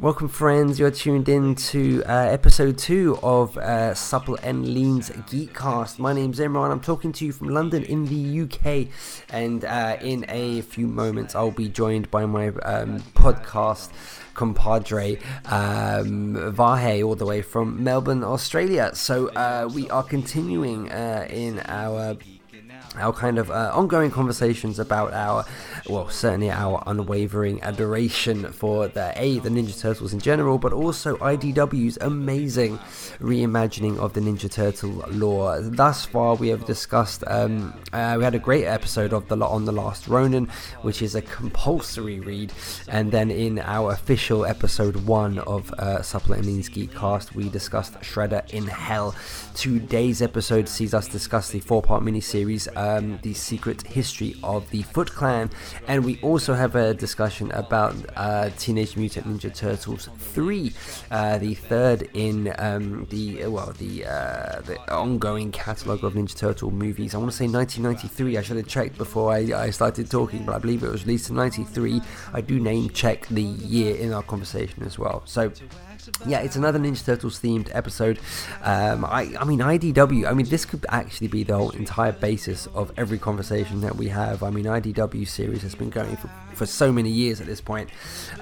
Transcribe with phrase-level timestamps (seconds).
[0.00, 0.78] Welcome, friends.
[0.78, 5.98] You're tuned in to uh, episode two of uh, Supple and Lean's Geekcast.
[5.98, 6.70] My name's Imran.
[6.70, 8.88] I'm talking to you from London in the UK,
[9.28, 13.90] and uh, in a few moments, I'll be joined by my um, podcast
[14.32, 18.92] compadre um, Vahe, all the way from Melbourne, Australia.
[18.94, 22.16] So uh, we are continuing uh, in our
[22.96, 25.44] our kind of uh, ongoing conversations about our,
[25.88, 31.16] well, certainly our unwavering adoration for the A, the Ninja Turtles in general, but also
[31.18, 32.78] IDW's amazing
[33.20, 35.60] reimagining of the Ninja Turtle lore.
[35.60, 37.22] Thus far, we have discussed.
[37.26, 40.46] Um, uh, we had a great episode of the Lot on the Last Ronin,
[40.82, 42.52] which is a compulsory read,
[42.88, 47.94] and then in our official episode one of uh, Supple and Lean's Geekcast, we discussed
[48.00, 49.14] Shredder in Hell.
[49.54, 55.10] Today's episode sees us discuss the four-part miniseries um, the secret history of the Foot
[55.10, 55.50] Clan,
[55.86, 60.72] and we also have a discussion about uh, Teenage Mutant Ninja Turtles 3,
[61.10, 66.70] uh, the third in um, the well the uh, the ongoing catalog of Ninja Turtle
[66.70, 67.14] movies.
[67.14, 68.38] I want to say 1993.
[68.38, 71.28] I should have checked before I, I started talking, but I believe it was released
[71.28, 72.00] in 93.
[72.32, 75.22] I do name check the year in our conversation as well.
[75.26, 75.52] So
[76.26, 78.18] yeah, it's another Ninja Turtles themed episode.
[78.62, 80.28] Um, I, I mean, IDW.
[80.28, 84.08] I mean, this could actually be the whole entire basis of every conversation that we
[84.08, 84.42] have.
[84.42, 86.30] I mean, IDW series has been going for
[86.60, 87.88] for so many years at this point.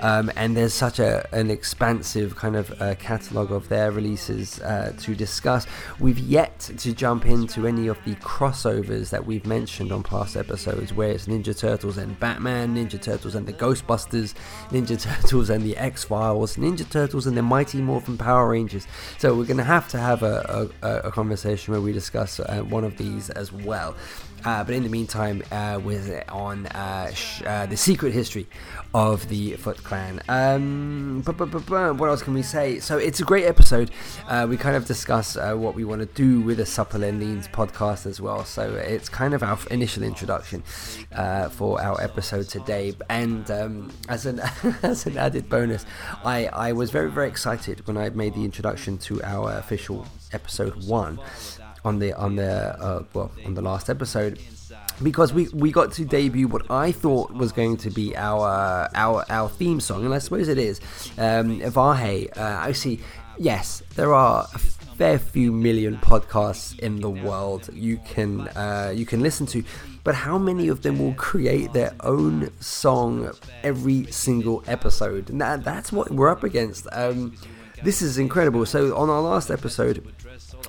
[0.01, 4.93] Um, and there's such a, an expansive kind of uh, catalogue of their releases uh,
[5.03, 5.69] to discuss.
[6.01, 10.93] We've yet to jump into any of the crossovers that we've mentioned on past episodes,
[10.93, 14.35] where it's Ninja Turtles and Batman, Ninja Turtles and the Ghostbusters,
[14.71, 18.89] Ninja Turtles and the X Files, Ninja Turtles and the Mighty Morphin Power Rangers.
[19.19, 22.63] So we're going to have to have a, a, a, conversation where we discuss uh,
[22.69, 23.95] one of these as well.
[24.45, 28.47] Uh, but in the meantime, uh, we're on uh, sh- uh, the secret history
[28.95, 30.21] of the Foot Clan.
[30.29, 32.79] Um, what else can we say?
[32.79, 33.91] So it's a great episode.
[34.27, 37.21] Uh, we kind of discuss uh, what we want to do with the Supple and
[37.21, 38.45] Leans podcast as well.
[38.45, 40.63] So it's kind of our initial introduction
[41.51, 42.95] for our episode today.
[43.11, 44.41] And um, as an
[44.83, 45.85] as an added bonus,
[46.25, 50.85] I, I was very very excited when I made the introduction to our official episode
[50.87, 51.19] one
[51.89, 54.39] on the on the uh, well on the last episode
[55.03, 59.25] because we, we got to debut what I thought was going to be our our
[59.29, 60.81] our theme song, and I suppose it is.
[61.17, 63.01] Um, Vahe, uh, I see.
[63.39, 69.07] Yes, there are a fair few million podcasts in the world you can uh, you
[69.07, 69.63] can listen to,
[70.03, 73.31] but how many of them will create their own song
[73.63, 75.31] every single episode?
[75.31, 76.89] And that, that's what we're up against.
[76.91, 77.37] Um,
[77.85, 78.67] this is incredible.
[78.67, 80.05] So on our last episode,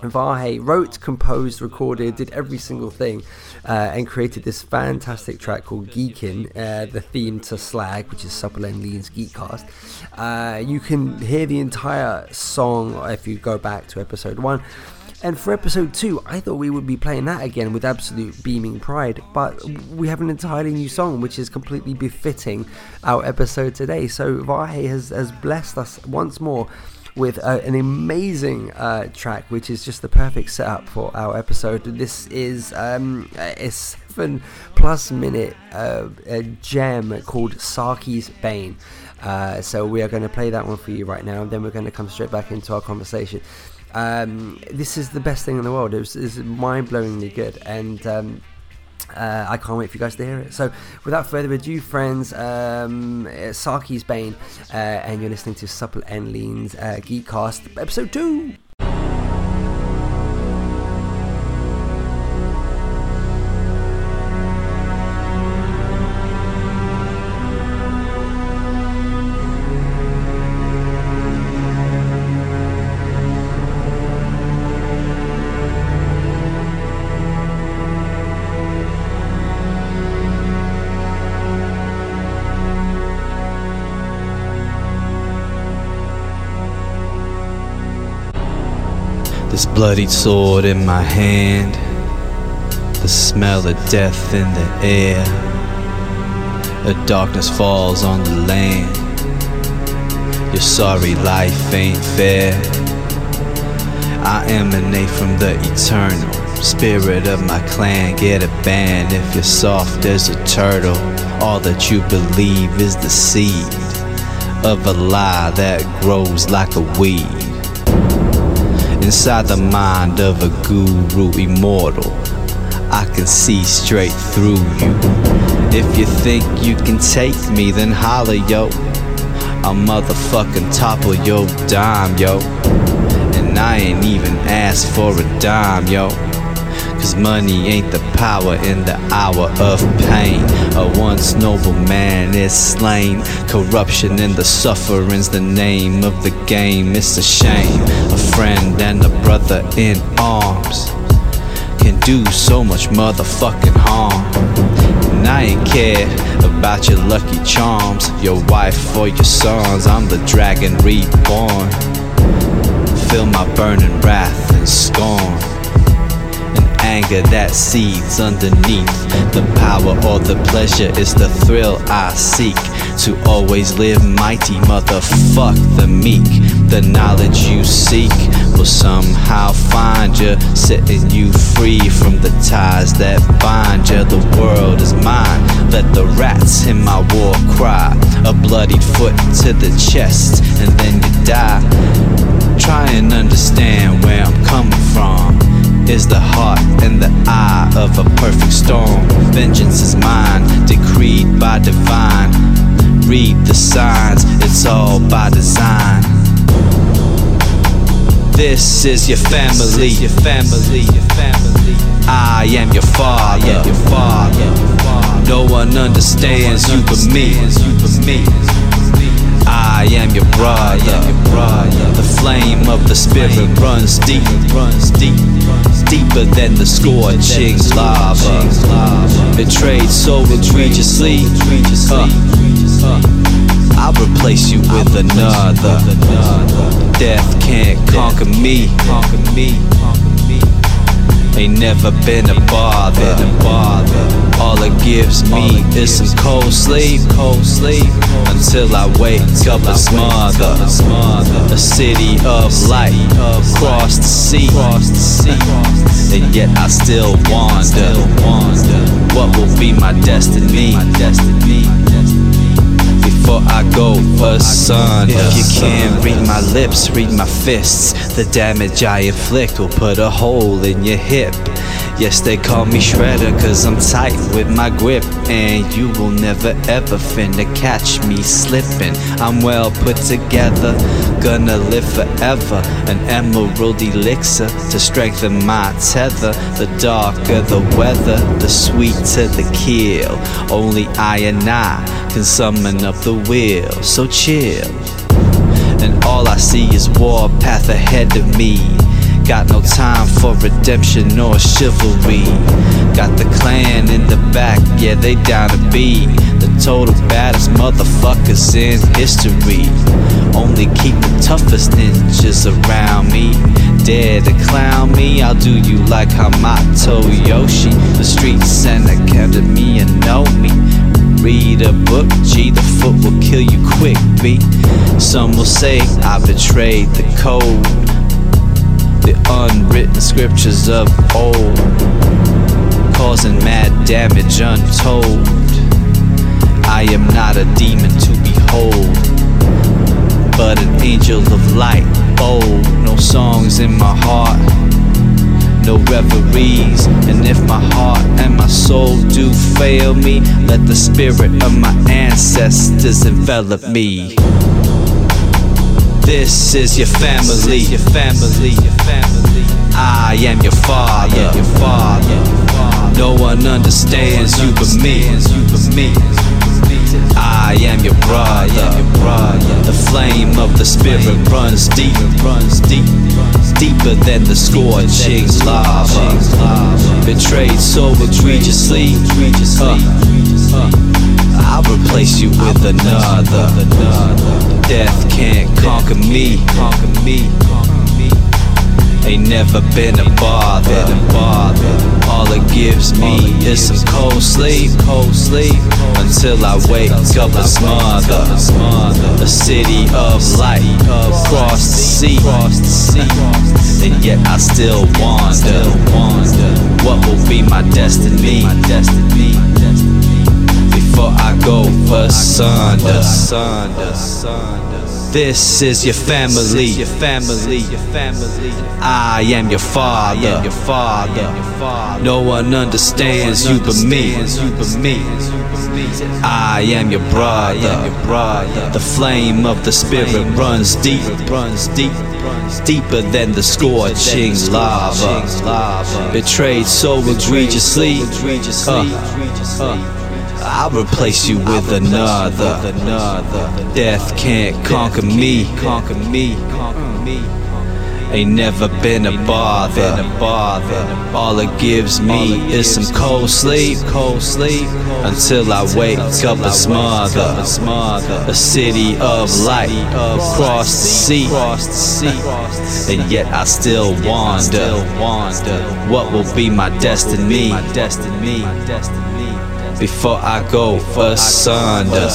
[0.01, 3.23] Vahe wrote, composed, recorded, did every single thing,
[3.67, 8.31] uh, and created this fantastic track called Geekin, uh, the theme to Slag, which is
[8.31, 9.67] Supple and Lean's Geekcast.
[10.17, 14.61] Uh, you can hear the entire song if you go back to episode one.
[15.21, 18.79] And for episode two, I thought we would be playing that again with absolute beaming
[18.79, 22.65] pride, but we have an entirely new song which is completely befitting
[23.03, 24.07] our episode today.
[24.07, 26.69] So Vahe has, has blessed us once more
[27.19, 31.83] with uh, an amazing uh, track, which is just the perfect setup for our episode.
[31.83, 34.41] This is um, a seven
[34.75, 36.07] plus minute uh,
[36.61, 38.77] gem called Saki's Bane.
[39.21, 41.61] Uh, so we are going to play that one for you right now, and then
[41.61, 43.41] we're going to come straight back into our conversation.
[43.93, 45.93] Um, this is the best thing in the world.
[45.93, 48.41] It's, it's mind-blowingly good, and um,
[49.15, 50.53] uh, I can't wait for you guys to hear it.
[50.53, 50.71] So,
[51.05, 54.35] without further ado, friends, um, Saki's Bane,
[54.73, 58.55] uh, and you're listening to Supple and Lean's uh, Geekcast, episode 2.
[89.79, 91.73] Bloodied sword in my hand,
[93.01, 95.23] the smell of death in the air.
[96.85, 98.93] A darkness falls on the land.
[100.53, 102.51] Your sorry life ain't fair.
[104.21, 108.17] I emanate from the eternal spirit of my clan.
[108.17, 110.97] Get a band if you're soft as a turtle.
[111.41, 113.73] All that you believe is the seed
[114.65, 117.48] of a lie that grows like a weed
[119.09, 122.13] inside the mind of a guru immortal.
[122.91, 124.93] I can see straight through you.
[125.73, 128.65] If you think you can take me, then holler, yo.
[129.65, 132.39] I'll motherfucking topple your dime, yo.
[133.33, 136.09] And I ain't even asked for a dime, yo.
[136.99, 139.79] Cause money ain't the power in the hour of
[140.11, 140.43] pain.
[140.75, 143.23] A once noble man is slain.
[143.47, 146.95] Corruption and the suffering's the name of the game.
[146.95, 148.08] It's a shame.
[148.39, 150.85] Friend and a brother in arms
[151.81, 154.23] can do so much motherfucking harm.
[155.17, 156.07] And I ain't care
[156.45, 159.87] about your lucky charms, your wife or your sons.
[159.87, 161.69] I'm the dragon reborn.
[163.09, 165.33] Feel my burning wrath and scorn
[166.55, 168.87] And anger that seethes underneath.
[169.33, 172.55] The power or the pleasure is the thrill I seek.
[173.03, 176.58] To always live mighty, motherfuck the meek.
[176.69, 178.11] The knowledge you seek
[178.55, 184.03] will somehow find you, setting you free from the ties that bind you.
[184.03, 185.41] The world is mine.
[185.71, 187.97] Let the rats in my war cry.
[188.23, 191.59] A bloodied foot to the chest, and then you die.
[192.59, 195.39] Try and understand where I'm coming from
[195.89, 199.07] is the heart and the eye of a perfect storm.
[199.33, 202.29] Vengeance is mine, decreed by divine.
[203.07, 206.18] Read the signs, it's all by design.
[208.39, 211.75] This is your family, your family, your family.
[212.07, 215.27] I am your father, your father.
[215.27, 218.23] No one understands you but me, you but me.
[219.45, 220.79] I am your brother.
[221.99, 224.23] The flame of the spirit runs deep,
[224.55, 225.19] runs deep,
[225.91, 228.47] deeper than the scorching lava.
[229.35, 231.25] Betrayed so egregiously.
[231.91, 233.48] Uh,
[233.79, 235.79] I'll replace you with another.
[236.99, 238.67] Death can't conquer me.
[241.37, 243.15] Ain't never been a bother.
[244.39, 247.87] All it gives me is some cold sleep, cold sleep
[248.27, 250.55] until I wake up and smother.
[251.53, 254.49] A city of light across the sea,
[256.13, 257.95] and yet I still wander.
[259.15, 260.75] What will be my destiny?
[263.09, 263.93] Before I go
[264.25, 265.13] asunder.
[265.15, 268.15] If you can't read my lips, read my fists.
[268.15, 271.33] The damage I inflict will put a hole in your hip.
[271.99, 275.03] Yes, they call me Shredder cause I'm tight with my grip.
[275.27, 278.95] And you will never ever finna catch me slipping.
[279.19, 280.71] I'm well put together,
[281.21, 282.61] gonna live forever.
[282.87, 286.31] An emerald elixir to strengthen my tether.
[286.57, 290.17] The darker the weather, the sweeter the kill.
[290.49, 294.71] Only I and I can summon up the will, so chill.
[295.83, 298.88] And all I see is war path ahead of me.
[299.29, 302.25] Got no time for redemption or chivalry.
[302.97, 306.07] Got the clan in the back, yeah, they down to be
[306.41, 309.69] the total baddest motherfuckers in history.
[310.33, 313.33] Only keep the toughest ninjas around me.
[313.85, 317.69] Dare to clown me, I'll do you like Hamato Yoshi.
[317.99, 318.83] The streets and
[320.01, 320.49] know me.
[321.21, 324.39] Read a book, G, the foot will kill you quick, B.
[324.99, 327.98] Some will say I betrayed the code
[329.01, 331.57] the unwritten scriptures of old,
[332.95, 335.27] causing mad damage untold.
[336.65, 338.95] I am not a demon to behold,
[340.37, 341.85] but an angel of light,
[342.15, 342.63] bold.
[342.83, 344.39] No songs in my heart,
[345.65, 346.85] no reveries.
[347.07, 351.73] And if my heart and my soul do fail me, let the spirit of my
[351.89, 354.15] ancestors envelop me.
[356.01, 359.45] This is your family, your family, your family.
[359.73, 362.39] I am your father, your father.
[362.97, 365.93] No one understands you but me, you but me.
[367.15, 368.69] I am your brother,
[369.63, 372.85] The flame of the spirit runs deep, runs deep,
[373.57, 376.17] deeper than the scorching lava.
[377.05, 378.95] Betrayed so egregiously.
[380.51, 380.88] Uh,
[381.49, 383.49] I'll replace you with another
[384.69, 386.37] death can't conquer me.
[389.03, 390.85] Ain't never been a bother.
[392.07, 395.57] All it gives me is some cold sleep, cold sleep
[395.97, 398.21] until I wake up and smother.
[399.23, 402.19] A city of light across the sea,
[403.83, 405.65] and yet I still wander.
[406.85, 408.45] What will be my destiny?
[410.99, 411.63] Before I go
[411.95, 412.99] asunder.
[412.99, 413.93] asunder.
[415.11, 416.65] This is your family.
[416.65, 417.57] Your family.
[417.57, 418.51] Your family.
[418.79, 420.27] I am your father.
[420.27, 422.03] I am your father.
[422.03, 424.11] No one understands you but me.
[424.11, 425.01] You but me.
[426.21, 427.59] I am your brother.
[427.59, 428.69] Your brother.
[428.71, 431.01] The flame of the spirit runs deep.
[431.29, 431.93] Runs deep.
[432.65, 436.11] Deeper than the scorching lava.
[436.11, 438.01] Betrayed so egregiously.
[438.67, 439.98] Uh, uh.
[440.51, 442.59] I'll replace you with another.
[443.75, 445.45] Death can't conquer me.
[445.57, 446.35] Conquer me.
[446.49, 447.23] Conquer me.
[448.11, 450.03] Ain't never been a bother.
[451.13, 454.67] All it gives me is some cold sleep, cold sleep,
[455.05, 457.35] until I wake up a smother.
[458.27, 461.27] A city of light across the sea,
[462.91, 464.83] and yet I still wander.
[465.87, 467.51] What will be my destiny?
[469.79, 472.09] Before I go asunder.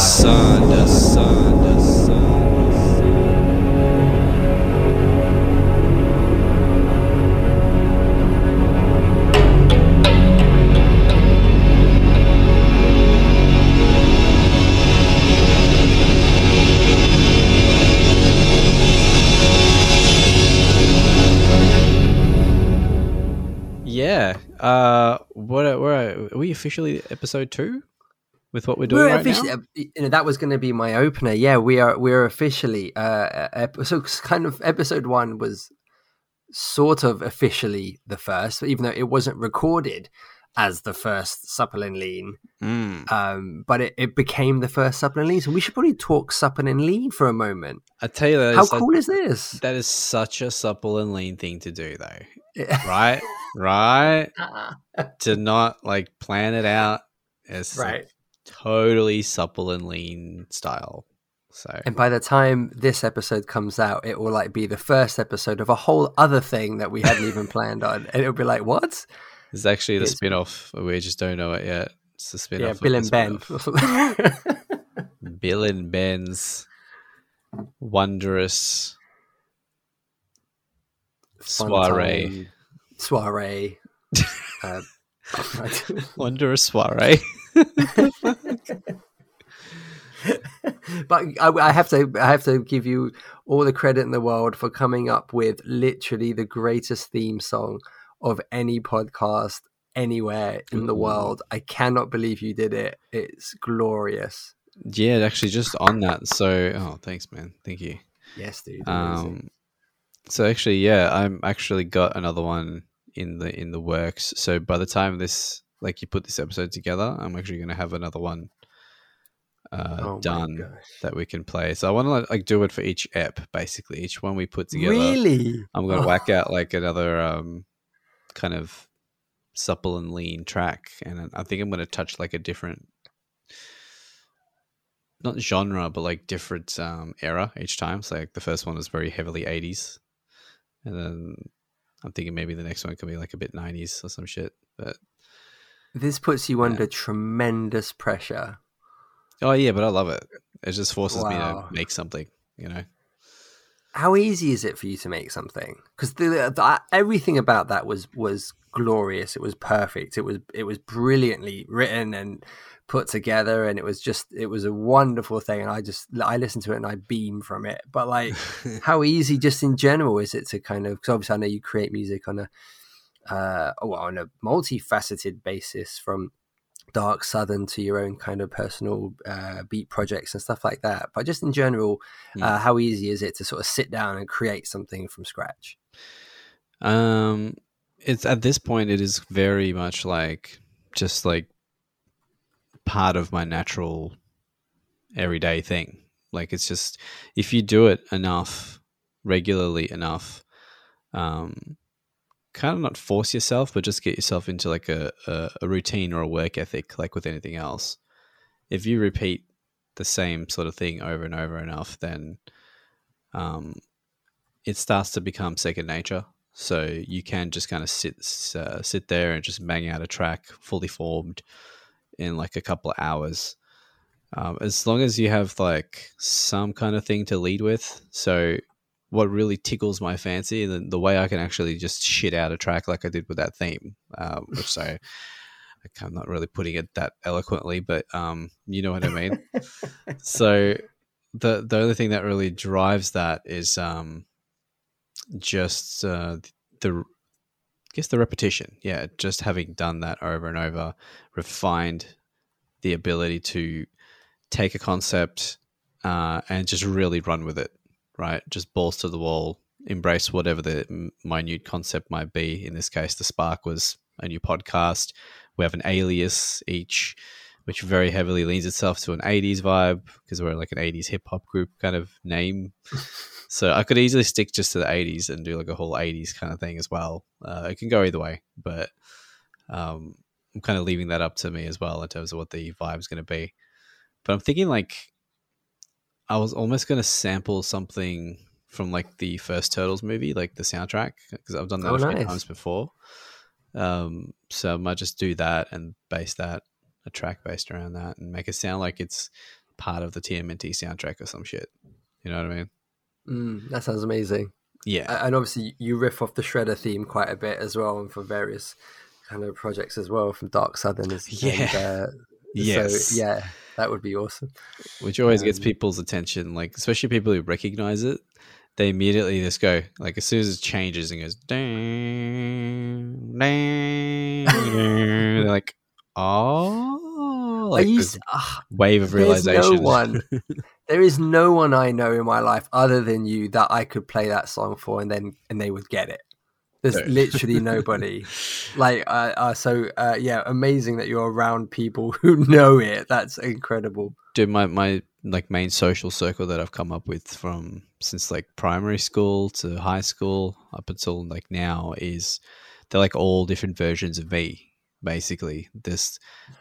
[26.54, 27.82] Officially episode two
[28.52, 29.54] with what we're doing We're right officially, now?
[29.54, 31.32] uh, you know, that was going to be my opener.
[31.32, 31.98] Yeah, we are.
[31.98, 32.94] We're officially.
[32.96, 35.70] Uh, ep- so kind of episode one was
[36.52, 40.08] sort of officially the first, even though it wasn't recorded
[40.56, 42.36] as the first supple and lean.
[42.62, 43.10] Mm.
[43.10, 45.40] Um, but it, it became the first supple and lean.
[45.40, 47.82] So we should probably talk supple and lean for a moment.
[48.00, 49.50] I tell you that How is such- cool is this?
[49.62, 52.18] that is such a supple and lean thing to do, though.
[52.56, 53.20] Right?
[53.56, 54.30] right?
[54.38, 55.04] Uh-uh.
[55.20, 57.00] To not like plan it out.
[57.48, 58.04] Like, right.
[58.44, 61.04] totally supple and lean style.
[61.50, 65.18] So And by the time this episode comes out, it will like be the first
[65.18, 68.44] episode of a whole other thing that we hadn't even planned on, and it'll be
[68.44, 69.06] like, what?
[69.52, 70.72] it's actually the it's- spin off.
[70.74, 71.92] We just don't know it yet.
[72.14, 72.80] It's the spin Yeah, off.
[72.80, 73.38] Bill and Ben.
[75.40, 76.66] Bill and Ben's
[77.80, 78.96] wondrous
[81.44, 82.26] soiree.
[82.26, 82.48] time,
[82.96, 83.78] soiree.
[84.62, 84.80] uh,
[86.16, 87.20] Wondrous soiree.
[91.08, 93.12] but I, I have to, I have to give you
[93.46, 97.80] all the credit in the world for coming up with literally the greatest theme song
[98.20, 99.60] of any podcast
[99.94, 101.42] anywhere in the world.
[101.50, 102.98] I cannot believe you did it.
[103.12, 104.54] It's glorious.
[104.84, 106.26] Yeah, actually, just on that.
[106.26, 107.54] So, oh, thanks, man.
[107.64, 107.98] Thank you.
[108.36, 108.88] Yes, dude.
[108.88, 109.50] Um,
[110.28, 112.82] so actually, yeah, I'm actually got another one
[113.14, 114.34] in the in the works.
[114.36, 117.74] So by the time this, like, you put this episode together, I'm actually going to
[117.74, 118.48] have another one
[119.72, 121.74] uh, Oh done that we can play.
[121.74, 124.00] So I want to like do it for each ep, basically.
[124.02, 124.90] Each one we put together.
[124.92, 125.64] Really?
[125.74, 126.08] I'm going to Oh.
[126.08, 127.64] whack out like another um,
[128.34, 128.86] kind of
[129.54, 132.86] supple and lean track, and I think I'm going to touch like a different,
[135.22, 138.02] not genre, but like different um, era each time.
[138.02, 139.98] So like the first one was very heavily 80s,
[140.84, 141.34] and then
[142.04, 144.52] I'm thinking maybe the next one could be like a bit 90s or some shit.
[144.76, 144.96] But
[145.94, 146.64] This puts you Yeah.
[146.70, 148.58] under tremendous pressure.
[149.42, 150.26] oh yeah, but I love it.
[150.62, 152.26] It just forces me to make something,
[152.56, 152.84] you know.
[153.94, 155.76] How easy is it for you to make something?
[155.96, 159.36] Because the, the, everything about that was was glorious.
[159.36, 160.18] It was perfect.
[160.18, 162.44] It was it was brilliantly written and
[162.88, 165.60] put together, and it was just it was a wonderful thing.
[165.60, 167.82] And I just I listened to it and I beam from it.
[167.90, 168.34] But like,
[168.82, 170.94] how easy, just in general, is it to kind of?
[170.94, 172.48] Because obviously, I know you create music on a
[173.32, 176.32] uh, well, on a multifaceted basis from
[176.94, 181.10] dark southern to your own kind of personal uh, beat projects and stuff like that.
[181.14, 182.00] But just in general,
[182.40, 185.76] uh, how easy is it to sort of sit down and create something from scratch?
[186.80, 187.56] Um,
[187.98, 190.60] it's at this point, it is very much like
[190.94, 191.48] just like
[192.86, 194.14] part of my natural
[195.16, 195.98] everyday thing.
[196.32, 196.98] Like it's just
[197.36, 198.80] if you do it enough,
[199.24, 200.44] regularly enough,
[201.12, 201.76] um,
[202.54, 206.12] kind of not force yourself, but just get yourself into like a, a, a routine
[206.12, 207.98] or a work ethic, like with anything else.
[208.70, 209.44] If you repeat
[209.96, 212.38] the same sort of thing over and over enough, then
[213.34, 213.74] um,
[214.64, 216.24] it starts to become second nature.
[216.52, 218.16] So you can just kind of sit
[218.54, 221.42] uh, sit there and just bang out a track fully formed
[222.18, 223.56] in like a couple of hours.
[224.36, 228.00] Um, as long as you have like some kind of thing to lead with.
[228.10, 228.56] So
[229.14, 232.56] what really tickles my fancy, the, the way I can actually just shit out a
[232.56, 234.98] track like I did with that theme, um, which so
[236.00, 239.40] I'm not really putting it that eloquently, but um, you know what I mean.
[240.18, 240.76] so
[241.32, 244.24] the the only thing that really drives that is um
[245.38, 246.38] just uh,
[246.80, 248.76] the I guess the repetition.
[248.82, 250.94] Yeah, just having done that over and over,
[251.36, 252.06] refined
[252.82, 253.86] the ability to
[254.50, 255.58] take a concept
[256.02, 257.70] uh, and just really run with it.
[258.16, 262.64] Right, just balls to the wall, embrace whatever the minute concept might be.
[262.64, 265.12] In this case, the spark was a new podcast.
[265.56, 267.16] We have an alias each,
[267.64, 271.22] which very heavily leans itself to an 80s vibe because we're like an 80s hip
[271.26, 272.72] hop group kind of name.
[273.48, 276.38] so I could easily stick just to the 80s and do like a whole 80s
[276.38, 277.24] kind of thing as well.
[277.44, 278.90] Uh, it can go either way, but
[279.68, 280.14] um,
[280.54, 282.72] I'm kind of leaving that up to me as well in terms of what the
[282.74, 283.54] vibe's going to be.
[284.24, 284.96] But I'm thinking like
[286.28, 290.62] I was almost going to sample something from like the first Turtles movie, like the
[290.62, 292.26] soundtrack, because I've done that oh, a few nice.
[292.26, 292.90] times before.
[293.74, 296.62] Um, so I might just do that and base that
[297.06, 299.30] a track based around that and make it sound like it's
[299.76, 301.68] part of the TMNT soundtrack or some shit.
[302.22, 302.70] You know what I mean?
[303.28, 304.52] Mm, that sounds amazing.
[304.86, 308.12] Yeah, and obviously you riff off the Shredder theme quite a bit as well, and
[308.12, 308.76] for various
[309.26, 311.10] kind of projects as well from Dark Southern.
[311.28, 312.06] Yeah, and, uh,
[312.54, 314.50] yes, so, yeah, that would be awesome.
[315.00, 318.20] Which always um, gets people's attention, like especially people who recognize it.
[318.76, 321.78] They immediately just go like as soon as it changes and goes dang,
[323.38, 325.74] dang, they're like
[326.16, 327.86] oh like
[328.32, 330.22] uh, wave of realization no one.
[330.88, 334.06] There is no one i know in my life other than you that i could
[334.06, 336.20] play that song for and then and they would get it
[336.84, 337.06] there's no.
[337.06, 338.24] literally nobody.
[338.76, 343.06] Like uh, uh, so uh, yeah amazing that you're around people who know it.
[343.08, 344.14] That's incredible.
[344.34, 348.46] Dude my my like main social circle that I've come up with from since like
[348.56, 352.40] primary school to high school up until like now is
[352.90, 354.72] they're like all different versions of me
[355.02, 355.68] basically.
[355.74, 356.18] There's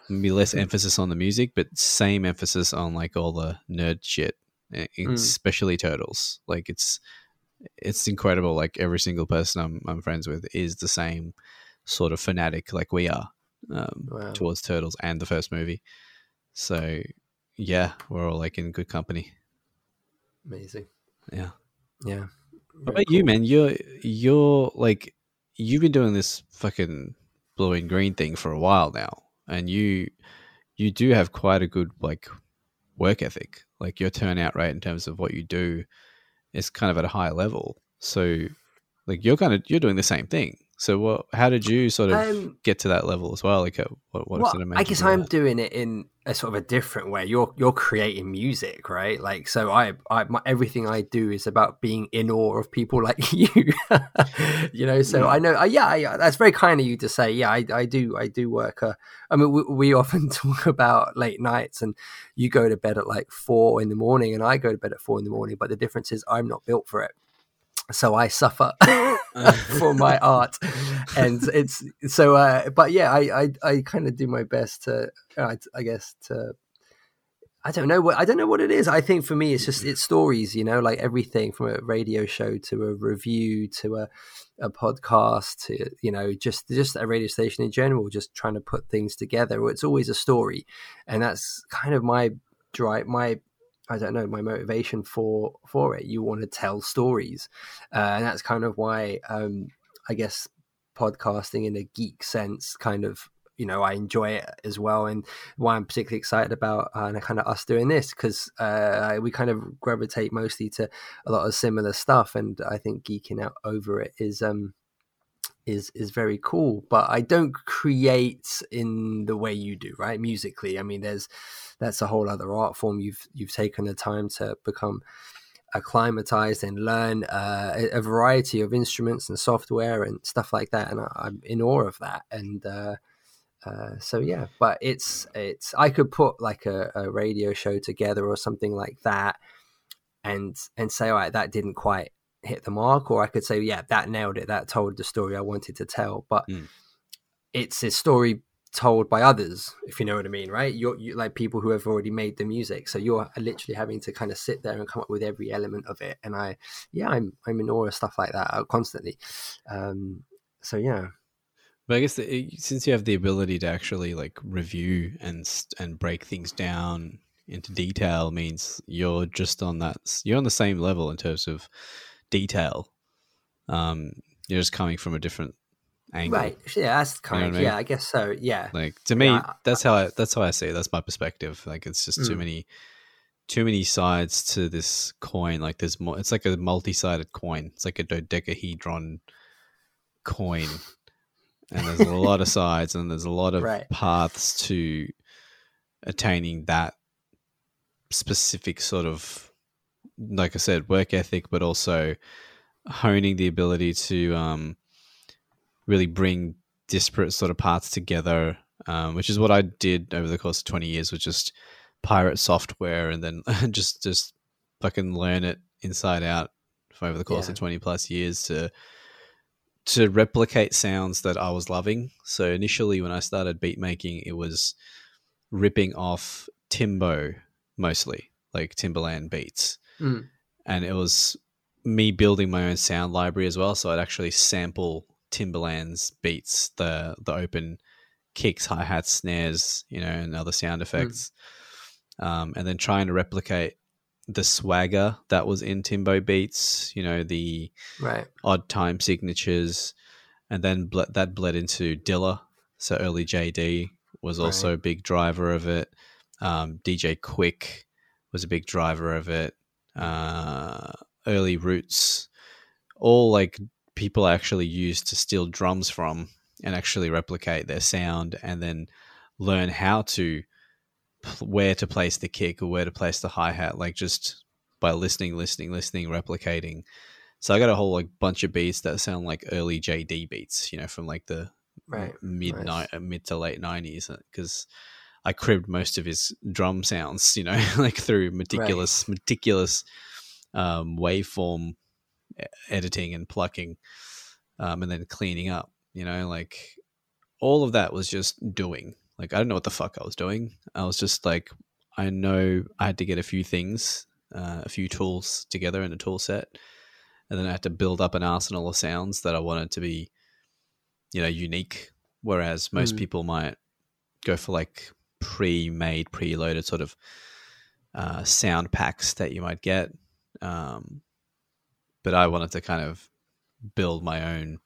[0.10, 4.36] maybe less emphasis on the music but same emphasis on like all the nerd shit
[4.74, 5.14] mm.
[5.14, 6.40] especially turtles.
[6.48, 7.00] Like it's
[7.78, 11.34] it's incredible like every single person I'm, I'm friends with is the same
[11.86, 13.30] sort of fanatic like we are
[13.72, 14.32] um, wow.
[14.34, 15.82] towards turtles and the first movie
[16.54, 17.02] so
[17.56, 19.34] yeah, we're all like in good company.
[20.46, 20.88] Amazing.
[21.32, 21.50] Yeah.
[22.06, 22.26] Yeah.
[22.74, 23.18] What about cool.
[23.18, 23.44] you, man?
[23.44, 25.14] You're you're like
[25.56, 27.16] you've been doing this fucking
[27.56, 30.10] blue and green thing for a while now, and you
[30.76, 32.28] you do have quite a good like
[32.98, 33.62] work ethic.
[33.80, 35.84] Like your turnout rate in terms of what you do
[36.54, 37.78] is kind of at a high level.
[38.00, 38.40] So
[39.08, 40.58] like you're kind of you're doing the same thing.
[40.84, 41.28] So, what?
[41.32, 43.62] How did you sort of um, get to that level as well?
[43.62, 44.30] Like, uh, what?
[44.30, 45.30] what well, I guess I'm that?
[45.30, 47.24] doing it in a sort of a different way.
[47.24, 49.18] You're you're creating music, right?
[49.18, 53.02] Like, so I, I my, everything I do is about being in awe of people
[53.10, 53.48] like you.
[54.74, 55.56] you know, so I know.
[55.56, 57.32] Uh, yeah, I, that's very kind of you to say.
[57.32, 58.18] Yeah, I, I do.
[58.18, 58.84] I do work.
[58.84, 58.96] Uh,
[59.32, 61.96] I mean, we, we often talk about late nights, and
[62.36, 64.92] you go to bed at like four in the morning, and I go to bed
[64.92, 65.56] at four in the morning.
[65.58, 67.14] But the difference is, I'm not built for it
[67.92, 68.72] so I suffer
[69.80, 70.58] for my art,
[71.18, 72.36] and it's so.
[72.36, 76.16] Uh, but yeah, I I, I kind of do my best to, uh, I guess
[76.26, 76.54] to.
[77.66, 78.88] I don't know what I don't know what it is.
[78.88, 80.56] I think for me, it's just it's stories.
[80.56, 84.10] You know, like everything from a radio show to a review to a
[84.60, 88.10] a podcast to you know just just a radio station in general.
[88.10, 89.66] Just trying to put things together.
[89.70, 90.66] It's always a story,
[91.08, 92.32] and that's kind of my
[92.74, 93.08] drive.
[93.08, 93.40] My
[93.90, 96.06] I don't know my motivation for for it.
[96.06, 97.50] You want to tell stories,
[97.94, 99.68] uh, and that's kind of why um,
[100.10, 100.48] I guess
[100.98, 105.26] podcasting in a geek sense kind of you know I enjoy it as well, and
[105.58, 109.32] why I'm particularly excited about uh, and kind of us doing this because uh, we
[109.32, 110.90] kind of gravitate mostly to
[111.26, 114.74] a lot of similar stuff, and I think geeking out over it is um
[115.66, 116.84] is is very cool.
[116.90, 120.20] But I don't create in the way you do, right?
[120.20, 121.28] Musically, I mean, there's
[121.80, 123.00] that's a whole other art form.
[123.00, 125.02] You've you've taken the time to become
[125.76, 130.92] acclimatized and learn uh, a variety of instruments and software and stuff like that.
[130.92, 132.24] And I, am in awe of that.
[132.32, 132.98] And uh,
[133.66, 138.26] uh, so yeah, but it's it's I could put like a, a, radio show together
[138.28, 139.38] or something like that,
[140.24, 142.12] and and say all right that didn't quite
[142.44, 145.36] hit the mark, or I could say yeah that nailed it, that told the story
[145.36, 146.26] I wanted to tell.
[146.30, 146.68] But mm.
[147.54, 148.42] it's a story
[148.74, 150.74] told by others, if you know what I mean, right?
[150.74, 154.12] You're you, like people who have already made the music, so you're literally having to
[154.12, 156.18] kind of sit there and come up with every element of it.
[156.24, 156.58] And I,
[156.92, 159.18] yeah, I'm I'm in awe of stuff like that uh, constantly.
[159.70, 160.24] Um,
[160.62, 161.08] so yeah.
[161.88, 165.48] But I guess the, since you have the ability to actually like review and
[165.80, 170.80] and break things down into detail, means you're just on that you're on the same
[170.80, 171.70] level in terms of
[172.34, 172.90] detail.
[173.70, 174.14] Um,
[174.48, 175.54] you're just coming from a different
[176.14, 176.40] angle.
[176.40, 176.58] Right.
[176.76, 177.66] Yeah, that's kind you know of, I mean?
[177.66, 178.34] yeah, I guess so.
[178.38, 178.70] Yeah.
[178.74, 180.74] Like to me, yeah, that's how I that's how I see it.
[180.74, 181.62] That's my perspective.
[181.66, 182.28] Like it's just mm.
[182.28, 182.66] too many
[183.48, 185.62] too many sides to this coin.
[185.62, 186.20] Like there's more.
[186.20, 187.72] It's like a multi-sided coin.
[187.76, 189.22] It's like a dodecahedron
[190.24, 190.68] coin,
[191.72, 193.88] and there's a lot of sides, and there's a lot of Right.
[193.90, 195.08] paths to
[196.04, 196.96] attaining that
[198.12, 199.52] specific sort of,
[200.18, 202.16] like I said, work ethic, but also
[202.88, 204.78] honing the ability to um,
[205.88, 206.56] really bring
[206.88, 210.66] disparate sort of parts together, um, which is what I did over the course of
[210.66, 211.54] 20 years, was just
[212.02, 214.34] pirate software and then just just
[214.82, 216.52] fucking learn it inside out
[216.94, 217.54] for over the course Yeah.
[217.54, 218.70] of 20 plus years to
[219.86, 222.12] to replicate sounds that I was loving.
[222.24, 224.76] So initially when I started beat making, it was
[225.52, 227.34] ripping off Timbo
[227.78, 229.78] mostly, like Timbaland beats.
[230.00, 230.28] Mm.
[230.66, 231.36] And it was
[231.84, 233.76] me building my own sound library as well.
[233.76, 237.78] So I'd actually sample Timbaland's beats, the the open
[238.36, 241.32] kicks, hi hats, snares, you know, and other sound effects.
[242.20, 243.74] Um, and then trying to replicate
[244.28, 248.26] the swagger that was in Timbo beats, you know, the Right.
[248.44, 249.94] odd time signatures,
[250.50, 252.42] and then ble- that bled into Dilla.
[252.78, 253.90] So early JD
[254.22, 254.74] was also Right.
[254.76, 255.92] a big driver of it.
[256.40, 257.84] Um, DJ Quik
[258.32, 259.56] was a big driver of it.
[259.96, 260.92] Uh,
[261.28, 262.30] early Roots,
[262.98, 263.60] all like
[263.96, 266.30] people actually used to steal drums from
[266.64, 268.88] and actually replicate their sound, and then
[269.40, 270.44] learn how to
[271.40, 274.44] where to place the kick or where to place the hi hat, like just
[274.80, 276.84] by listening, listening, listening, replicating.
[277.40, 280.72] So I got a whole like bunch of beats that sound like early JD beats,
[280.72, 281.52] you know, from like the
[281.88, 282.14] Right.
[282.22, 282.88] mid Nice.
[282.94, 284.68] ni- mid to late nineties, because
[285.26, 289.84] I cribbed most of his drum sounds, you know, like through meticulous, meticulous
[290.54, 291.76] um, waveform
[292.70, 293.78] editing and plucking,
[294.60, 295.72] um, and then cleaning up.
[295.94, 296.58] You know, like
[297.40, 298.96] all of that was just doing.
[299.20, 300.58] Like I don't know what the fuck I was doing.
[300.74, 301.50] I was just like,
[301.98, 305.94] I know I had to get a few things, uh, a few tools together in
[305.94, 306.48] a tool set,
[307.30, 309.80] and then I had to build up an arsenal of sounds that I wanted to
[309.82, 310.10] be,
[311.14, 311.92] you know, unique.
[312.24, 312.98] Whereas most Mm.
[313.00, 313.56] people might
[314.26, 314.92] go for like
[315.24, 316.96] pre-made, pre-loaded sort of
[317.96, 319.92] uh, sound packs that you might get.
[320.42, 321.02] Um,
[322.04, 323.10] but I wanted to kind of
[323.76, 324.60] build my own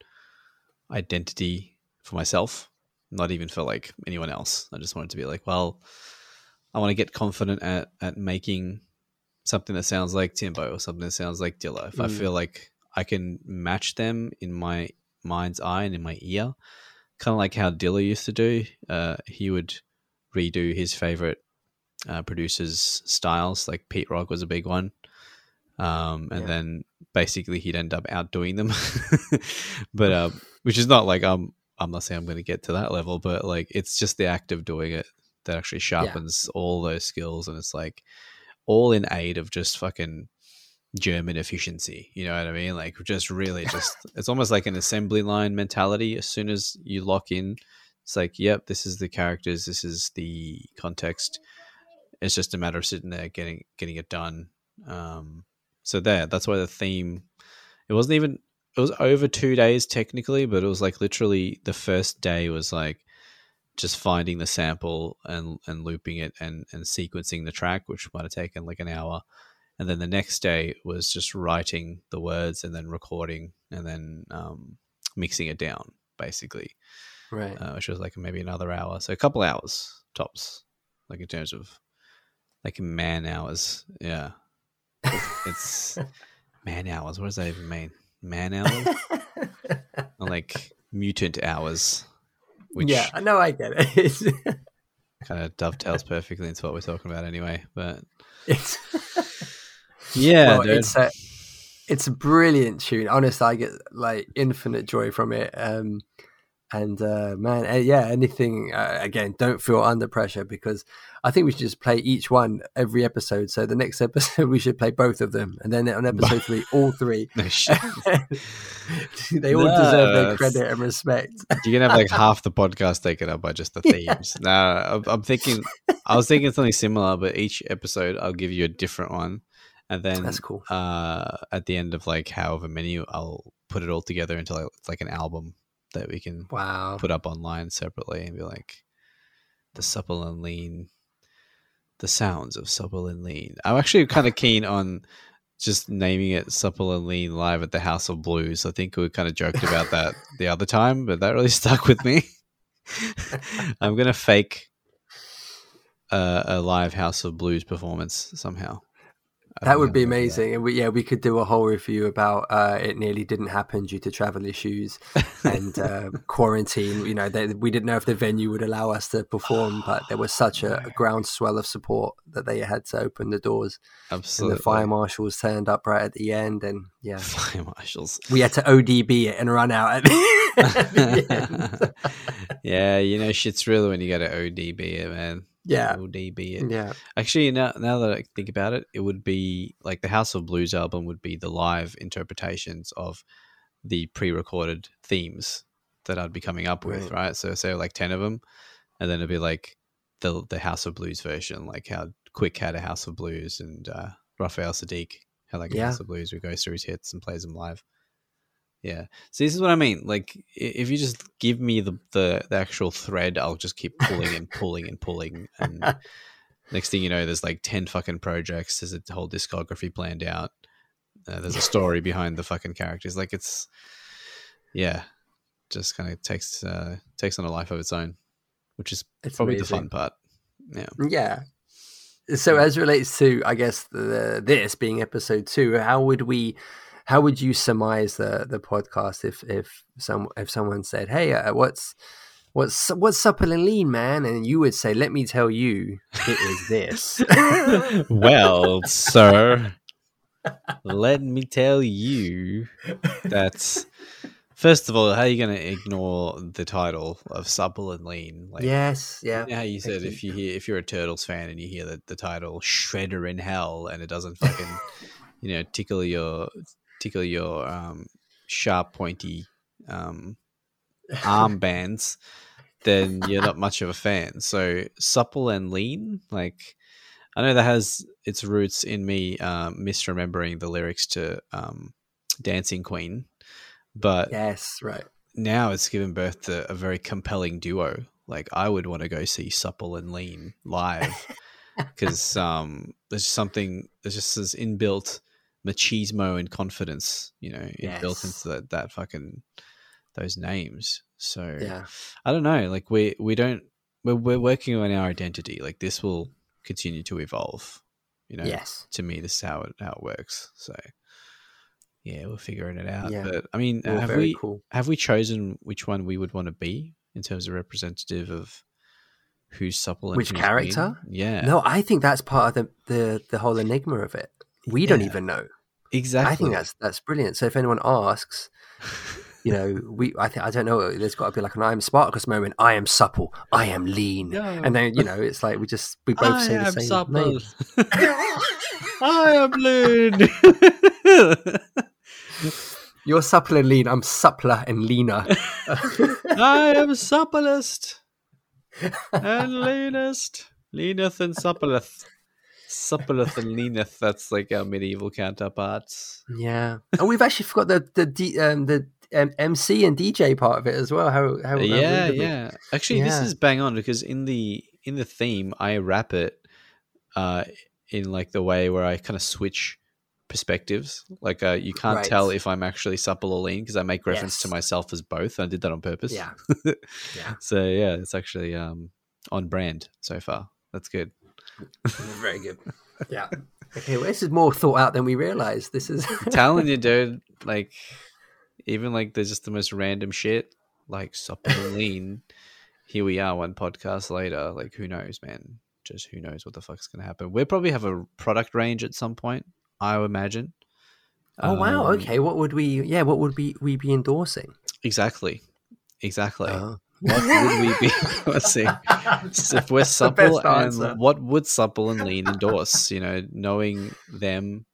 [0.90, 2.70] identity for myself,
[3.10, 4.68] not even for like anyone else.
[4.72, 5.80] I just wanted to be like, well,
[6.74, 8.80] I want to get confident at at making
[9.44, 11.88] something that sounds like Timbo or something that sounds like Dilla.
[11.88, 12.18] If I Mm.
[12.18, 14.90] feel like I can match them in my
[15.22, 16.54] mind's eye and in my ear,
[17.18, 18.64] kind of like how Dilla used to do.
[18.88, 19.74] Uh, he would
[20.34, 21.38] redo his favorite
[22.08, 23.68] uh, producers' styles.
[23.68, 24.92] Like Pete Rock was a big one,
[25.78, 26.46] um, and Yeah.
[26.46, 28.72] then basically he'd end up outdoing them.
[29.94, 30.30] but uh,
[30.62, 31.52] which is not like I'm.
[31.80, 34.26] I'm not saying I'm going to get to that level, but like it's just the
[34.26, 35.06] act of doing it
[35.44, 38.02] that actually sharpens all those skills, and it's like
[38.66, 40.26] all in aid of just fucking
[40.98, 42.10] German efficiency.
[42.14, 42.74] You know what I mean?
[42.74, 46.18] Like just really just it's almost like an assembly line mentality.
[46.18, 47.54] As soon as you lock in,
[48.08, 51.40] it's like, yep, this is the characters, this is the context.
[52.22, 54.48] It's just a matter of sitting there getting getting it done.
[54.86, 55.44] Um,
[55.82, 57.24] so there, that's why the theme.
[57.86, 58.38] It wasn't even.
[58.78, 62.72] It was over two days technically, but it was like literally the first day was
[62.72, 62.96] like
[63.76, 68.24] just finding the sample and and looping it and and sequencing the track, which might
[68.24, 69.20] have taken like an hour.
[69.78, 74.24] And then the next day was just writing the words and then recording and then
[74.30, 74.78] um,
[75.14, 76.70] mixing it down, basically,
[77.30, 77.60] Right.
[77.60, 79.00] uh, which was like maybe another hour.
[79.00, 80.64] So a couple hours tops,
[81.08, 81.68] like in terms of
[82.64, 83.84] like man hours.
[84.00, 84.30] Yeah.
[85.46, 85.98] It's
[86.64, 87.18] man hours.
[87.18, 87.90] What does that even mean?
[88.22, 88.88] Man hours?
[90.18, 92.04] or like mutant hours,
[92.70, 94.34] which yeah, I know I get it.
[95.24, 97.64] Kind of dovetails perfectly into what we're talking about anyway.
[97.74, 98.02] But
[98.46, 98.78] it's
[100.14, 101.10] yeah, well, it's a
[101.88, 103.08] it's a brilliant tune.
[103.08, 105.52] Honestly, I get like infinite joy from it.
[105.56, 106.00] Um,
[106.72, 110.84] and uh, man, uh, yeah, anything uh, again, don't feel under pressure because
[111.24, 113.50] I think we should just play each one every episode.
[113.50, 116.64] So the next episode we should play both of them, and then on episode three,
[116.72, 117.28] all three.
[117.36, 117.44] they
[119.54, 121.32] all deserve their credit and respect.
[121.64, 124.36] You're gonna have like half the podcast taken up by just the themes.
[124.40, 125.62] no, I'm, I'm thinking.
[126.04, 129.40] I was thinking something similar, but each episode I'll give you a different one,
[129.88, 130.64] and then That's cool.
[130.68, 134.66] uh, at the end of like however many, I'll put it all together into like,
[134.88, 135.54] like an album
[135.94, 136.96] that we can Wow.
[136.98, 138.76] put up online separately and be like
[139.74, 140.88] the supple and lean
[141.98, 145.02] the sounds of supple and lean i'm actually kind of keen on
[145.58, 149.08] just naming it supple and lean live at the house of blues i think we
[149.08, 152.22] kind of joked about that the other time but that really stuck with me
[153.80, 154.68] i'm gonna fake
[156.10, 158.80] a, a live House of Blues performance somehow.
[159.62, 160.54] That would be amazing.
[160.54, 163.86] And we, yeah, we could do a whole review about uh, it nearly didn't happen
[163.86, 164.98] due to travel issues
[165.44, 167.04] and uh, quarantine.
[167.06, 170.02] You know, they, we didn't know if the venue would allow us to perform, but
[170.08, 173.80] there was such a, a groundswell of support that they had to open the doors.
[174.10, 174.52] Absolutely.
[174.52, 176.62] And the fire marshals turned up right at the end.
[176.62, 178.20] And yeah, Fire marshals.
[178.30, 181.94] we had to ODB it and run out at the, at the end.
[182.62, 185.44] yeah, you know, shit's real when you go to ODB it, man.
[185.68, 185.96] Yeah.
[185.96, 186.70] ODB it.
[186.70, 186.92] Yeah.
[187.16, 190.46] Actually, now now that I think about it, it would be like the House of
[190.46, 193.22] Blues album would be the live interpretations of
[193.84, 195.64] the pre-recorded themes
[196.06, 197.12] that I'd be coming up with, Right.
[197.12, 197.36] right?
[197.36, 198.40] So say like ten of them,
[198.98, 199.76] and then it'd be like
[200.20, 203.88] the the House of Blues version, like how Quik had a House of Blues and
[203.88, 205.12] uh, Raphael Saadiq
[205.50, 205.86] had like a Yeah.
[205.86, 207.82] House of Blues who goes through his hits and plays them live.
[208.82, 209.06] Yeah.
[209.32, 210.02] So this is what I mean.
[210.04, 214.34] Like, if you just give me the, the, the actual thread, I'll just keep pulling
[214.34, 215.48] and pulling and pulling.
[215.58, 215.96] And
[216.72, 218.80] next thing you know, there's like 10 fucking projects.
[218.80, 220.52] There's a whole discography planned out.
[221.26, 223.16] Uh, there's a story behind the fucking characters.
[223.16, 223.68] Like, it's,
[224.72, 225.02] yeah,
[225.70, 228.14] just kind of takes, uh, takes on a life of its own,
[228.76, 229.74] which is It's probably amazing.
[229.74, 230.12] the fun part.
[230.72, 230.86] Yeah.
[231.08, 231.40] Yeah.
[232.36, 236.56] So as relates to, I guess, the, this being episode two, how would we,
[237.08, 241.54] how would you surmise the the podcast if if some if someone said, "Hey, uh,
[241.54, 241.94] what's
[242.52, 246.38] what's what's supple and lean, man?" and you would say, "Let me tell you, it
[246.38, 247.22] is this."
[248.10, 249.72] well, sir,
[250.84, 252.66] let me tell you
[253.24, 253.86] that
[254.54, 258.48] first of all, how are you going to ignore the title of supple and lean?
[258.50, 259.46] Like, yes, yeah.
[259.46, 260.08] you know how you said you.
[260.08, 263.26] if you hear if you're a Turtles fan and you hear the, the title Shredder
[263.26, 264.78] in Hell and it doesn't fucking
[265.40, 266.50] you know tickle your
[267.00, 268.06] tickle your um,
[268.46, 269.46] sharp pointy
[269.88, 270.36] um,
[271.12, 272.16] armbands,
[272.84, 274.40] then you're not much of a fan.
[274.40, 276.76] So supple and lean, like
[277.36, 281.94] I know that has its roots in me um, misremembering the lyrics to um,
[282.40, 283.26] Dancing Queen,
[283.94, 285.04] but Yes, right.
[285.34, 288.04] now it's given birth to a very compelling duo.
[288.26, 291.26] Like I would want to go see Supple and Lean live
[291.94, 295.20] because um, there's something there's just this inbuilt
[295.66, 298.24] machismo and confidence, you know, Yes.
[298.24, 299.42] into that that fucking
[300.14, 301.02] those names.
[301.16, 301.86] So Yeah.
[302.24, 302.68] I don't know.
[302.70, 303.62] Like we we don't
[304.04, 305.60] we're we're working on our identity.
[305.62, 306.30] Like this will
[306.64, 307.82] continue to evolve.
[308.28, 308.86] You know, Yes.
[308.92, 310.50] to me, this is how it how it works.
[310.54, 310.74] So
[312.04, 313.10] yeah, we're figuring it out.
[313.10, 313.24] Yeah.
[313.24, 314.62] But I mean, have we cool.
[314.70, 318.62] have we chosen which one we would want to be in terms of representative of
[319.52, 320.96] who's supple and Which character?
[321.04, 321.14] lean?
[321.14, 324.30] Yeah, No, I think that's part of the the, the whole enigma of it.
[324.68, 325.46] We don't even know.
[325.92, 326.32] exactly.
[326.32, 327.36] I think that's that's brilliant.
[327.36, 328.50] So if anyone asks,
[329.44, 330.92] you know, we I think I don't know.
[330.92, 332.54] There's got to be like an I am Spartacus moment.
[332.58, 333.32] I am supple.
[333.52, 334.30] I am lean.
[334.30, 334.42] No.
[334.42, 337.16] And then you know, it's like we just we both I say the same.
[337.16, 337.40] I am supple.
[339.00, 340.28] I am lean.
[343.06, 343.88] You're supple and lean.
[343.88, 345.24] I'm suppler and leaner.
[346.36, 348.00] I am supplest
[349.12, 352.04] and leanest, leaneth and suppleth,
[352.68, 353.98] suppleth and leaneth.
[353.98, 356.22] That's like our medieval counterparts.
[356.36, 356.78] yeah.
[356.98, 360.66] And we've actually forgot the the D, um, the um, MC and DJ part of
[360.66, 361.10] it as well.
[361.10, 362.50] How how how yeah, of yeah.
[362.72, 366.38] Actually, this is bang on because in the in the theme, I wrap it
[367.16, 367.44] uh,
[367.90, 369.78] in like the way where I kind of switch
[370.28, 371.04] perspectives.
[371.22, 372.04] Like uh, you can't Right.
[372.04, 375.40] tell if I'm actually supple or lean because I make reference to myself as both.
[375.40, 376.12] I did that on purpose.
[376.12, 376.32] Yeah.
[377.16, 377.34] Yeah.
[377.40, 378.90] So yeah, it's actually um,
[379.32, 380.50] on brand so far.
[380.72, 381.12] That's good.
[381.86, 382.58] Very good.
[383.08, 383.28] Yeah.
[383.76, 385.72] Okay, well, this is more thought out than we realized.
[385.72, 387.20] This is telling you, dude.
[387.44, 387.70] Like,
[388.66, 390.56] even like there's just the most random shit,
[390.88, 392.22] like supple lean.
[392.86, 394.50] Here we are, one podcast later.
[394.50, 395.60] Like, who knows, man?
[395.84, 397.30] Just who knows what the fuck's gonna happen?
[397.30, 399.46] We'll probably have a product range at some point.
[399.80, 400.52] I imagine.
[401.38, 401.86] Oh wow.
[401.86, 402.18] Um, Okay.
[402.18, 402.82] What would we?
[402.82, 403.02] Yeah.
[403.02, 404.54] What would we we be endorsing?
[404.82, 405.42] Exactly.
[406.02, 406.50] Exactly.
[406.50, 406.78] Oh.
[407.00, 407.92] What would we be
[408.26, 408.68] endorsing?
[409.56, 412.90] if we're supple and what would supple and lean endorse?
[412.90, 414.66] You know, knowing them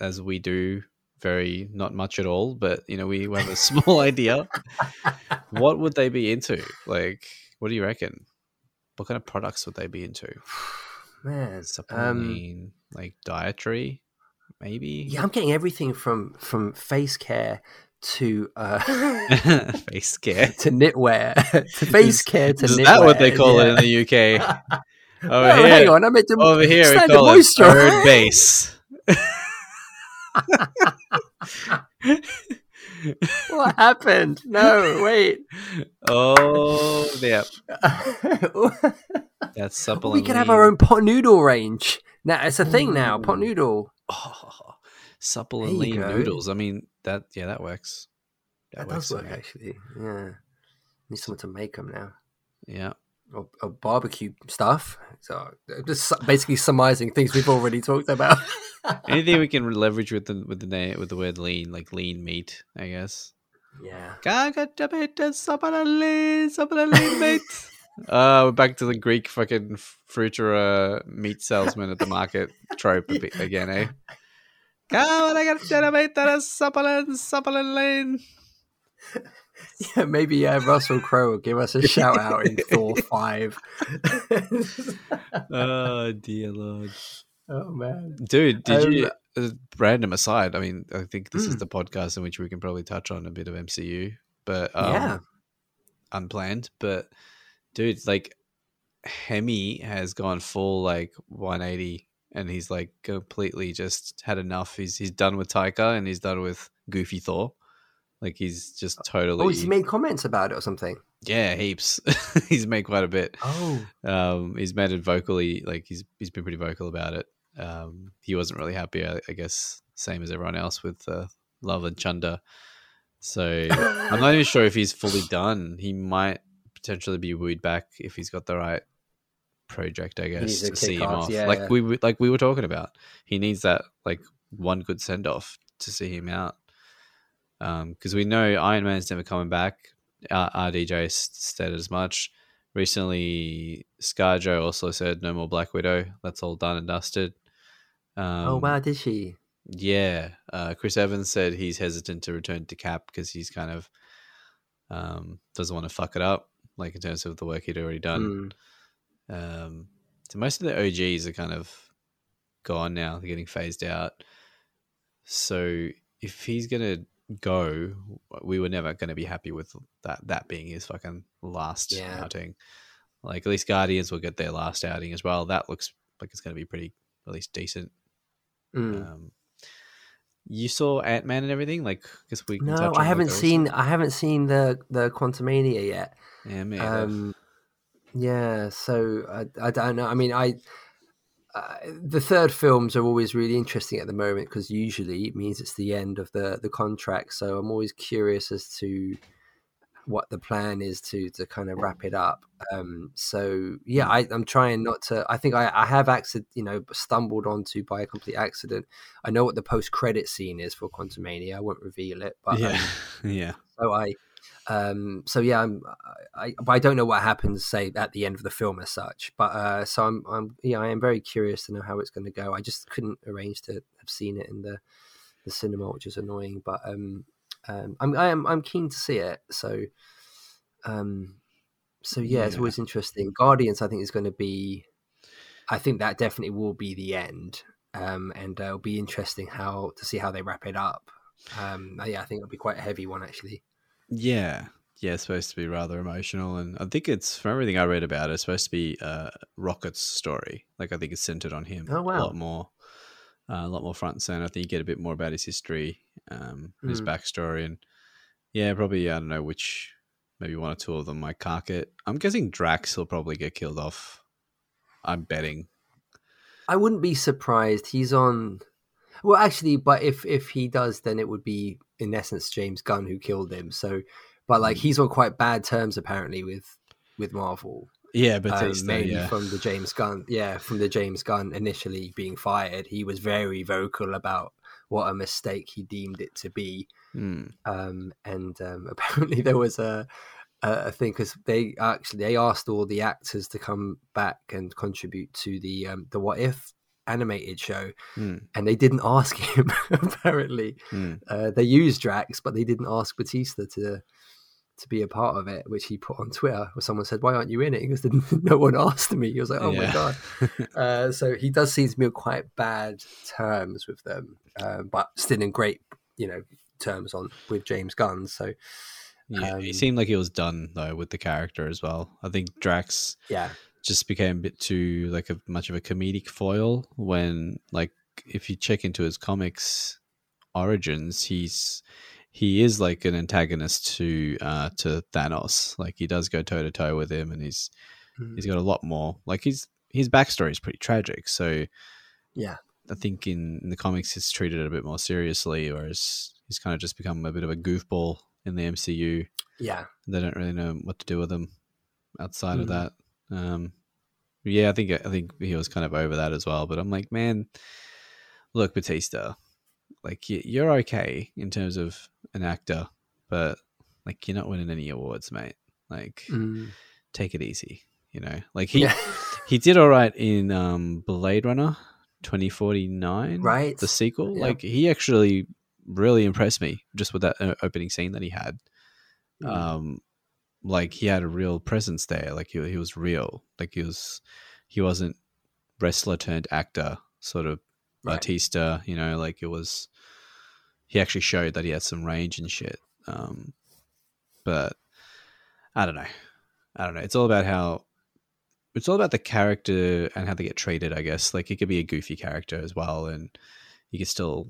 [0.00, 0.82] as we do,
[1.20, 4.48] very not much at all, but you know, we have a small idea.
[5.50, 6.62] What would they be into?
[6.86, 7.24] Like,
[7.58, 8.26] what do you reckon?
[8.96, 10.28] What kind of products would they be into?
[11.24, 11.62] Man.
[11.62, 14.02] Supple and Um, lean, like dietary,
[14.60, 15.06] maybe.
[15.08, 17.62] yeah, I'm getting everything from from face care
[18.02, 18.78] to uh
[19.90, 20.48] Face care.
[20.58, 21.34] to knitwear
[21.78, 22.84] to face Is- care to Is knitwear.
[22.84, 24.40] that what they call it in the UK?
[25.24, 28.76] Over Oh, here, hang on, I meant to over here we call it third base.
[33.50, 34.42] what happened?
[34.44, 35.40] No, wait.
[36.08, 37.42] Oh, yeah.
[39.54, 40.12] That's supple.
[40.12, 42.00] we could have our own pot noodle range.
[42.24, 43.18] Now it's a thing now.
[43.18, 43.92] Pot noodle.
[44.08, 44.74] Oh,
[45.22, 46.08] supple and lean go.
[46.16, 46.48] noodles.
[46.48, 48.08] I mean, that yeah, that works.
[48.72, 49.30] That, works does work me.
[49.30, 49.78] actually.
[49.98, 50.30] Yeah.
[51.08, 52.12] Need someone to make them now.
[52.66, 52.92] Yeah.
[53.32, 54.98] Or, or barbecue stuff.
[55.20, 58.38] So uh, just basically surmising things we've already talked about.
[59.08, 62.24] Anything we can leverage with the with the name with the word lean, like lean
[62.24, 63.32] meat, I guess.
[63.82, 64.14] yeah.
[64.22, 67.42] Gagajabeta supple and lean, supple meat.
[68.08, 69.76] Uh, we're back to the Greek fucking
[70.08, 73.06] fruiterer meat salesman at the market trope
[74.94, 76.08] a bit again, eh?
[76.08, 78.18] Gagajabeta supple and supple and lean.
[79.96, 83.58] Yeah, maybe uh, Russell Crowe will give us a shout out in Thor 5.
[85.52, 86.90] Oh dear lord.
[87.48, 88.16] oh, man.
[88.28, 89.10] Dude, did Um, you?
[89.36, 91.60] Uh, random aside, I mean, I think this is Mm.
[91.60, 94.12] the podcast in which we can probably touch on a bit of MCU,
[94.44, 95.18] but um, yeah.
[96.12, 96.68] unplanned.
[96.78, 97.08] But
[97.74, 98.34] dude, like
[99.04, 104.76] Hemi has gone full like 180, and he's like completely just had enough.
[104.76, 107.52] He's he's done with Taika, and he's done with Goofy Thor.
[108.20, 110.96] Like he's just totally Oh, has he made comments about it or something?
[111.24, 112.00] yeah, heaps.
[112.48, 113.36] he's made quite a bit.
[113.42, 113.84] Oh.
[114.04, 117.26] Um, he's made it vocally, like he's he's been pretty vocal about it.
[117.58, 121.26] Um, he wasn't really happy, I, I guess, same as everyone else with uh,
[121.62, 122.40] Love and Thunder.
[123.20, 125.76] So I'm not even sure if he's fully done.
[125.78, 126.40] He might
[126.74, 128.82] potentially be wooed back if he's got the right
[129.72, 131.30] project, I guess, to see him off.
[131.30, 131.68] yeah, like yeah.
[131.68, 132.90] we were- like we were talking about.
[133.24, 136.56] He needs that like one good send off to see him out.
[137.58, 139.78] Because we know Iron Man's never coming back.
[140.30, 142.30] Uh, RDJ s- stated as much.
[142.74, 146.06] Recently, ScarJo also said no more Black Widow.
[146.22, 147.34] That's all done and dusted.
[148.16, 149.34] Um, oh, wow, did she?
[149.66, 153.88] yeah, uh, Chris Evans said he's hesitant to return to Cap because he's kind of
[154.90, 157.98] um, doesn't want to fuck it up, like in terms of the work he'd already
[158.00, 158.22] done.
[158.22, 158.52] Mm.
[159.32, 159.88] Um,
[160.28, 161.74] so most of the OGs are kind of
[162.64, 164.12] gone now; they're getting phased out.
[165.24, 165.88] So
[166.20, 166.98] if he's gonna
[167.40, 167.94] go,
[168.42, 170.20] we were never to be happy with that.
[170.26, 172.20] That being his fucking last Yeah.
[172.22, 172.54] outing.
[173.22, 175.46] Like at least Guardians will get their last outing as well.
[175.46, 176.92] That looks like it's to be pretty,
[177.26, 177.90] at least decent.
[178.74, 179.06] Mm.
[179.06, 179.32] Um,
[180.48, 181.84] you saw Ant Man and everything.
[181.84, 183.68] Like, I guess we can No, I haven't seen.
[183.68, 186.16] I haven't seen the the Quantumania yet.
[186.44, 186.78] Yeah, me.
[186.78, 187.34] Um,
[188.14, 190.06] yeah, so I, I don't know.
[190.06, 190.54] I mean, I
[191.54, 195.60] uh, the third films are always really interesting at the moment because usually it means
[195.60, 197.34] it's the end of the the contract.
[197.34, 199.16] So I'm always curious as to
[200.06, 202.44] what the plan is to to kind of wrap it up.
[202.72, 205.26] Um, so yeah, I, I'm trying not to.
[205.28, 208.86] I think I, I have accident, you know, stumbled onto by a complete accident.
[209.24, 211.56] I know what the post credit scene is for Quantumania.
[211.56, 212.80] I won't reveal it, but yeah,
[213.24, 213.52] um, yeah.
[213.78, 214.14] so I,
[214.68, 215.82] um, so yeah, I'm,
[216.34, 218.90] I, but I don't know what happens, say at the end of the film as
[218.90, 219.32] such.
[219.36, 222.24] But uh, so I'm, I'm, yeah, I am very curious to know how it's going
[222.24, 222.54] to go.
[222.54, 224.78] I just couldn't arrange to have seen it in the,
[225.44, 226.62] the cinema, which is annoying.
[226.64, 227.24] But um,
[227.68, 229.40] um, I'm, I am, I'm keen to see it.
[229.50, 229.82] So,
[230.84, 231.36] um,
[232.02, 233.32] so yeah, it's always interesting.
[233.36, 234.84] Guardians, I think, is going to be,
[235.68, 237.62] I think that definitely will be the end.
[237.94, 241.10] Um, and uh, it'll be interesting how to see how they wrap it up.
[241.60, 243.62] Um, yeah, I think it'll be quite a heavy one actually.
[244.12, 244.66] Yeah.
[245.00, 248.04] Yeah, it's supposed to be rather emotional, and I think it's from everything I read
[248.04, 250.64] about it, it's supposed to be uh, Rocket's story.
[250.78, 252.70] Like I think it's centered on him Oh, a lot more,
[253.50, 254.44] uh, a lot more front and center.
[254.44, 257.06] I think you get a bit more about his history, um, his Mm.
[257.06, 257.78] backstory, and
[258.52, 259.92] yeah, probably I don't know which,
[260.38, 261.92] maybe one or two of them might cark it.
[262.06, 264.22] I'm guessing Drax will probably get killed off.
[265.04, 265.66] I'm betting.
[266.68, 267.88] I wouldn't be surprised.
[267.88, 268.60] He's on.
[269.24, 273.06] Well, actually, but if if he does, then it would be in essence James Gunn
[273.06, 273.70] who killed him.
[273.70, 274.02] So,
[274.46, 276.78] but like he's on quite bad terms apparently with
[277.18, 277.88] with Marvel.
[278.14, 280.26] Yeah, um, mainly yeah, from the James Gunn.
[280.28, 284.52] Yeah, from the James Gunn initially being fired, he was very vocal about
[284.88, 286.88] what a mistake he deemed it to be.
[287.12, 287.44] Hmm.
[287.66, 290.06] um, and um, apparently there was a
[290.62, 294.74] a a thing because they actually they asked all the actors to come back and
[294.76, 296.72] contribute to the um, the What If
[297.06, 298.36] animated show, Hmm.
[298.54, 299.70] and they didn't ask him.
[299.90, 301.14] apparently, Hmm.
[301.28, 304.02] uh, they used Drax, but they didn't ask Batista to
[304.78, 306.66] to be a part of it, which he put on Twitter.
[306.74, 308.04] Where someone said, "Why aren't you in it?" He goes,
[308.42, 310.16] "No one asked me." He was like, "Oh my god!"
[310.74, 313.02] uh, so he does seem to be on quite bad
[313.36, 315.82] terms with them, uh, but still in great,
[316.16, 316.42] you know,
[316.80, 318.26] terms on with James Gunn.
[318.26, 318.54] So
[319.28, 322.18] Yeah, he Um, seemed like he was done though with the character as well.
[322.22, 323.50] I think Drax yeah,
[323.82, 327.90] just became a bit too like a much of a comedic foil when like
[328.26, 329.98] if you check into his comics
[330.54, 331.82] origins, he's
[332.30, 335.78] he is like an antagonist to uh to Thanos.
[335.78, 337.70] Like he does go toe to toe with him and he's
[338.20, 338.34] Mm.
[338.34, 339.16] He's got a lot more.
[339.24, 341.28] Like his his backstory is pretty tragic.
[341.28, 341.64] So
[342.34, 342.56] Yeah.
[342.90, 346.58] I think in, in the comics he's treated it a bit more seriously, whereas he's
[346.58, 349.26] kind of just become a bit of a goofball in the MCU.
[349.58, 349.86] Yeah.
[350.06, 351.52] They don't really know what to do with him
[352.20, 352.68] outside of Mm.
[352.68, 352.92] that.
[353.32, 353.72] Um,
[354.44, 356.66] yeah, I think I think he was kind of over that as well.
[356.66, 357.46] But I'm like, man,
[358.54, 359.34] look, Batista,
[360.02, 362.88] like you're okay in terms of an actor,
[363.30, 363.58] but
[364.04, 365.54] like you're not winning any awards, mate.
[365.88, 366.70] Like, Mm.
[367.12, 368.40] take it easy, you know.
[368.54, 368.96] Like he Yeah.
[369.46, 371.76] he did all right in um, Blade Runner
[372.22, 373.76] 2049, Right.
[373.78, 374.36] The sequel.
[374.36, 374.42] Yeah.
[374.42, 375.46] Like he actually
[375.86, 378.58] really impressed me just with that uh, opening scene that he had.
[379.42, 379.48] Mm.
[379.56, 379.98] Um,
[380.64, 382.30] like he had a real presence there.
[382.34, 383.42] Like he he was real.
[383.58, 384.20] Like he was
[384.66, 385.16] he wasn't
[385.80, 387.60] wrestler turned actor sort of
[388.04, 388.14] Right.
[388.14, 388.80] Batista.
[388.84, 389.88] You know, like it was.
[390.86, 392.78] He actually showed that he had some range and shit.
[393.06, 393.54] Um,
[394.44, 394.76] but
[395.74, 396.04] I don't know.
[396.76, 397.00] I don't know.
[397.00, 397.84] It's all about how
[398.74, 401.32] it's all about the character and how they get treated, I guess.
[401.32, 403.30] Like it could be a goofy character as well and
[403.90, 404.48] you can still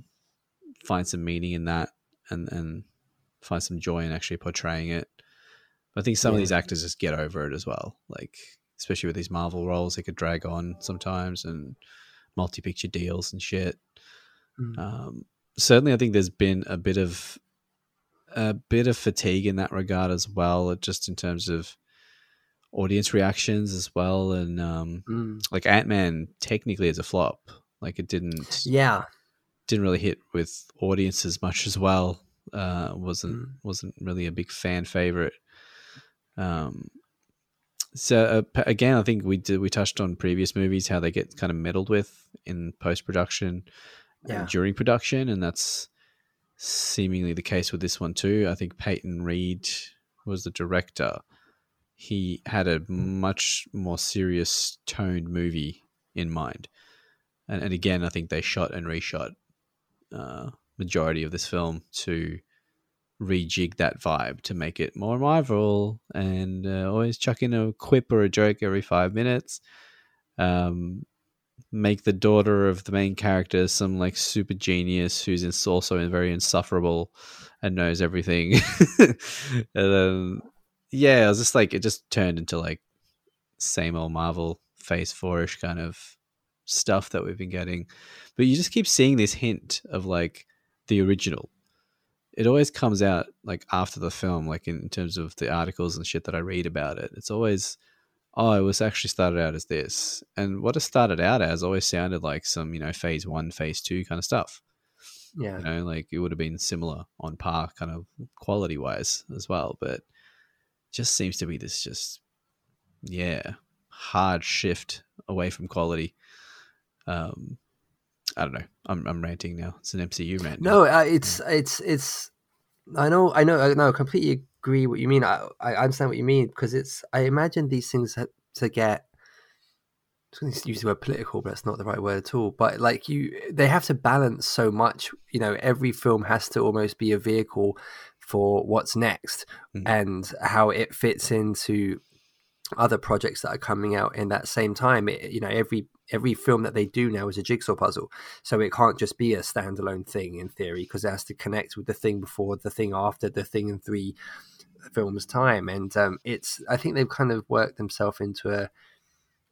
[0.84, 1.90] find some meaning in that
[2.30, 2.84] and and
[3.40, 5.08] find some joy in actually portraying it.
[5.96, 7.96] I think some of these actors just get over it as well.
[8.08, 8.36] Like
[8.78, 11.76] especially with these Marvel roles, they could drag on sometimes and
[12.36, 13.78] multi-picture deals and shit.
[14.60, 14.78] Mm.
[14.78, 15.24] Um,
[15.58, 17.38] certainly, I think there's been a bit of
[18.34, 21.76] a bit of fatigue in that regard as well, just in terms of
[22.72, 24.32] audience reactions as well.
[24.32, 25.42] And um, Mm.
[25.52, 27.50] like Ant Man, technically, is a flop.
[27.82, 29.04] Like it didn't Yeah.
[29.68, 32.20] didn't really hit with audiences much as well.
[32.52, 33.54] Uh, wasn't Mm.
[33.62, 35.34] wasn't really a big fan favorite.
[36.36, 36.88] Um,
[37.94, 41.36] so uh, again, I think we did we touched on previous movies how they get
[41.36, 43.64] kind of meddled with in post production,
[44.26, 44.46] Yeah.
[44.50, 45.88] during production, and that's
[46.56, 48.46] seemingly the case with this one too.
[48.48, 49.68] I think Peyton Reed
[50.24, 51.18] was the director.
[51.94, 55.82] He had a much more serious toned movie
[56.14, 56.68] in mind,
[57.48, 59.34] and, and again, I think they shot and reshot
[60.12, 62.38] uh, majority of this film to
[63.22, 68.10] rejig that vibe to make it more Marvel and uh, always chuck in a quip
[68.12, 69.60] or a joke every five minutes.
[70.38, 71.04] Um,
[71.70, 76.10] make the daughter of the main character some like super genius who's ins- also and
[76.10, 77.10] very insufferable
[77.62, 78.54] and knows everything.
[78.98, 79.16] and
[79.74, 80.40] then,
[80.90, 82.80] yeah, it was just like it just turned into like
[83.58, 86.16] same old Marvel phase four ish kind of
[86.64, 87.86] stuff that we've been getting.
[88.36, 90.46] But you just keep seeing this hint of like
[90.88, 91.48] the original.
[92.34, 96.06] It always comes out like after the film, like in terms of the articles and
[96.06, 97.12] shit that I read about it.
[97.14, 97.76] It's always,
[98.34, 100.24] oh, it was actually started out as this.
[100.36, 103.80] And what it started out as always sounded like some, you know, phase one, phase
[103.82, 104.62] two kind of stuff.
[105.36, 105.58] Yeah.
[105.58, 108.06] You know, like it would have been similar on par kind of
[108.36, 109.76] quality wise as well.
[109.80, 110.00] But
[110.90, 112.20] just seems to be this just,
[113.02, 113.54] yeah,
[113.88, 116.14] hard shift away from quality.
[117.06, 117.58] Um,
[118.36, 118.64] I don't know.
[118.86, 119.76] I'm I'm ranting now.
[119.80, 120.60] It's an MCU rant.
[120.60, 122.30] No, uh, it's it's it's.
[122.96, 123.88] I know, I know, I know.
[123.88, 125.24] I completely agree what you mean.
[125.24, 127.04] I I understand what you mean because it's.
[127.12, 128.18] I imagine these things
[128.54, 129.06] to get.
[130.32, 132.34] I was going to use the word political, but that's not the right word at
[132.34, 132.52] all.
[132.52, 135.10] But like you, they have to balance so much.
[135.30, 137.76] You know, every film has to almost be a vehicle
[138.18, 139.82] for what's next Mm.
[139.86, 142.00] and how it fits into
[142.76, 145.08] other projects that are coming out in that same time.
[145.08, 148.10] It, you know, every every film that they do now is a jigsaw puzzle,
[148.42, 151.76] so it can't just be a standalone thing in theory because it has to connect
[151.76, 154.14] with the thing before, the thing after, the thing in three
[154.92, 155.68] films time.
[155.68, 158.70] And um, it's I think they've kind of worked themselves into a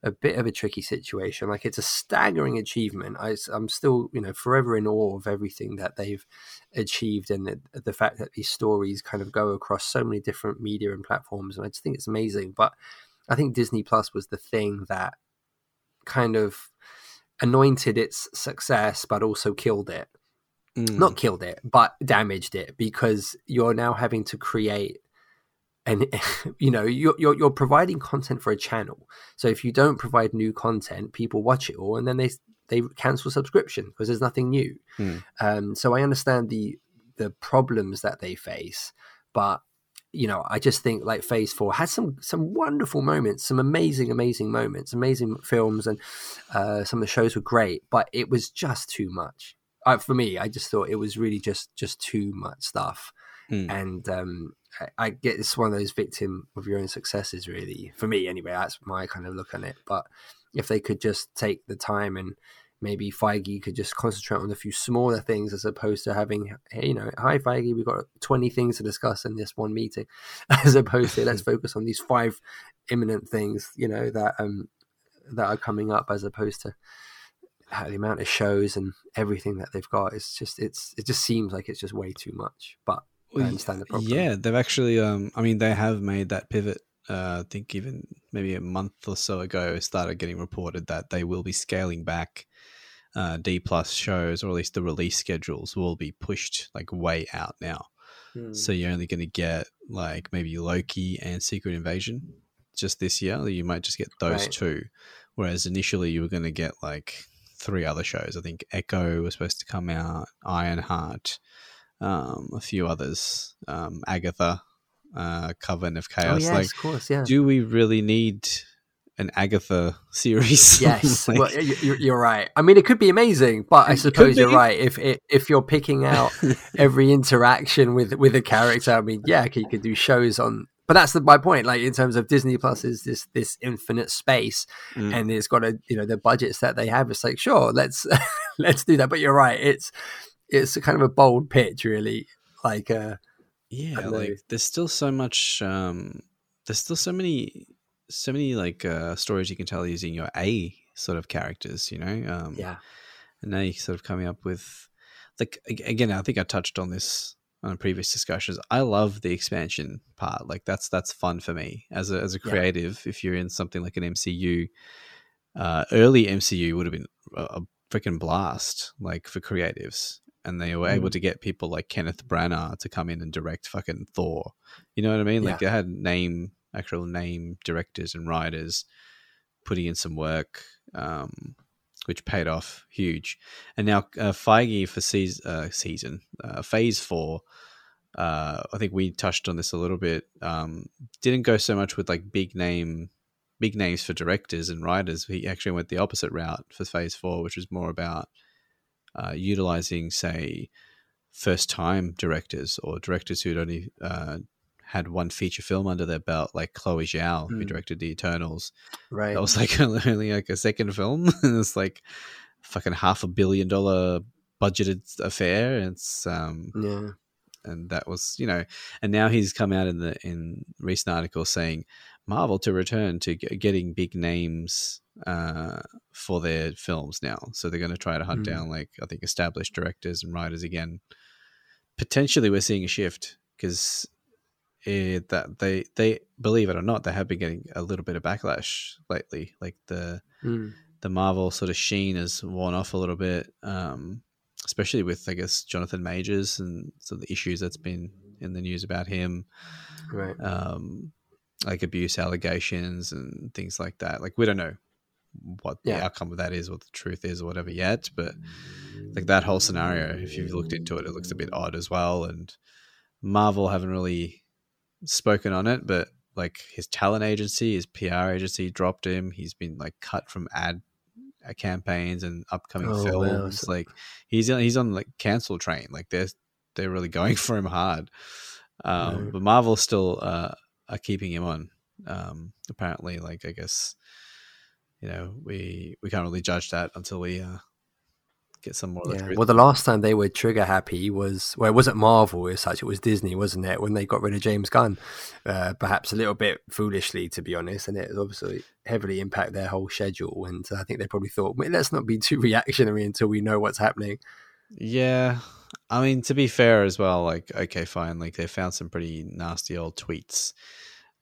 [0.02, 1.48] a bit of a tricky situation.
[1.48, 3.16] Like it's a staggering achievement.
[3.20, 6.24] I, am still, you know, forever in awe of everything that they've
[6.74, 10.60] achieved and the, the fact that these stories kind of go across so many different
[10.60, 11.56] media and platforms.
[11.56, 12.54] And I just think it's amazing.
[12.56, 12.72] But
[13.28, 15.14] I think Disney Plus was the thing that
[16.10, 16.68] kind of
[17.40, 20.08] anointed its success, but also killed it.
[20.76, 20.98] Mm.
[20.98, 24.98] Not killed it, but damaged it because you're now having to create
[25.86, 26.06] and
[26.58, 30.34] you know you're, you're you're providing content for a channel so if you don't provide
[30.34, 32.30] new content people watch it all and then they
[32.68, 35.16] they cancel subscription because there's nothing new Hmm.
[35.40, 36.78] um so i understand the
[37.16, 38.92] the problems that they face
[39.32, 39.60] but
[40.12, 44.10] you know i just think like phase four has some some wonderful moments some amazing
[44.10, 45.98] amazing moments amazing films and
[46.54, 49.56] uh some of the shows were great but it was just too much
[49.86, 53.12] uh, for me i just thought it was really just just too much stuff
[53.50, 53.68] Mm.
[53.68, 57.92] and um, I, I get it's one of those victim of your own successes, really.
[57.96, 59.74] For me, anyway, that's my kind of look on it.
[59.88, 60.06] But
[60.54, 62.36] if they could just take the time and
[62.80, 66.88] maybe Feige could just concentrate on a few smaller things as opposed to having, hey,
[66.88, 70.06] you know, hi Feige, we've got 20 things to discuss in this one meeting,
[70.64, 72.40] as opposed to let's focus on these five
[72.90, 74.68] imminent things, you know, that um
[75.32, 76.74] that are coming up, as opposed to
[77.70, 80.12] the amount of shows and everything that they've got.
[80.12, 82.76] It's just it's it just seems like it's just way too much.
[82.84, 83.04] But
[83.36, 84.10] I understand the problem.
[84.10, 86.78] Yeah, they've actually, um, I mean, they have made that pivot
[87.10, 91.10] uh, I think even maybe a month or so ago, it started getting reported that
[91.10, 92.46] they will be scaling back
[93.14, 97.26] uh, D plus shows, or at least the release schedules will be pushed like way
[97.32, 97.86] out now.
[98.34, 98.52] Hmm.
[98.52, 102.34] So you're only going to get like maybe Loki and Secret Invasion
[102.76, 103.48] just this year.
[103.48, 104.52] You might just get those right.
[104.52, 104.82] two,
[105.34, 107.24] whereas initially you were going to get like
[107.58, 108.36] three other shows.
[108.38, 111.38] I think Echo was supposed to come out, Ironheart,
[112.00, 114.62] um, a few others, um, Agatha
[115.14, 116.34] uh, Coven of oh, Chaos.
[116.34, 117.24] Oh, yes, like, of course, yeah.
[117.26, 118.48] Do we really need
[119.20, 120.80] an Agatha series?
[120.90, 122.48] Yes, like, well, you're, you're, right.
[122.56, 124.78] I mean, it could be amazing, but I suppose you're right.
[124.78, 126.32] If if you're picking out
[126.78, 130.66] every interaction with with a character, I mean, yeah, you could do shows on.
[130.88, 131.66] But that's the, my point.
[131.66, 135.14] Like in terms of Disney Plus is this this infinite space, mm.
[135.14, 137.10] and it's got a you know the budgets that they have.
[137.10, 138.06] It's like sure, let's
[138.58, 139.10] let's do that.
[139.10, 139.60] But you're right.
[139.60, 139.92] It's
[140.48, 142.26] it's kind of a bold pitch, really.
[142.64, 143.16] Like uh,
[143.70, 146.20] yeah like there's still so much um
[146.66, 147.66] there's still so many
[148.10, 151.98] so many like uh stories you can tell using your a sort of characters you
[151.98, 152.76] know um yeah
[153.42, 154.88] and now you're sort of coming up with
[155.38, 160.00] like again i think i touched on this on previous discussions i love the expansion
[160.16, 163.10] part like that's that's fun for me as a as a creative yeah.
[163.10, 164.68] if you're in something like an mcu
[165.56, 167.06] uh early mcu would have been
[167.36, 170.94] a, a freaking blast like for creatives and they were mm.
[170.94, 174.52] able to get people like Kenneth Branagh to come in and direct fucking Thor.
[174.96, 175.42] You know what I mean?
[175.42, 175.68] Like yeah.
[175.68, 178.84] they had name actual name directors and writers
[179.64, 180.64] putting in some work,
[180.94, 181.54] um,
[182.06, 183.38] which paid off huge.
[183.76, 187.40] And now uh, Feige for season, uh, season uh, phase four.
[188.16, 190.24] Uh, I think we touched on this a little bit.
[190.42, 190.86] Um,
[191.22, 193.10] didn't go so much with like big name,
[193.60, 195.26] big names for directors and writers.
[195.26, 198.28] He actually went the opposite route for phase four, which was more about
[199.14, 200.70] uh, utilizing, say,
[201.30, 204.38] first time directors or directors who'd only uh,
[204.90, 207.50] had one feature film under their belt, like Chloe Zhao, mm.
[207.50, 207.66] who hmm.
[207.66, 208.72] directed The Eternals.
[209.10, 209.34] Right.
[209.34, 211.30] That was like only like a second film.
[211.42, 212.02] it's like
[212.62, 214.20] fucking half a billion dollar
[214.60, 215.78] budgeted affair.
[215.78, 217.08] It's um yeah.
[217.62, 218.64] And that was, you know,
[219.02, 221.84] and now he's come out in the in recent articles saying
[222.26, 227.36] Marvel to return to getting big names uh, for their films now.
[227.52, 228.50] So they're going to try to hunt mm.
[228.50, 231.00] down like I think established directors and writers again.
[231.98, 234.08] Potentially, we're seeing a shift because
[234.84, 238.22] that they they believe it or not, they have been getting a little bit of
[238.22, 239.54] backlash lately.
[239.60, 240.72] Like the mm.
[241.00, 244.22] the Marvel sort of sheen has worn off a little bit, um,
[244.64, 248.10] especially with I guess Jonathan Majors and some of the issues that's been
[248.40, 249.44] in the news about him.
[250.12, 250.36] Right.
[250.40, 251.12] Um,
[251.66, 254.22] like abuse allegations and things like that.
[254.22, 254.76] Like we don't know
[255.62, 255.98] what yeah.
[255.98, 258.08] the outcome of that is, what the truth is, or whatever yet.
[258.16, 258.34] But
[259.14, 261.90] like that whole scenario, if you've looked into it, it looks a bit odd as
[261.90, 262.24] well.
[262.24, 262.54] And
[263.22, 264.39] Marvel haven't really
[265.04, 269.30] spoken on it, but like his talent agency, his PR agency dropped him.
[269.30, 270.82] He's been like cut from ad
[271.48, 273.64] uh, campaigns and upcoming oh, films.
[273.66, 273.74] Wow.
[273.74, 273.88] Like
[274.26, 275.86] he's he's on like cancel train.
[275.90, 276.28] Like they're
[276.74, 278.10] they're really going for him hard.
[278.84, 280.52] Um, But Marvel still uh,
[280.88, 281.70] are keeping him on.
[282.06, 283.94] Um, apparently, like I guess
[285.00, 287.58] you know we we can't really judge that until we uh,
[288.62, 289.02] get some more.
[289.08, 289.30] Yeah.
[289.36, 292.82] Well, the last time they were trigger happy was well, it wasn't Marvel as such;
[292.82, 293.80] it was Disney, wasn't it?
[293.80, 294.98] When they got rid of James Gunn,
[295.46, 299.68] uh, perhaps a little bit foolishly, to be honest, and it obviously heavily impact their
[299.68, 300.46] whole schedule.
[300.46, 303.78] And I think they probably thought, let's not be too reactionary until we know what's
[303.78, 304.18] happening.
[304.70, 305.38] Yeah,
[305.88, 309.24] I mean, to be fair as well, like okay, fine, like they found some pretty
[309.28, 310.52] nasty old tweets.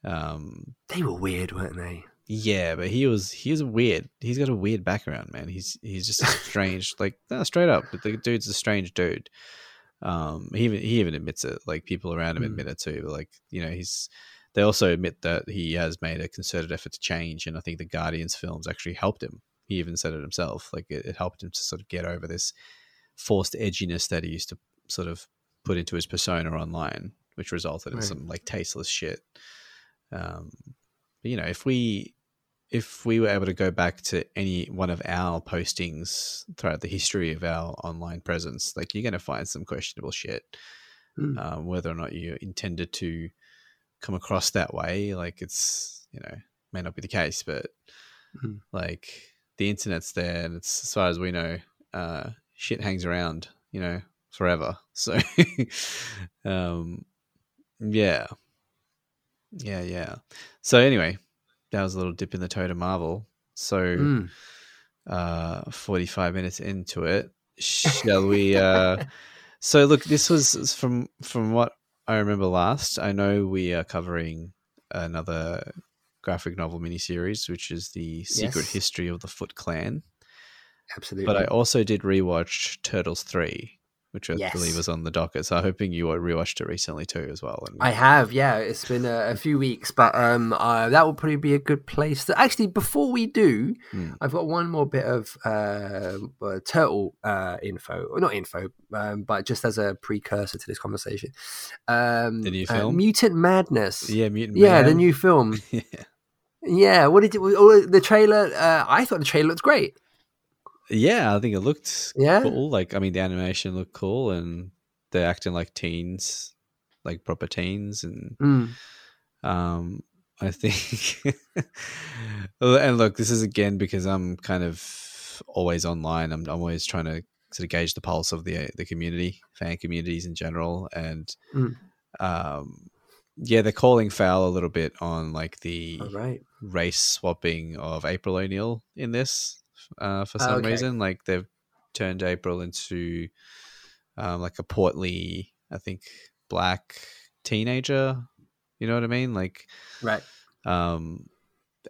[0.05, 2.05] Um, they were weird, weren't they?
[2.31, 4.11] Yeah, but he was he's weird.
[4.21, 5.49] He's got a weird background, man.
[5.49, 6.95] He's he's just strange.
[6.99, 9.31] like no, straight up, but the dude's a strange dude.
[10.03, 11.59] Um, he even he even admits it.
[11.67, 12.47] Like people around him mm.
[12.47, 13.01] admit it too.
[13.03, 14.11] But like you know, he's
[14.53, 17.79] they also admit that he has made a concerted effort to change, and I think
[17.79, 19.41] the Guardians films actually helped him.
[19.67, 20.69] He even said it himself.
[20.71, 22.53] Like it, it helped him to sort of get over this
[23.17, 25.27] forced edginess that he used to sort of
[25.65, 29.21] put into his persona online, which resulted in some like tasteless shit.
[30.13, 30.51] Um,
[31.23, 32.15] but, you know, if we
[32.71, 36.89] if we were able to go back to any one of our postings throughout the
[36.89, 40.43] history of our online presence, like you're going to find some questionable shit.
[41.19, 41.39] Mm.
[41.39, 43.31] Um, whether or not you intended to
[44.01, 46.37] come across that way, like it's you know
[46.73, 47.67] may not be the case, but
[48.45, 48.61] mm.
[48.73, 49.09] like
[49.57, 51.59] the internet's there, and it's as far as we know,
[51.93, 54.79] uh, shit hangs around, you know, forever.
[54.99, 55.17] So,
[56.45, 57.05] um,
[57.79, 58.27] yeah,
[59.53, 60.17] yeah, yeah.
[60.61, 61.19] So anyway,
[61.73, 63.29] that was a little dip in the toe to Marvel.
[63.55, 64.29] So, Mm.
[65.07, 68.57] uh, forty-five minutes into it, shall we?
[68.57, 69.05] Uh,
[69.61, 71.73] so look, this was from from what
[72.07, 72.99] I remember last.
[72.99, 74.53] I know we are covering
[74.91, 75.73] another
[76.23, 78.73] graphic novel miniseries, which is the Secret Yes.
[78.73, 80.03] History of the Foot Clan.
[80.97, 81.27] Absolutely.
[81.27, 83.78] But I also did rewatch Turtles Three,
[84.13, 84.53] which I Yes.
[84.53, 85.47] believe was on the docket.
[85.47, 87.65] So I'm hoping you rewatched it recently too, as well.
[87.69, 88.57] And I have, yeah.
[88.57, 91.87] It's been a, a few weeks, but um, uh, that will probably be a good
[91.87, 92.39] place to.
[92.39, 94.13] Actually, before we do, Hmm.
[94.21, 99.25] I've got one more bit of uh, uh, turtle uh, info, or not info, um,
[99.25, 101.31] but just as a precursor to this conversation.
[101.87, 102.97] Um, The new uh, film?
[102.97, 104.09] Mutant Madness.
[104.11, 105.61] yeah, Mutant yeah, the new film.
[105.71, 105.81] yeah.
[106.65, 107.87] Yeah, what did you?
[107.87, 108.51] The trailer.
[108.55, 109.97] Uh, I thought the trailer looked great.
[110.91, 112.43] Yeah, I think it looked Yeah?
[112.43, 112.71] cool.
[112.71, 114.71] Like, I mean, the animation looked cool, and
[115.13, 116.55] they're acting like teens,
[117.05, 118.69] like proper teens, and Mm.
[119.43, 120.03] um,
[120.41, 121.23] I think.
[122.61, 126.33] and look, this is again because I'm kind of always online.
[126.33, 127.23] I'm, I'm always trying to
[127.53, 131.75] sort of gauge the pulse of the the community, fan communities in general, and Mm.
[132.21, 132.89] um,
[133.37, 136.41] yeah, they're calling foul a little bit on like the right.
[136.61, 139.63] race swapping of April O'Neil in this
[139.99, 140.71] uh, for Oh, some okay.
[140.73, 140.99] reason.
[140.99, 141.47] Like they've
[141.95, 143.29] turned April into
[144.17, 146.03] um, like a portly, I think,
[146.51, 146.97] black
[147.45, 148.17] teenager.
[148.79, 149.35] You know what I mean?
[149.35, 149.67] Like,
[150.03, 150.23] Right.
[150.65, 151.27] um,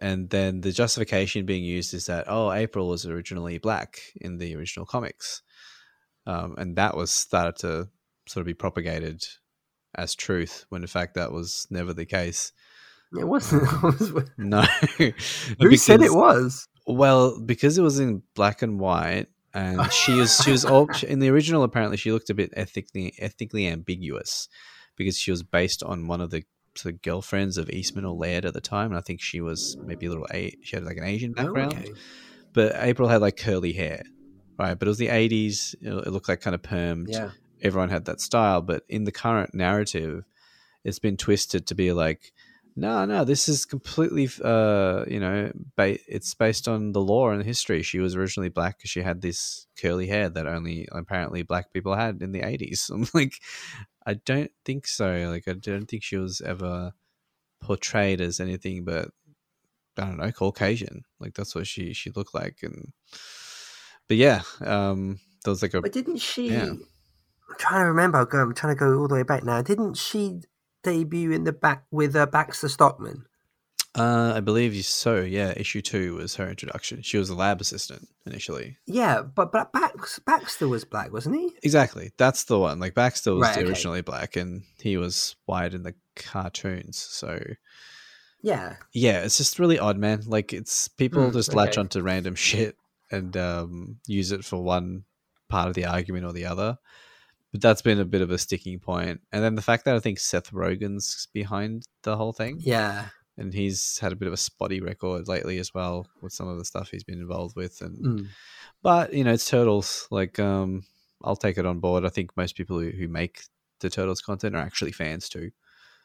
[0.01, 4.55] and then the justification being used is that oh, April was originally black in the
[4.55, 5.41] original comics,
[6.25, 7.89] um, and that was started to
[8.27, 9.23] sort of be propagated
[9.95, 12.51] as truth when in fact that was never the case.
[13.11, 13.63] It wasn't.
[14.37, 14.61] No,
[15.59, 16.67] Who said it was?
[16.93, 21.19] Well, because it was in black and white, and she was she was all in
[21.19, 21.63] the original.
[21.63, 24.49] Apparently, she looked a bit ethically ethically ambiguous
[24.95, 26.43] because she was based on one of the
[26.75, 29.77] sort of girlfriends of Eastman or Laird at the time, and I think she was
[29.85, 31.73] maybe a little a she had like an Asian Oh, background.
[31.73, 31.93] okay.
[32.53, 34.03] But April had like curly hair,
[34.57, 34.73] right?
[34.77, 35.75] But it was the eighties.
[35.81, 37.31] It it looked like kind of permed Yeah.
[37.61, 40.23] everyone had that style, but in the current narrative,
[40.83, 42.31] it's been twisted to be like,
[42.75, 47.41] no, no, this is completely, uh, you know, ba- it's based on the lore and
[47.41, 47.81] the history.
[47.81, 51.95] She was originally black because she had this curly hair that only apparently black people
[51.95, 52.89] had in the eighties.
[52.93, 53.35] I'm like,
[54.05, 55.29] I don't think so.
[55.29, 56.93] Like, I don't think she was ever
[57.61, 59.09] portrayed as anything but
[59.97, 61.03] I don't know, Caucasian.
[61.19, 62.93] Like that's what she she looked like, and
[64.07, 66.49] but yeah, um, there was like a But didn't she?
[66.49, 66.71] Yeah.
[66.71, 68.19] I'm trying to remember.
[68.19, 69.61] I'm trying to go all the way back now.
[69.61, 70.41] Didn't she
[70.83, 73.25] debut in the back with uh, Baxter Stockman?
[73.97, 75.21] Uh, I believe you so.
[75.21, 77.01] Yeah, issue two was her introduction.
[77.01, 78.77] She was a lab assistant initially.
[78.85, 81.51] Yeah, but but Bax, Baxter was black, wasn't he?
[81.63, 82.79] Exactly, that's the one.
[82.79, 83.67] Like Baxter was Right, okay.
[83.67, 86.97] originally black, and he was white in the cartoons.
[86.97, 87.39] So
[88.43, 88.75] Yeah.
[88.93, 90.21] yeah, it's just really odd, man.
[90.27, 91.81] Like it's people Hmm, just latch okay.
[91.81, 92.75] onto random shit
[93.11, 95.03] and um, use it for one
[95.49, 96.77] part of the argument or the other.
[97.51, 99.21] But that's been a bit of a sticking point.
[99.31, 102.57] And then the fact that I think Seth Rogen's behind the whole thing.
[102.61, 103.07] Yeah.
[103.37, 106.57] and he's had a bit of a spotty record lately as well with some of
[106.59, 108.27] the stuff he's been involved with and Mm.
[108.83, 110.83] but you know it's turtles like um
[111.23, 113.43] i'll take it on board i think most people who, who make
[113.79, 115.51] the turtles content are actually fans too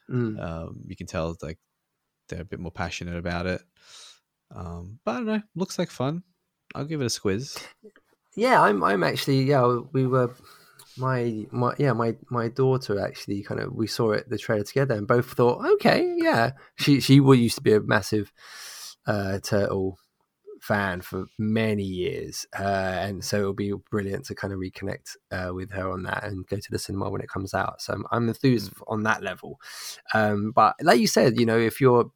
[0.08, 0.38] Mm.
[0.40, 1.58] um you can tell like
[2.28, 3.62] they're a bit more passionate about it
[4.54, 6.22] um but i don't know looks like fun
[6.76, 7.58] i'll give it a squiz
[8.36, 8.82] Yeah, I'm.
[8.82, 9.42] I'm actually.
[9.42, 10.34] Yeah, we were.
[10.96, 14.94] My my yeah my my daughter actually kind of we saw it the trailer together
[14.94, 16.52] and both thought okay yeah.
[16.76, 18.32] She she used to be a massive
[19.06, 19.98] uh turtle
[20.60, 25.52] fan for many years uh and so it'll be brilliant to kind of reconnect uh
[25.52, 27.82] with her on that and go to the cinema when it comes out.
[27.82, 29.60] So I'm, I'm enthused on that level.
[30.14, 32.10] Um but like you said you know if you're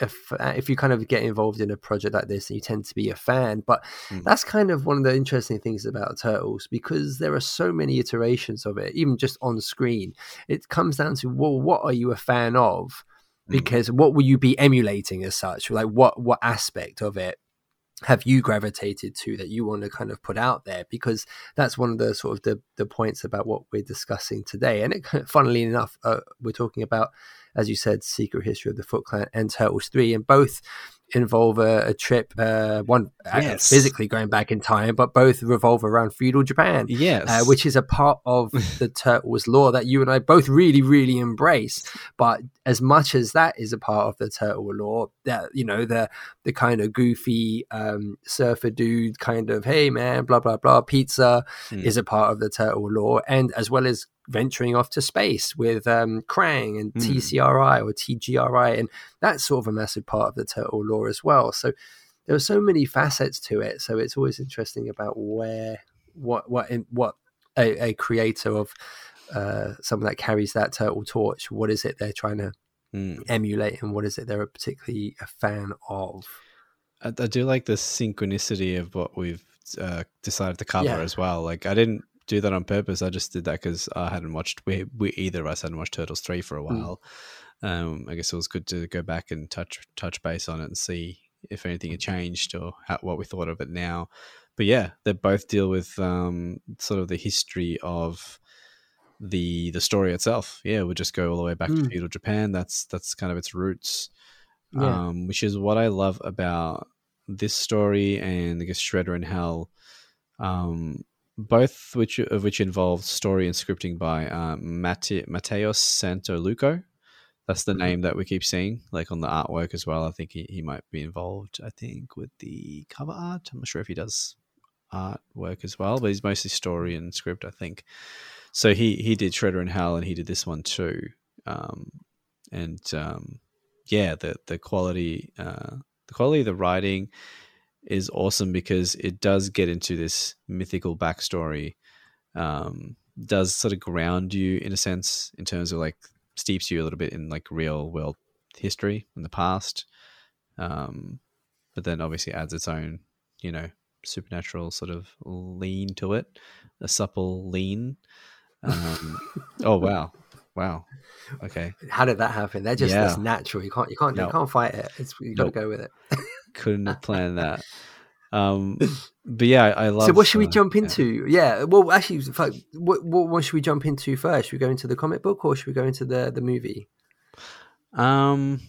[0.00, 2.60] if uh, if you kind of get involved in a project like this, and you
[2.60, 3.62] tend to be a fan.
[3.66, 4.24] But Mm.
[4.24, 7.98] that's kind of one of the interesting things about Turtles because there are so many
[7.98, 10.12] iterations of it, even just on screen.
[10.48, 13.04] It comes down to well, what are you a fan of?
[13.48, 13.52] Mm.
[13.52, 15.70] Because what will you be emulating as such?
[15.70, 17.38] Like what what aspect of it
[18.04, 20.84] have you gravitated to that you want to kind of put out there?
[20.90, 21.26] Because
[21.56, 24.82] that's one of the sort of the, the points about what we're discussing today.
[24.82, 27.10] And it, funnily enough uh, we're talking about
[27.56, 30.60] as you said secret history of the foot clan and turtles 3 and both
[31.14, 33.68] involve a, a trip, uh, one uh, Yes.
[33.68, 36.86] physically going back in time, but both revolve around feudal Japan.
[36.88, 37.24] Yes.
[37.28, 40.82] Uh, which is a part of the Turtles lore that you and I both really,
[40.82, 41.82] really embrace.
[42.16, 45.84] But as much as that is a part of the Turtle lore, that you know
[45.84, 46.08] the
[46.44, 51.44] the kind of goofy um, surfer dude kind of hey man, blah blah blah, pizza
[51.68, 51.80] Hmm.
[51.80, 55.56] is a part of the Turtle lore, and as well as venturing off to space
[55.56, 57.00] with um, Krang and Hmm.
[57.00, 58.88] TCRI or TGRI, and
[59.20, 61.52] that's sort of a massive part of the Turtle lore as well.
[61.52, 61.72] So
[62.26, 63.80] there are so many facets to it.
[63.82, 65.80] So it's always interesting about where
[66.14, 67.16] what what in, what
[67.56, 68.72] a, a creator of
[69.34, 71.50] uh, someone that carries that turtle torch.
[71.50, 72.52] What is it they're trying to
[72.92, 73.22] Mm.
[73.28, 76.26] emulate, and what is it they're particularly a fan of?
[77.00, 79.44] I, I do like the synchronicity of what we've
[79.80, 81.00] uh, decided to cover Yeah.
[81.00, 81.42] as well.
[81.42, 83.02] Like I didn't do that on purpose.
[83.02, 84.62] I just did that because I hadn't watched.
[84.66, 86.66] We, we either of us hadn't watched Turtles three for a Mm.
[86.68, 87.02] while.
[87.62, 90.64] Um, I guess it was good to go back and touch touch base on it
[90.64, 91.18] and see
[91.50, 94.08] if anything had changed or how, what we thought of it now.
[94.56, 98.38] But yeah, they both deal with um, sort of the history of
[99.20, 100.60] the the story itself.
[100.64, 101.90] Yeah, we'll just go all the way back to Mm.
[101.90, 102.52] feudal Japan.
[102.52, 104.08] That's that's kind of its roots
[104.72, 105.08] Yeah.
[105.08, 106.86] um, which is what I love about
[107.28, 109.70] this story and I guess Shredder and Hell,
[110.38, 111.04] um,
[111.48, 116.84] both which of which involve story and scripting by um, Mate- Mateus Santolouco.
[117.46, 117.78] That's the Mhm.
[117.78, 120.04] name that we keep seeing, like on the artwork as well.
[120.04, 121.60] I think he, he might be involved.
[121.64, 123.50] I think with the cover art.
[123.52, 124.36] I'm not sure if he does
[124.92, 127.44] artwork as well, but he's mostly story and script.
[127.44, 127.84] I think.
[128.52, 131.08] So he he did Shredder and Hell, and he did this one too.
[131.46, 131.90] Um,
[132.52, 133.40] and um,
[133.86, 135.76] yeah, the the quality uh,
[136.06, 137.08] the quality of the writing
[137.86, 141.76] is awesome because it does get into this mythical backstory.
[142.34, 145.96] Um, does sort of ground you in a sense in terms of like
[146.36, 148.16] steeps you a little bit in like real world
[148.56, 149.84] history in the past.
[150.58, 151.18] Um,
[151.74, 153.00] but then obviously adds its own,
[153.42, 153.68] you know,
[154.04, 156.26] supernatural sort of lean to it,
[156.80, 157.96] a supple lean.
[158.62, 159.18] Um,
[159.64, 160.12] oh wow,
[160.54, 160.84] wow,
[161.42, 161.72] okay.
[161.90, 162.62] How did that happen?
[162.62, 163.16] They're just Yeah.
[163.18, 163.64] natural.
[163.64, 164.26] You can't you can't No.
[164.26, 164.90] you can't fight it.
[164.98, 165.54] It's you got to Nope.
[165.54, 165.90] go with it.
[166.54, 167.62] couldn't have planned that.
[168.32, 168.78] Um,
[169.24, 170.06] but yeah, I, I love.
[170.06, 171.26] so what should we uh, jump into?
[171.28, 171.64] Yeah.
[171.64, 172.20] Well, actually,
[172.74, 174.48] what, what what should we jump into first?
[174.50, 176.88] Should we go into the comic book or should we go into the the movie?
[177.92, 178.60] Um,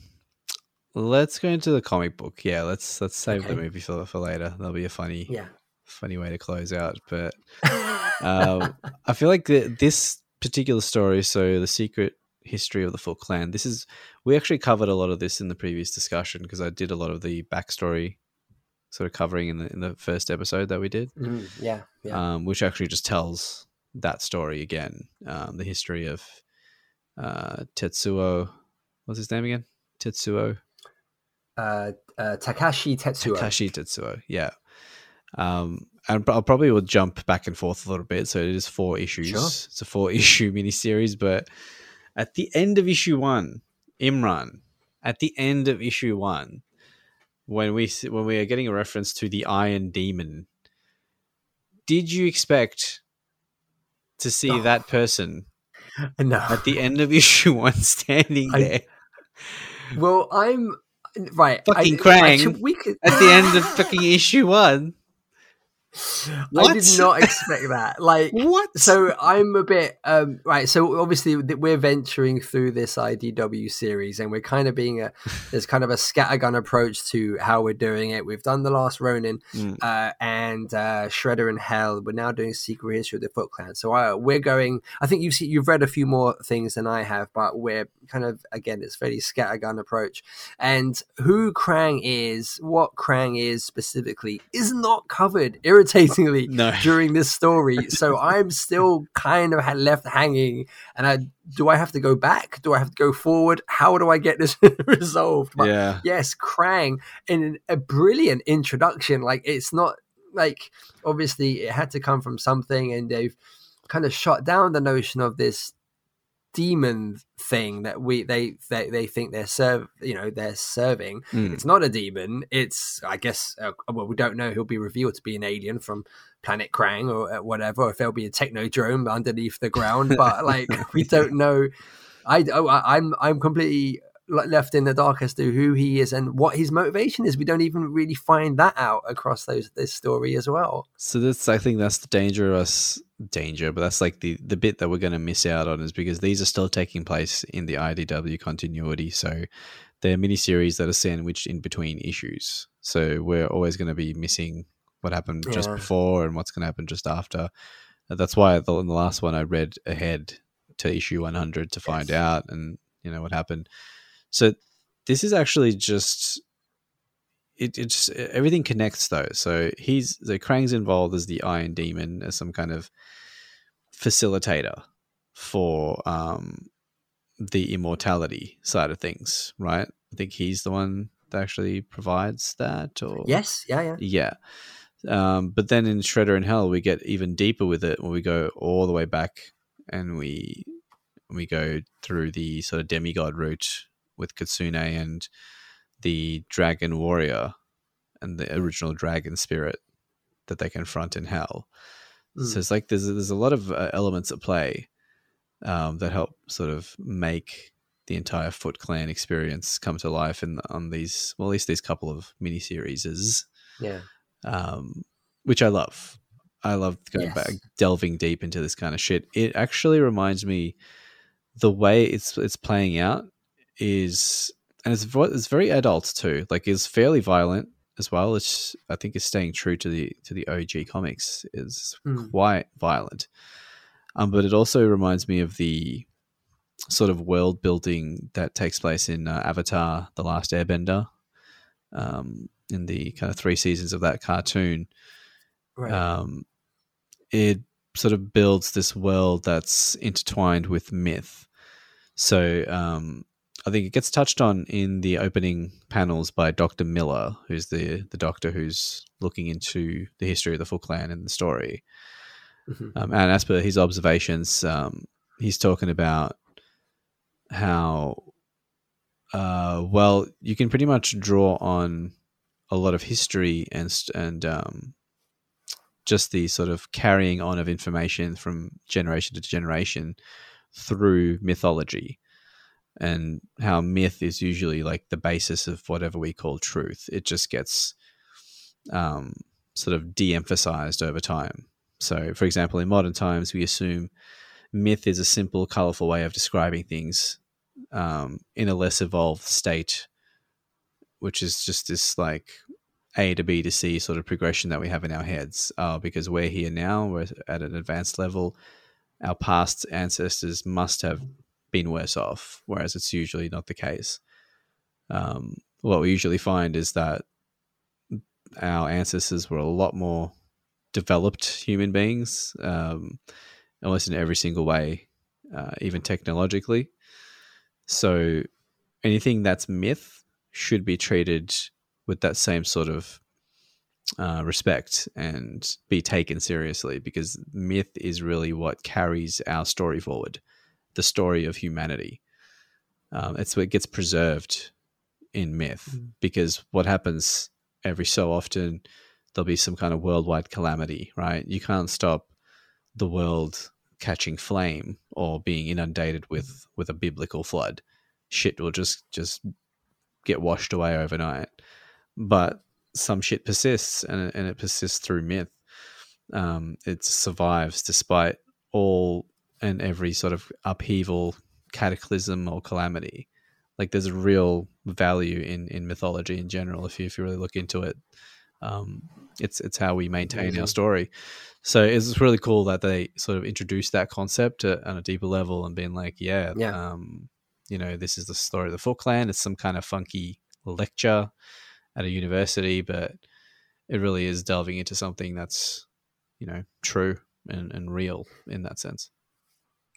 [0.95, 2.43] let's go into the comic book.
[2.43, 4.49] Yeah, let's let's save the movie for for later.
[4.57, 5.45] That'll be a funny Yeah.
[5.85, 6.97] funny way to close out.
[7.07, 7.35] But
[8.23, 8.75] um,
[9.05, 12.13] I feel like the, this particular story, so the secret
[12.43, 13.85] history of the Foot Clan, this is
[14.25, 16.95] we actually covered a lot of this in the previous discussion because I did a
[16.95, 18.17] lot of the backstory
[18.89, 21.13] sort of covering in the in the first episode that we did.
[21.15, 21.81] Mm, yeah.
[22.03, 22.33] Yeah.
[22.33, 25.07] um, which actually just tells that story again.
[25.25, 26.23] Um, the history of
[27.21, 28.49] uh, Tetsuo.
[29.05, 29.65] What's his name again?
[29.99, 30.57] Tetsuo
[31.57, 33.35] Uh, uh, Takashi Tetsuo.
[33.37, 34.21] Takashi Tetsuo.
[34.27, 34.51] Yeah.
[35.37, 38.27] Um, and I'll probably will jump back and forth a little bit.
[38.27, 39.29] So it is four issues.
[39.29, 39.39] Sure.
[39.39, 41.47] It's a four issue miniseries, but
[42.15, 43.61] at the end of issue one,
[43.99, 44.59] Imran,
[45.03, 46.61] at the end of issue one,
[47.45, 50.47] when we when we are getting a reference to the Iron Demon,
[51.87, 53.01] did you expect
[54.19, 54.61] to see Oh.
[54.61, 55.45] that person
[56.19, 56.37] No.
[56.49, 58.81] at the end of issue one standing I- there
[59.97, 60.75] Well, I'm
[61.33, 61.61] right.
[61.65, 62.61] Fucking I, Krang.
[62.81, 64.93] Could, at the end of fucking issue one?
[65.93, 68.01] I did not expect that.
[68.01, 68.77] Like, What?
[68.77, 70.67] so I'm a bit um, right.
[70.69, 75.11] So obviously we're venturing through this IDW series, and we're kind of being a
[75.51, 78.25] there's kind of a scattergun approach to how we're doing it.
[78.25, 79.77] We've done the last Ronin Mm.
[79.81, 82.01] uh, and uh, Shredder and Hell.
[82.01, 83.75] We're now doing Secret History of the Foot Clan.
[83.75, 84.81] So uh, we're going.
[85.01, 87.89] I think you've seen, you've read a few more things than I have, but we're
[88.07, 90.23] kind of again it's very scattergun approach.
[90.59, 96.71] And who Krang is, what Krang is specifically, is not covered irritatingly No.
[96.81, 97.77] during this story.
[97.89, 100.65] So I'm still kind of left hanging.
[100.95, 101.19] And I
[101.55, 102.61] do I have to go back?
[102.61, 103.61] Do I have to go forward?
[103.67, 104.57] How do I get this
[104.87, 105.53] resolved?
[105.55, 105.99] But yeah.
[106.03, 109.21] yes, Krang in a brilliant introduction.
[109.21, 109.95] Like it's not
[110.33, 110.71] like
[111.05, 113.35] obviously it had to come from something, and they've
[113.87, 115.73] kind of shut down the notion of this
[116.53, 121.21] demon thing that we they they, they think they're serve you know they're serving.
[121.31, 121.53] Mm.
[121.53, 122.43] it's not a demon.
[122.51, 125.79] It's i guess uh, well we don't know he'll be revealed to be an alien
[125.79, 126.03] from
[126.43, 130.45] planet krang or uh, whatever or if there'll be a technodrome underneath the ground but
[130.45, 131.67] like we don't know.
[132.25, 135.99] I oh, I- i'm i'm completely le- left in the dark as to who he
[135.99, 139.69] is and what his motivation is we don't even really find that out across those
[139.75, 144.19] this story as well So that's I think that's the dangerous danger, but that's like
[144.21, 146.69] the the bit that we're going to miss out on is because these are still
[146.69, 149.09] taking place in the IDW continuity.
[149.11, 149.43] So
[150.01, 152.67] they're miniseries that are sandwiched in between issues.
[152.81, 154.65] So we're always going to be missing
[155.01, 157.49] what happened just before and what's going to happen just after.
[158.09, 160.39] That's why the, in the last one I read ahead
[160.79, 162.15] to issue 100 to find Yes.
[162.17, 163.69] out and you know what happened.
[164.31, 164.53] So
[165.05, 166.41] this is actually just
[167.57, 169.27] it, it's everything connects though.
[169.33, 172.89] So he's so Krang's involved as the Iron Demon as some kind of
[173.95, 174.81] facilitator
[175.33, 176.67] for um
[177.39, 179.87] the immortality side of things, right?
[179.87, 183.95] I think he's the one that actually provides that or Yes, yeah, yeah.
[183.99, 184.33] yeah.
[185.07, 188.21] Um, but then in Shredder and Hell, we get even deeper with it when we
[188.21, 189.39] go all the way back
[189.89, 190.63] and we
[191.29, 193.85] we go through the sort of demigod route
[194.21, 195.27] with Kitsune and
[196.01, 197.53] the dragon warrior
[198.21, 199.79] and the original dragon spirit
[200.47, 201.67] that they confront in Hell.
[202.37, 202.45] Mm.
[202.53, 204.87] So it's like there's there's a lot of uh, elements at play
[205.63, 207.71] um, that help sort of make
[208.07, 211.81] the entire Foot Clan experience come to life in on these well at least these
[211.81, 213.45] couple of mini series
[213.79, 214.01] Yeah.
[214.45, 215.03] um,
[215.43, 216.17] which I love.
[216.63, 217.35] I love going Yes.
[217.35, 219.25] back, delving deep into this kind of shit.
[219.33, 220.75] It actually reminds me
[221.55, 223.25] the way it's it's playing out
[223.81, 224.51] is,
[224.85, 226.45] and it's it's very adult too.
[226.49, 227.69] Like it's fairly violent
[227.99, 228.35] as well.
[228.35, 231.45] It's I think it's staying true to the to the OG comics.
[231.53, 232.31] is Mm.
[232.31, 233.27] quite violent,
[234.15, 236.05] um, but it also reminds me of the
[236.89, 241.07] sort of world building that takes place in uh, Avatar: The Last Airbender.
[241.93, 244.87] Um, in the kind of three seasons of that cartoon,
[245.75, 245.91] Right.
[245.91, 246.45] um,
[247.29, 247.59] it
[247.97, 251.47] sort of builds this world that's intertwined with myth.
[252.15, 253.25] So um,
[253.65, 258.01] I think it gets touched on in the opening panels by Doctor Miller, who's the
[258.09, 261.83] the doctor who's looking into the history of the Foot Clan and the story.
[262.67, 262.91] Mhm.
[262.95, 265.05] Um, and as per his observations, um,
[265.39, 266.37] he's talking about
[267.51, 268.23] how,
[269.33, 272.13] uh, well, you can pretty much draw on
[272.69, 274.93] a lot of history and and um,
[276.05, 280.15] just the sort of carrying on of information from generation to generation
[280.73, 282.17] through mythology
[282.99, 287.09] and how myth is usually like the basis of whatever we call truth.
[287.11, 287.95] It just gets
[288.91, 289.33] um,
[289.75, 291.67] sort of de emphasized over time.
[291.99, 294.09] So, for example, in modern times, we assume
[294.73, 297.39] myth is a simple, colorful way of describing things
[297.91, 300.07] um, in a less evolved state,
[301.19, 302.49] which is just this like
[303.17, 305.71] A to B to C sort of progression that we have in our heads.
[305.77, 308.55] Uh, because we're here now, we're at an advanced level.
[309.23, 311.21] Our past ancestors must have
[311.71, 314.19] been worse off, whereas it's usually not the case.
[315.09, 317.23] Um, what we usually find is that
[318.61, 320.31] our ancestors were a lot more
[320.93, 323.19] developed human beings, um,
[323.83, 325.07] almost in every single way,
[325.55, 326.89] uh, even technologically.
[327.85, 328.43] So
[329.03, 331.53] anything that's myth should be treated
[332.07, 333.19] with that same sort of
[334.19, 340.41] uh, respect and be taken seriously because myth is really what carries our story forward,
[340.95, 342.21] the story of humanity.
[343.11, 344.71] Um, it's what gets preserved
[345.33, 346.09] in myth Mm.
[346.21, 347.49] because what happens
[347.83, 348.81] every so often
[349.33, 351.45] there'll be some kind of worldwide calamity, right?
[351.47, 352.27] You can't stop
[352.95, 357.81] the world catching flame or being inundated with with a biblical flood.
[358.29, 359.41] Shit will just just
[360.25, 361.49] get washed away overnight.
[362.17, 362.61] But
[362.93, 365.49] some shit persists, and it, and it persists through myth.
[366.33, 368.35] Um, it survives despite
[368.73, 369.25] all
[369.61, 371.35] and every sort of upheaval,
[371.71, 373.27] cataclysm, or calamity.
[373.77, 376.85] Like there's a real value in in mythology in general.
[376.85, 377.97] If you if you really look into it,
[378.61, 379.03] um,
[379.39, 380.61] it's it's how we maintain Amazing.
[380.61, 381.11] our story.
[381.63, 385.27] So it's really cool that they sort of introduced that concept at, on a deeper
[385.27, 386.91] level and being like, yeah, Yeah.
[386.91, 387.29] um,
[387.69, 389.29] you know, this is the story of the Foot Clan.
[389.29, 391.31] It's some kind of funky lecture
[391.95, 393.13] at a university, but
[393.89, 395.85] it really is delving into something that's,
[396.39, 399.11] you know, true and, and real in that sense.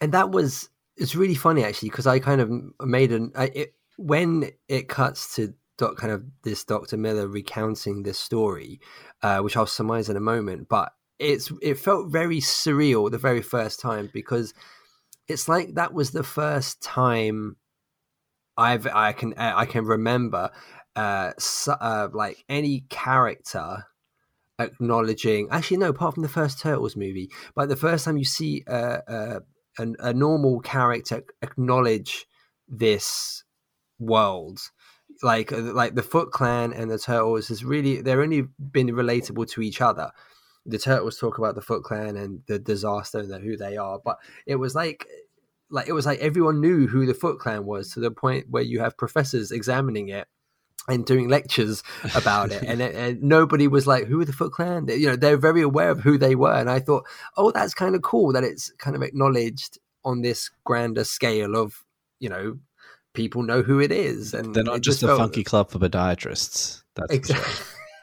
[0.01, 2.51] And that was it's really funny actually because I kind of
[2.87, 8.03] made an I, it, when it cuts to doc, kind of this Doctor Miller recounting
[8.03, 8.79] this story,
[9.21, 13.41] uh, which I'll surmise in a moment, but it's it felt very surreal the very
[13.41, 14.53] first time because
[15.27, 17.55] it's like that was the first time
[18.57, 20.51] I've I can I can remember
[20.95, 23.85] uh, so, uh like any character
[24.59, 28.63] acknowledging actually no apart from the first turtles movie but the first time you see
[28.67, 29.39] uh, uh
[29.79, 32.25] a, a normal character acknowledge
[32.67, 33.43] this
[33.99, 34.59] world.
[35.23, 39.49] Like uh, like the foot clan and the turtles has really they're only been relatable
[39.51, 40.11] to each other.
[40.65, 44.17] The turtles talk about the foot clan and the disaster and who they are but
[44.45, 45.07] it was like
[45.69, 48.63] like it was like everyone knew who the Foot Clan was to the point where
[48.63, 50.27] you have professors examining it
[50.87, 51.83] and doing lectures
[52.15, 52.63] about it.
[52.63, 55.89] And, and nobody was like who are the foot clan you know they're very aware
[55.89, 56.53] of who they were.
[56.53, 57.05] And i thought
[57.37, 61.83] oh that's kind of cool that it's kind of acknowledged on this grander scale of
[62.19, 62.59] you know
[63.13, 65.19] people know who it is and they're not just, just, a felt...
[65.19, 67.53] funky club for podiatrists that's exactly.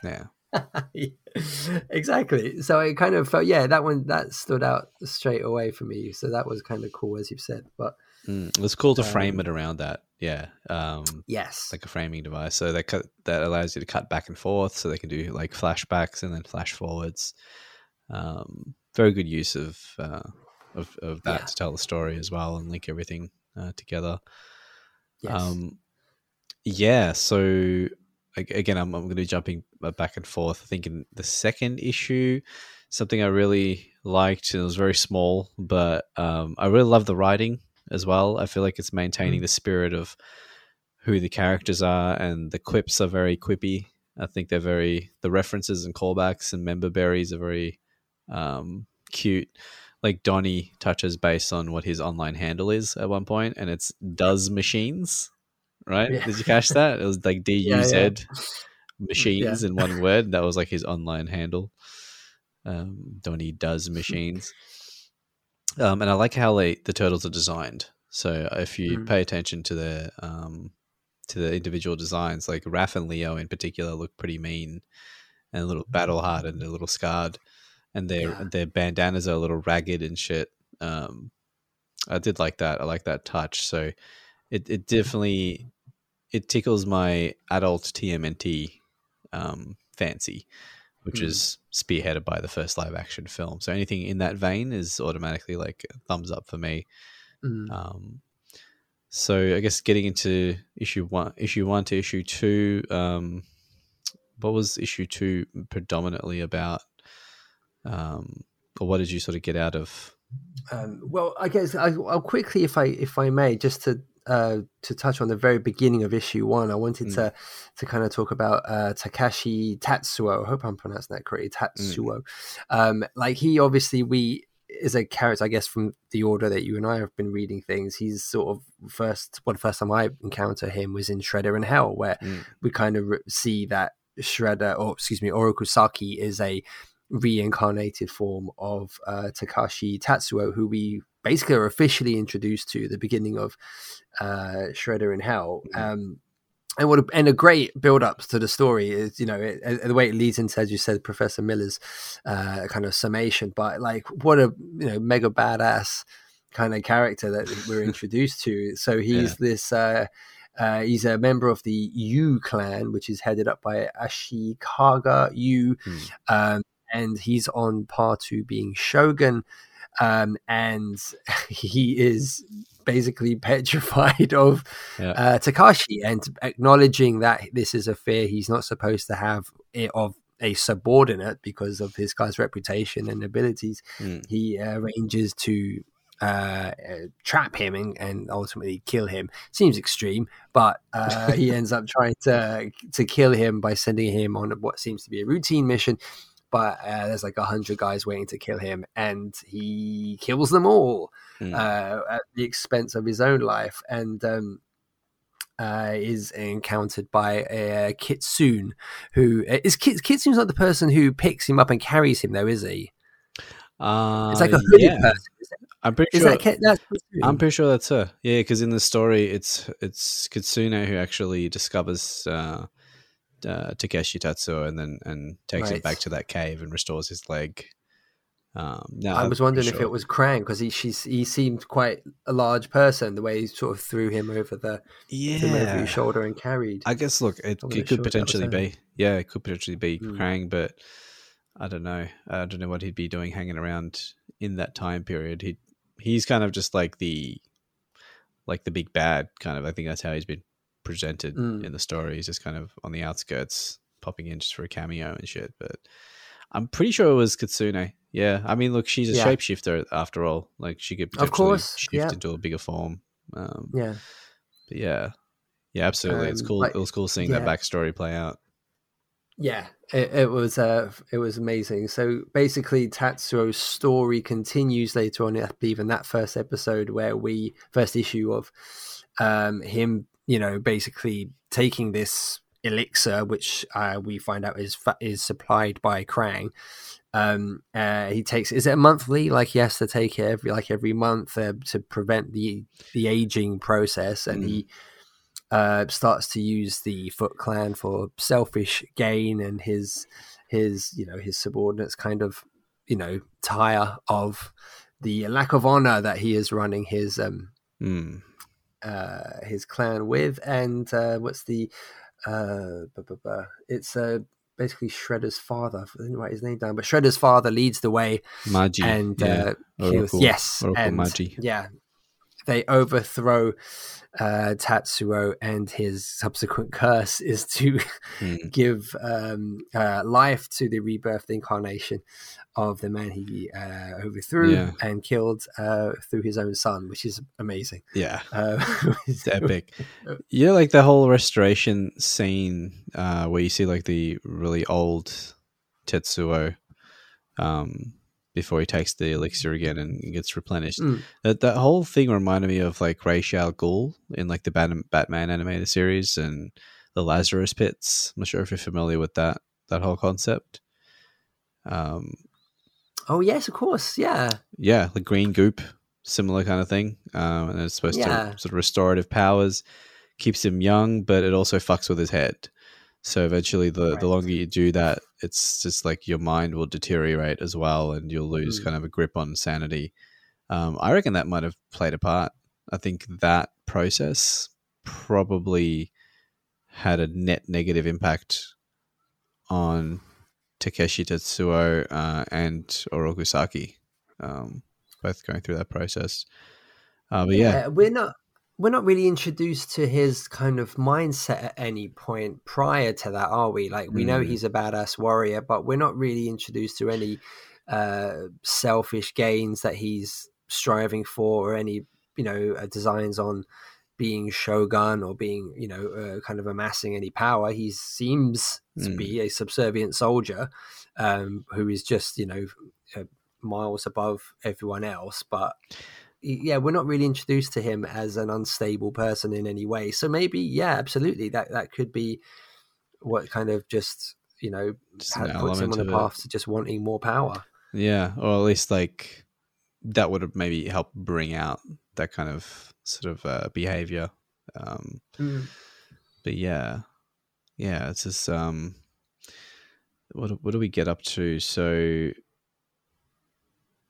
[0.03, 0.11] Sure.
[0.11, 0.25] yeah.
[1.91, 2.61] Exactly.
[2.61, 6.13] So it kind of felt yeah that one that stood out straight away for me.
[6.13, 7.65] So that was kind of cool as you've said.
[7.79, 7.97] But
[8.27, 10.47] mm, it was cool to um, frame it around that yeah.
[10.71, 11.71] Um, yes.
[11.73, 12.55] Like a framing device.
[12.55, 14.77] So they cut, that allows you to cut back and forth.
[14.77, 17.35] So they can do like flashbacks and then flash forwards.
[18.09, 20.23] Um, very good use of uh,
[20.77, 21.47] of, of that yeah.
[21.47, 24.21] to tell the story as well and link everything uh, together.
[25.23, 25.43] Yes.
[25.43, 25.79] Um,
[26.65, 27.15] yeah.
[27.15, 27.89] So
[28.37, 30.61] again, I'm, I'm going to be jumping uh, back and forth.
[30.63, 32.41] I think in the second issue,
[32.91, 37.17] something I really liked, and it was very small, but um, I really love the
[37.17, 37.59] writing
[37.93, 38.39] as well.
[38.39, 39.43] I feel like it's maintaining mm.
[39.43, 40.17] the spirit of
[41.05, 43.87] who the characters are, and the quips are very quippy.
[44.19, 47.79] I think they're very the references and callbacks and member berries are very
[48.31, 49.49] um, cute.
[50.03, 53.93] Like Donnie touches based on what his online handle is at one point, and it's
[54.15, 55.31] does machines,
[55.87, 56.11] right?
[56.11, 56.25] Yeah.
[56.25, 57.01] Did you catch that?
[57.01, 58.27] It was like D U Z
[58.99, 59.69] machines yeah.
[59.69, 60.33] in one word.
[60.33, 61.71] That was like his online handle.
[62.65, 64.53] Um, Donnie does machines.
[65.79, 67.87] Um, and I like how they, the turtles are designed.
[68.11, 69.09] So if you mm.
[69.09, 70.71] pay attention to the um,
[71.29, 74.83] to the individual designs, like Raph and Leo in particular look pretty mean
[75.53, 77.39] and a little battle hardened and a little scarred,
[77.95, 78.45] and their yeah.
[78.51, 80.51] their bandanas are a little ragged and shit.
[80.81, 81.31] Um,
[82.07, 82.83] I did like that.
[82.83, 83.67] I like that touch.
[83.67, 83.93] So
[84.51, 85.69] it it definitely
[86.33, 88.73] it tickles my adult TMNT
[89.33, 90.47] um, fancy
[91.03, 91.25] which mm.
[91.25, 93.61] is spearheaded by the first live action film.
[93.61, 96.87] So anything in that vein is automatically like thumbs up for me.
[97.45, 97.71] Mm.
[97.71, 98.21] Um,
[99.09, 103.43] so I guess getting into issue one, issue one to issue two, um,
[104.41, 106.83] what was issue two predominantly about?
[107.85, 108.45] Um,
[108.81, 110.15] or what did you sort of get out of?
[110.71, 114.59] Um, well, I guess I, will quickly, if I if I may, just to uh,
[114.83, 117.15] to touch on the very beginning of issue one, I wanted mm.
[117.15, 117.33] to
[117.77, 120.45] to kind of talk about uh, Takashi Tatsuo.
[120.45, 121.51] I hope I'm pronouncing that correctly.
[121.51, 122.23] Tatsuo, mm.
[122.71, 126.77] um, like he obviously we is a character, I guess, from the order that you
[126.77, 127.97] and I have been reading things.
[127.97, 129.41] He's sort of first.
[129.45, 132.45] Well, the first time I encounter him was in Shredder in Hell, where mm.
[132.63, 136.63] we kind of see that Shredder, or excuse me, Oroku Saki is a
[137.11, 143.39] reincarnated form of uh, Takashi Tatsuo, who we basically are officially introduced to the beginning
[143.39, 143.57] of
[144.21, 145.63] uh, Shredder in Hell.
[145.75, 145.93] Mm-hmm.
[145.93, 146.21] Um,
[146.79, 149.83] and what a, and a great build up to the story is you know it,
[149.85, 151.79] the way it leads into as you said Professor Miller's
[152.25, 156.05] uh, kind of summation, but like what a you know mega badass
[156.53, 158.77] kind of character that we're introduced to.
[158.77, 159.37] So he's yeah.
[159.39, 159.73] this.
[159.73, 160.07] Uh,
[160.59, 165.77] uh, he's a member of the Yu clan, which is headed up by Ashikaga Yu,
[165.83, 165.99] hmm.
[166.29, 166.63] um,
[166.93, 169.45] and he's on par to being shogun
[170.01, 170.99] um, and
[171.49, 172.45] he is
[172.85, 174.65] basically petrified of
[174.99, 175.11] yeah.
[175.11, 179.51] uh, Takashi and acknowledging that this is a fear he's not supposed to have
[179.95, 183.81] of a subordinate because of his guy's reputation and abilities.
[183.99, 184.29] Mm.
[184.29, 185.85] He uh, arranges to
[186.21, 189.29] uh, uh, trap him and, and, ultimately kill him.
[189.51, 194.37] Seems extreme, but uh, he ends up trying to to kill him by sending him
[194.37, 195.99] on what seems to be a routine mission
[196.53, 200.67] but uh, there's like a hundred guys waiting to kill him, and he kills them
[200.67, 201.53] all mm.
[201.53, 204.61] uh, at the expense of his own life, and um,
[205.59, 208.75] uh, is encountered by a Kitsune,
[209.15, 212.47] who uh, is Kitsune's not the person who picks him up and carries him, though,
[212.47, 212.93] is he?
[213.81, 215.01] it's like a hooded yeah.
[215.01, 215.33] person.
[215.83, 216.37] I'm pretty is sure.
[216.37, 216.81] That, that's
[217.25, 218.13] I'm pretty sure that's her.
[218.23, 222.67] Yeah, because in the story, it's it's Kitsune who actually discovers uh,
[223.47, 225.77] uh, Takeshi Tatsuo and then and takes right.
[225.77, 227.67] him back to that cave and restores his leg.
[228.55, 229.77] Um, no, I was wondering sure.
[229.77, 233.41] if it was Krang because he she's, he seemed quite a large person the way
[233.41, 236.83] he sort of threw him over the yeah over his shoulder and carried.
[236.85, 240.19] I guess look, it, it could potentially be yeah, it could potentially be mm.
[240.19, 240.75] Krang, but
[241.59, 242.07] I don't know.
[242.29, 244.03] I don't know what he'd be doing hanging around
[244.39, 245.41] in that time period.
[245.41, 245.57] He
[245.99, 247.41] he's kind of just like the
[248.47, 249.65] like the big bad kind of.
[249.65, 250.43] I think that's how he's been
[250.85, 251.65] presented mm.
[251.65, 252.17] in the story.
[252.17, 255.53] He's just kind of on the outskirts, popping in just for a cameo and shit.
[255.59, 255.77] But
[256.53, 257.93] I'm pretty sure it was Kitsune.
[258.13, 259.27] Yeah, I mean, look, she's a yeah.
[259.27, 260.51] shapeshifter after all.
[260.59, 262.11] Like she could of course shift yeah.
[262.13, 263.01] into a bigger form.
[263.35, 263.95] Um, yeah,
[264.69, 265.11] but yeah,
[265.73, 266.27] yeah, absolutely.
[266.27, 266.61] Um, it's cool.
[266.61, 267.39] Like, it was cool seeing yeah.
[267.39, 268.39] that backstory play out.
[269.39, 271.89] Yeah, it, it was uh, it was amazing.
[271.89, 275.43] So basically, Tatsuo's story continues later on.
[275.43, 278.53] I believe in that first episode where we first issue of
[279.19, 285.23] um, him, you know, basically taking this elixir, which uh, we find out is is
[285.23, 286.51] supplied by Krang.
[287.15, 289.31] Um, uh, he takes is it monthly?
[289.31, 292.65] Like he has to take it every like every month uh, to prevent the
[292.95, 294.47] the aging process, and mm.
[294.47, 294.67] he
[295.51, 300.07] uh, starts to use the Foot Clan for selfish gain, and his
[300.49, 302.45] his you know his subordinates kind of
[302.87, 304.53] you know tire of
[305.01, 307.51] the lack of honor that he is running his um
[307.83, 308.23] mm.
[308.85, 311.71] Uh, his clan with, and uh, what's the
[312.27, 312.83] uh,
[313.69, 314.19] it's uh,
[314.57, 315.87] basically Shredder's father.
[315.99, 318.23] I didn't write his name down, but Shredder's father leads the way.
[318.51, 319.27] Magi, and yeah.
[319.27, 321.29] uh, Oroku, yes, Oroku and Magi.
[321.41, 321.69] yeah,
[322.47, 323.53] they overthrow
[324.19, 327.79] uh, Tatsuo, and his subsequent curse is to
[328.21, 328.51] mm.
[328.53, 332.03] give um, uh, life to the rebirth the incarnation
[332.55, 334.73] of the man he uh, overthrew Yeah.
[334.83, 337.83] and killed uh, through his own son, which is amazing.
[337.95, 338.63] Yeah, Uh,
[339.07, 339.73] it's epic.
[340.29, 345.35] Yeah, like the whole restoration scene uh, where you see like the really old
[345.87, 346.57] Tetsuo
[347.39, 347.95] um,
[348.35, 350.81] before he takes the elixir again and gets replenished.
[350.81, 351.03] Mm.
[351.23, 354.91] That that whole thing reminded me of like Ra's al Ghul in like the Bat-
[354.91, 356.51] Batman animated series and
[356.95, 358.13] the Lazarus Pits.
[358.17, 360.61] I'm not sure if you're familiar with that that whole concept.
[361.65, 362.15] Um,
[363.09, 364.31] Oh yes, of course, yeah.
[364.57, 365.61] yeah, the green goop,
[366.05, 366.99] similar kind of thing.
[367.15, 368.07] Um, and it's supposed Yeah.
[368.33, 369.65] to sort of restorative powers,
[370.19, 372.49] keeps him young, but it also fucks with his head.
[373.03, 374.01] So eventually, the, Right.
[374.01, 378.11] the longer you do that, it's just like your mind will deteriorate as well, and
[378.11, 378.65] you'll lose Mm.
[378.65, 379.93] kind of a grip on sanity.
[380.51, 382.33] Um, I reckon that might have played a part.
[382.71, 384.49] I think that process
[384.85, 385.93] probably
[386.67, 388.55] had a net negative impact
[389.49, 390.01] on
[390.59, 393.77] Takeshi Tetsuo uh, and Oroku Saki,
[394.21, 394.63] um,
[395.03, 396.25] both going through that process.
[397.11, 398.15] Uh, but yeah, we're not
[398.59, 403.29] we're not really introduced to his kind of mindset at any point prior to that,
[403.29, 403.69] are we?
[403.69, 404.27] Like we know Mm.
[404.27, 407.19] he's a badass warrior, but we're not really introduced to any
[407.69, 411.87] uh, selfish gains that he's striving for, or any
[412.17, 413.45] you know uh, designs on
[413.97, 417.53] being shogun or being you know uh, kind of amassing any power.
[417.53, 418.97] He seems to Mm.
[418.97, 420.49] be a subservient soldier
[420.97, 422.47] um, who is just you know
[422.97, 423.05] uh,
[423.43, 425.55] miles above everyone else, but
[426.23, 429.91] yeah, we're not really introduced to him as an unstable person in any way.
[429.91, 432.21] So maybe, yeah, absolutely, that that could be
[433.01, 435.91] what kind of just you know Just had, puts him on the it.
[435.91, 437.45] path to just wanting more power.
[437.75, 439.25] yeah, or at least like
[439.83, 441.61] that would have maybe helped bring out
[441.97, 444.11] that kind of sort of uh, behavior.
[444.55, 445.01] Um,
[446.25, 446.81] but yeah,
[447.57, 448.77] yeah, it's just um,
[450.13, 451.41] what what do we get up to?
[451.41, 452.11] So,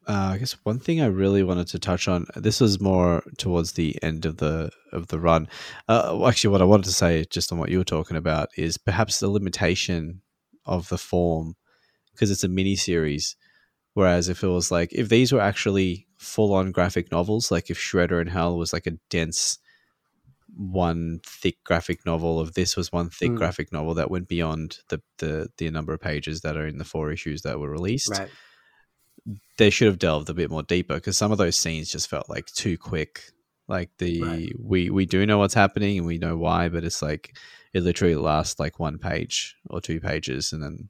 [0.08, 2.26] uh, I guess one thing I really wanted to touch on.
[2.36, 5.48] This was more towards the end of the of the run.
[5.88, 8.78] Uh, actually, what I wanted to say, just on what you were talking about, is
[8.78, 10.22] perhaps the limitation
[10.66, 11.54] of the form
[12.12, 13.36] because it's a mini series.
[13.94, 17.78] Whereas if it was like if these were actually full on graphic novels, like if
[17.78, 19.58] Shredder in Hell was like a dense
[20.54, 23.38] one thick graphic novel, if this was one thick Mm.
[23.38, 26.84] graphic novel that went beyond the, the the number of pages that are in the
[26.84, 28.30] four issues that were released, Right.
[29.56, 32.28] They should have delved a bit more deeper because some of those scenes just felt
[32.28, 33.30] like too quick.
[33.68, 34.52] Like the Right.
[34.58, 37.36] we we do know what's happening and we know why, but it's like
[37.72, 40.88] it literally lasts like one page or two pages, and then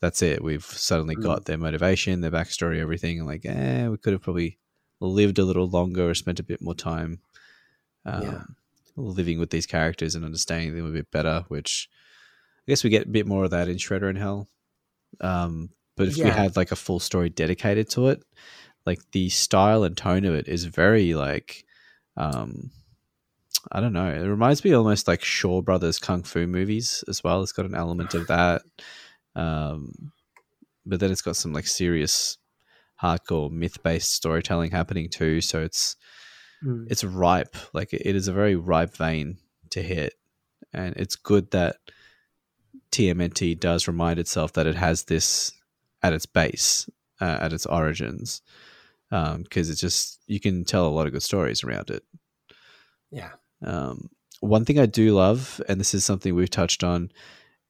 [0.00, 0.44] that's it.
[0.44, 1.22] We've suddenly Mm.
[1.24, 3.18] got their motivation, their backstory, everything.
[3.18, 4.58] And like, eh, we could have probably
[5.00, 7.20] lived a little longer or spent a bit more time
[8.04, 8.42] um, Yeah.
[8.96, 11.44] living with these characters and understanding them a bit better.
[11.48, 11.88] Which
[12.58, 14.48] I guess we get a bit more of that in Shredder in Hell.
[15.20, 18.22] Um, but if we had like a full story dedicated to it,
[18.86, 21.64] like the style and tone of it is very like,
[22.16, 22.70] um,
[23.70, 24.08] I don't know.
[24.08, 27.42] It reminds me almost like Shaw Brothers kung fu movies as well.
[27.42, 28.62] It's got an element of that,
[29.34, 30.12] um,
[30.86, 32.38] but then it's got some like serious,
[33.02, 35.40] hardcore myth based storytelling happening too.
[35.40, 35.96] So it's
[36.64, 36.86] Mm.
[36.90, 37.54] it's ripe.
[37.72, 39.38] Like it is a very ripe vein
[39.70, 40.14] to hit,
[40.72, 41.76] and it's good that
[42.90, 45.52] TMNT does remind itself that it has this
[46.02, 46.88] at its base,
[47.20, 48.42] uh, at its origins,
[49.10, 52.02] because it's just you can tell a lot of good stories around it.
[53.10, 53.30] Yeah.
[53.64, 54.10] Um,
[54.40, 57.10] one thing I do love, and this is something we've touched on,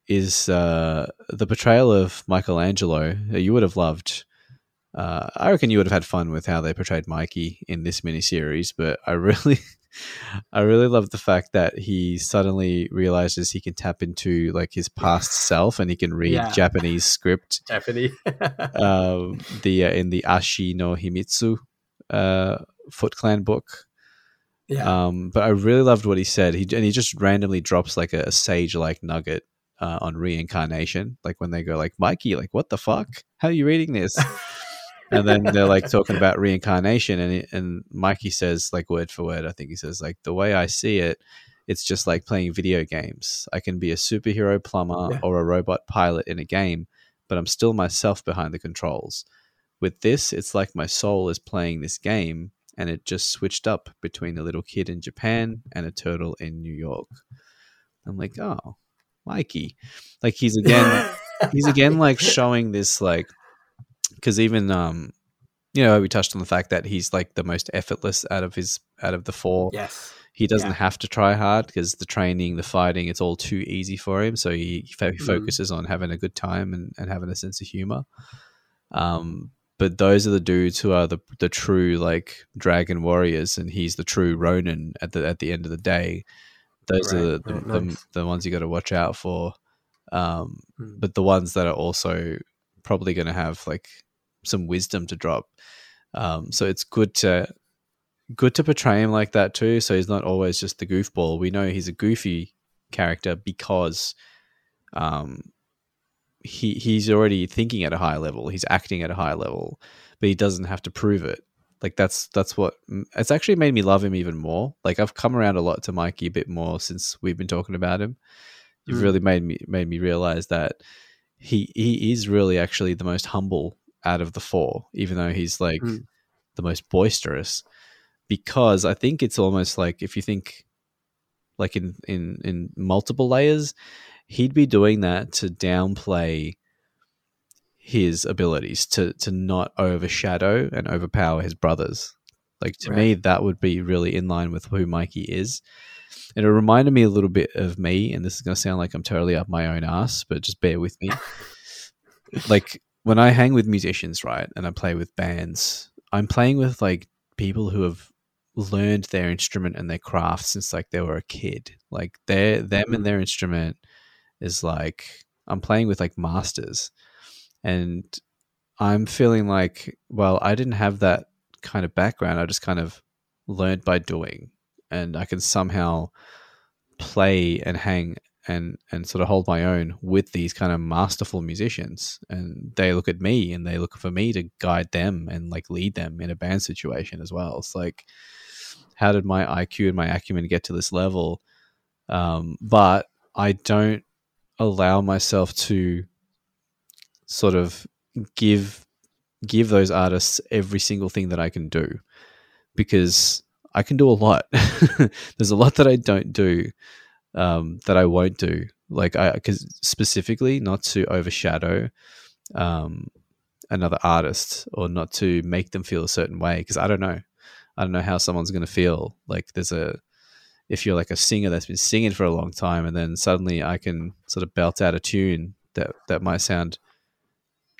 [0.06, 3.16] is uh, the portrayal of Michelangelo.
[3.30, 4.24] You would have loved.
[4.94, 8.00] Uh, I reckon you would have had fun with how they portrayed Mikey in this
[8.00, 9.58] miniseries, but I really,
[10.52, 14.88] I really love the fact that he suddenly realizes he can tap into like his
[14.88, 16.50] past self and he can read Yeah.
[16.50, 17.62] Japanese script.
[17.66, 18.12] Definitely.
[18.74, 21.56] Um, the uh, in the Ashi no Himitsu
[22.10, 22.58] uh,
[22.92, 23.86] Foot Clan book.
[24.68, 25.06] yeah.
[25.06, 26.54] Um, but I really loved what he said.
[26.54, 29.44] He and he just randomly drops like a, a sage like nugget
[29.80, 33.08] uh, on reincarnation, like when they go like Mikey, like what the fuck?
[33.38, 34.14] How are you reading this?
[35.10, 39.46] and then they're like talking about reincarnation, and and Mikey says like word for word,
[39.46, 41.18] I think he says like the way I see it,
[41.66, 43.48] it's just like playing video games.
[43.52, 45.20] I can be a superhero plumber Yeah.
[45.22, 46.86] or a robot pilot in a game,
[47.28, 49.24] but I'm still myself behind the controls.
[49.80, 53.90] With this, it's like my soul is playing this game, and it just switched up
[54.00, 57.08] between a little kid in Japan and a turtle in New York.
[58.06, 58.76] I'm like, oh,
[59.26, 59.76] Mikey,
[60.22, 61.10] like he's again
[61.52, 63.28] he's again like showing this like
[64.18, 65.10] because even um
[65.74, 68.54] you know we touched on the fact that he's like the most effortless out of
[68.54, 70.12] his out of the four yes.
[70.32, 70.74] he doesn't Yeah.
[70.86, 74.36] have to try hard because the training the fighting it's all too easy for him
[74.36, 75.26] so he, he Mhm.
[75.26, 78.02] focuses on having a good time and, and having a sense of humor
[78.92, 83.70] um but those are the dudes who are the the true like dragon warriors and
[83.70, 86.24] he's the true ronin at the at the end of the day
[86.86, 89.52] those are the, Right, the, right, the, the ones you got to watch out for
[90.12, 91.00] um Mm.
[91.00, 92.38] but the ones that are also
[92.84, 93.88] probably going to have like
[94.48, 95.46] some wisdom to drop.
[96.14, 97.48] Um, so it's good to
[98.34, 99.80] good to portray him like that too.
[99.80, 101.38] So he's not always just the goofball.
[101.38, 102.54] We know he's a goofy
[102.92, 104.14] character because
[104.92, 105.40] um,
[106.42, 108.48] he he's already thinking at a high level.
[108.48, 109.80] He's acting at a high level,
[110.20, 111.42] but he doesn't have to prove it.
[111.82, 112.74] Like that's that's what
[113.16, 114.74] it's actually made me love him even more.
[114.84, 117.74] Like I've come around a lot to Mikey a bit more since we've been talking
[117.74, 118.16] about him.
[118.86, 119.02] You've Mm.
[119.02, 120.80] really made me made me realize that
[121.36, 125.60] he he is really actually the most humble out of the four, even though he's
[125.60, 126.04] like Mm.
[126.56, 127.62] the most boisterous.
[128.28, 130.64] Because I think it's almost like if you think
[131.58, 133.74] like in in in multiple layers,
[134.26, 136.56] he'd be doing that to downplay
[137.76, 142.14] his abilities to to not overshadow and overpower his brothers.
[142.60, 145.62] Like to me, that would be really in line with who Mikey is.
[146.36, 148.78] And it reminded me a little bit of me, and this is going to sound
[148.78, 151.10] like I'm totally up my own ass, but just bear with me.
[152.48, 156.82] like when I hang with musicians, right, and I play with bands, I'm playing with
[156.82, 157.08] like
[157.38, 158.10] people who have
[158.54, 161.70] learned their instrument and their craft since like they were a kid.
[161.90, 163.04] Like their them and mm.
[163.04, 163.78] their instrument
[164.42, 165.06] is like
[165.46, 166.90] I'm playing with like masters,
[167.64, 168.04] and
[168.78, 171.28] I'm feeling like, well, I didn't have that
[171.62, 172.38] kind of background.
[172.38, 173.02] I just kind of
[173.46, 174.50] learned by doing,
[174.90, 176.10] and I can somehow
[176.98, 178.16] play and hang
[178.48, 182.18] and and sort of hold my own with these kind of masterful musicians.
[182.30, 185.70] And they look at me and they look for me to guide them and like
[185.70, 187.58] lead them in a band situation as well.
[187.58, 188.04] It's like
[188.94, 191.40] how did my iq and my acumen get to this level?
[192.08, 193.06] Um, but
[193.36, 194.02] i don't
[194.58, 196.04] allow myself to
[197.26, 197.86] sort of
[198.34, 198.84] give
[199.46, 201.86] give those artists every single thing that i can do
[202.74, 203.42] because
[203.74, 204.46] i can do a lot.
[205.36, 206.64] There's a lot that i don't do
[207.38, 208.66] um, that I won't do.
[208.90, 211.90] Like I, because specifically not to overshadow
[212.54, 213.08] um,
[213.70, 216.56] another artist or not to make them feel a certain way.
[216.58, 217.20] Because I don't know,
[217.76, 219.14] I don't know how someone's going to feel.
[219.26, 219.98] Like there's a,
[220.68, 223.62] if you're like a singer that's been singing for a long time, and then suddenly
[223.62, 226.78] I can sort of belt out a tune that that might sound,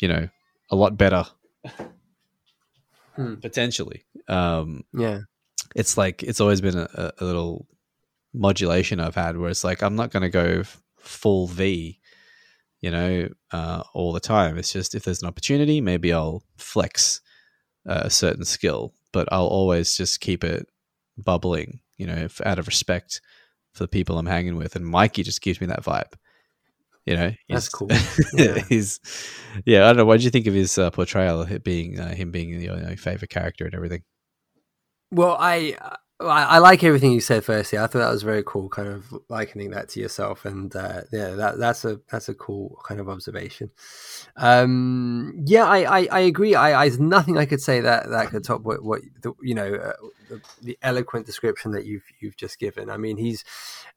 [0.01, 0.29] you know,
[0.71, 1.25] a lot better.
[3.17, 3.35] Hmm.
[3.37, 5.21] Potentially, um, Yeah.
[5.75, 7.67] it's like it's always been a, a- a little
[8.39, 10.63] modulation I've had where it's like I'm not going to go
[10.99, 11.99] full V,
[12.81, 14.57] you know, uh, all the time.
[14.57, 17.21] It's just if there's an opportunity, maybe I'll flex
[17.87, 20.67] uh, a certain skill, but I'll always just keep it
[21.17, 23.21] bubbling, you know, if, out of respect
[23.73, 24.77] for the people I'm hanging with.
[24.77, 26.13] And Mikey just gives me that vibe.
[27.05, 27.89] You know, That's cool.
[28.35, 28.59] Yeah.
[28.69, 29.01] he's,
[29.65, 29.85] yeah.
[29.85, 30.05] I don't know.
[30.05, 32.79] What did you think of his uh, portrayal, of it being uh, him being your,
[32.79, 34.03] your favorite character and everything?
[35.11, 35.75] Well, I,
[36.21, 37.45] I I like everything you said.
[37.45, 41.03] Firstly, I thought that was very cool, kind of likening that to yourself, and uh,
[41.13, 43.71] yeah, that that's a that's a cool kind of observation.
[44.37, 46.55] Um, yeah, I, I, I agree.
[46.55, 49.55] I, I there's nothing I could say that that could top what what the, you
[49.55, 49.93] know uh,
[50.29, 52.91] the, the eloquent description that you've you've just given.
[52.91, 53.45] I mean, he's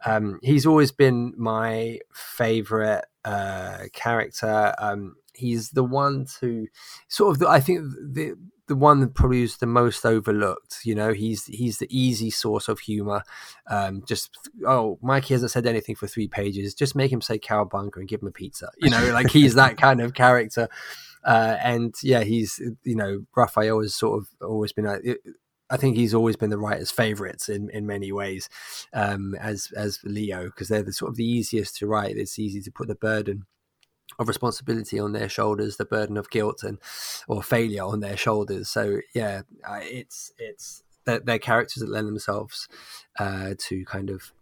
[0.05, 4.75] um, he's always been my favorite uh, character.
[4.77, 6.67] Um, he's the one to
[7.07, 8.35] sort of the, I think the
[8.71, 10.85] the one that probably is the most overlooked.
[10.85, 13.21] You know, he's he's the easy source of humor.
[13.67, 14.29] Um, just
[14.65, 16.73] oh, Mikey hasn't said anything for three pages.
[16.73, 18.69] Just make him say cowabunga and give him a pizza.
[18.77, 20.69] You know, like he's that kind of character.
[21.25, 24.87] Uh, and yeah, he's you know Raphael has sort of always been
[25.69, 28.47] I think he's always been the writer's favourites in, in many ways,
[28.93, 32.15] um, as as Leo, because they're the sort of the easiest to write.
[32.15, 33.47] It's easy to put the burden
[34.19, 36.79] of responsibility on their shoulders, the burden of guilt and
[37.27, 38.69] or failure on their shoulders.
[38.69, 39.41] So yeah,
[39.81, 42.67] it's it's they're characters that lend themselves
[43.19, 44.33] uh, to kind of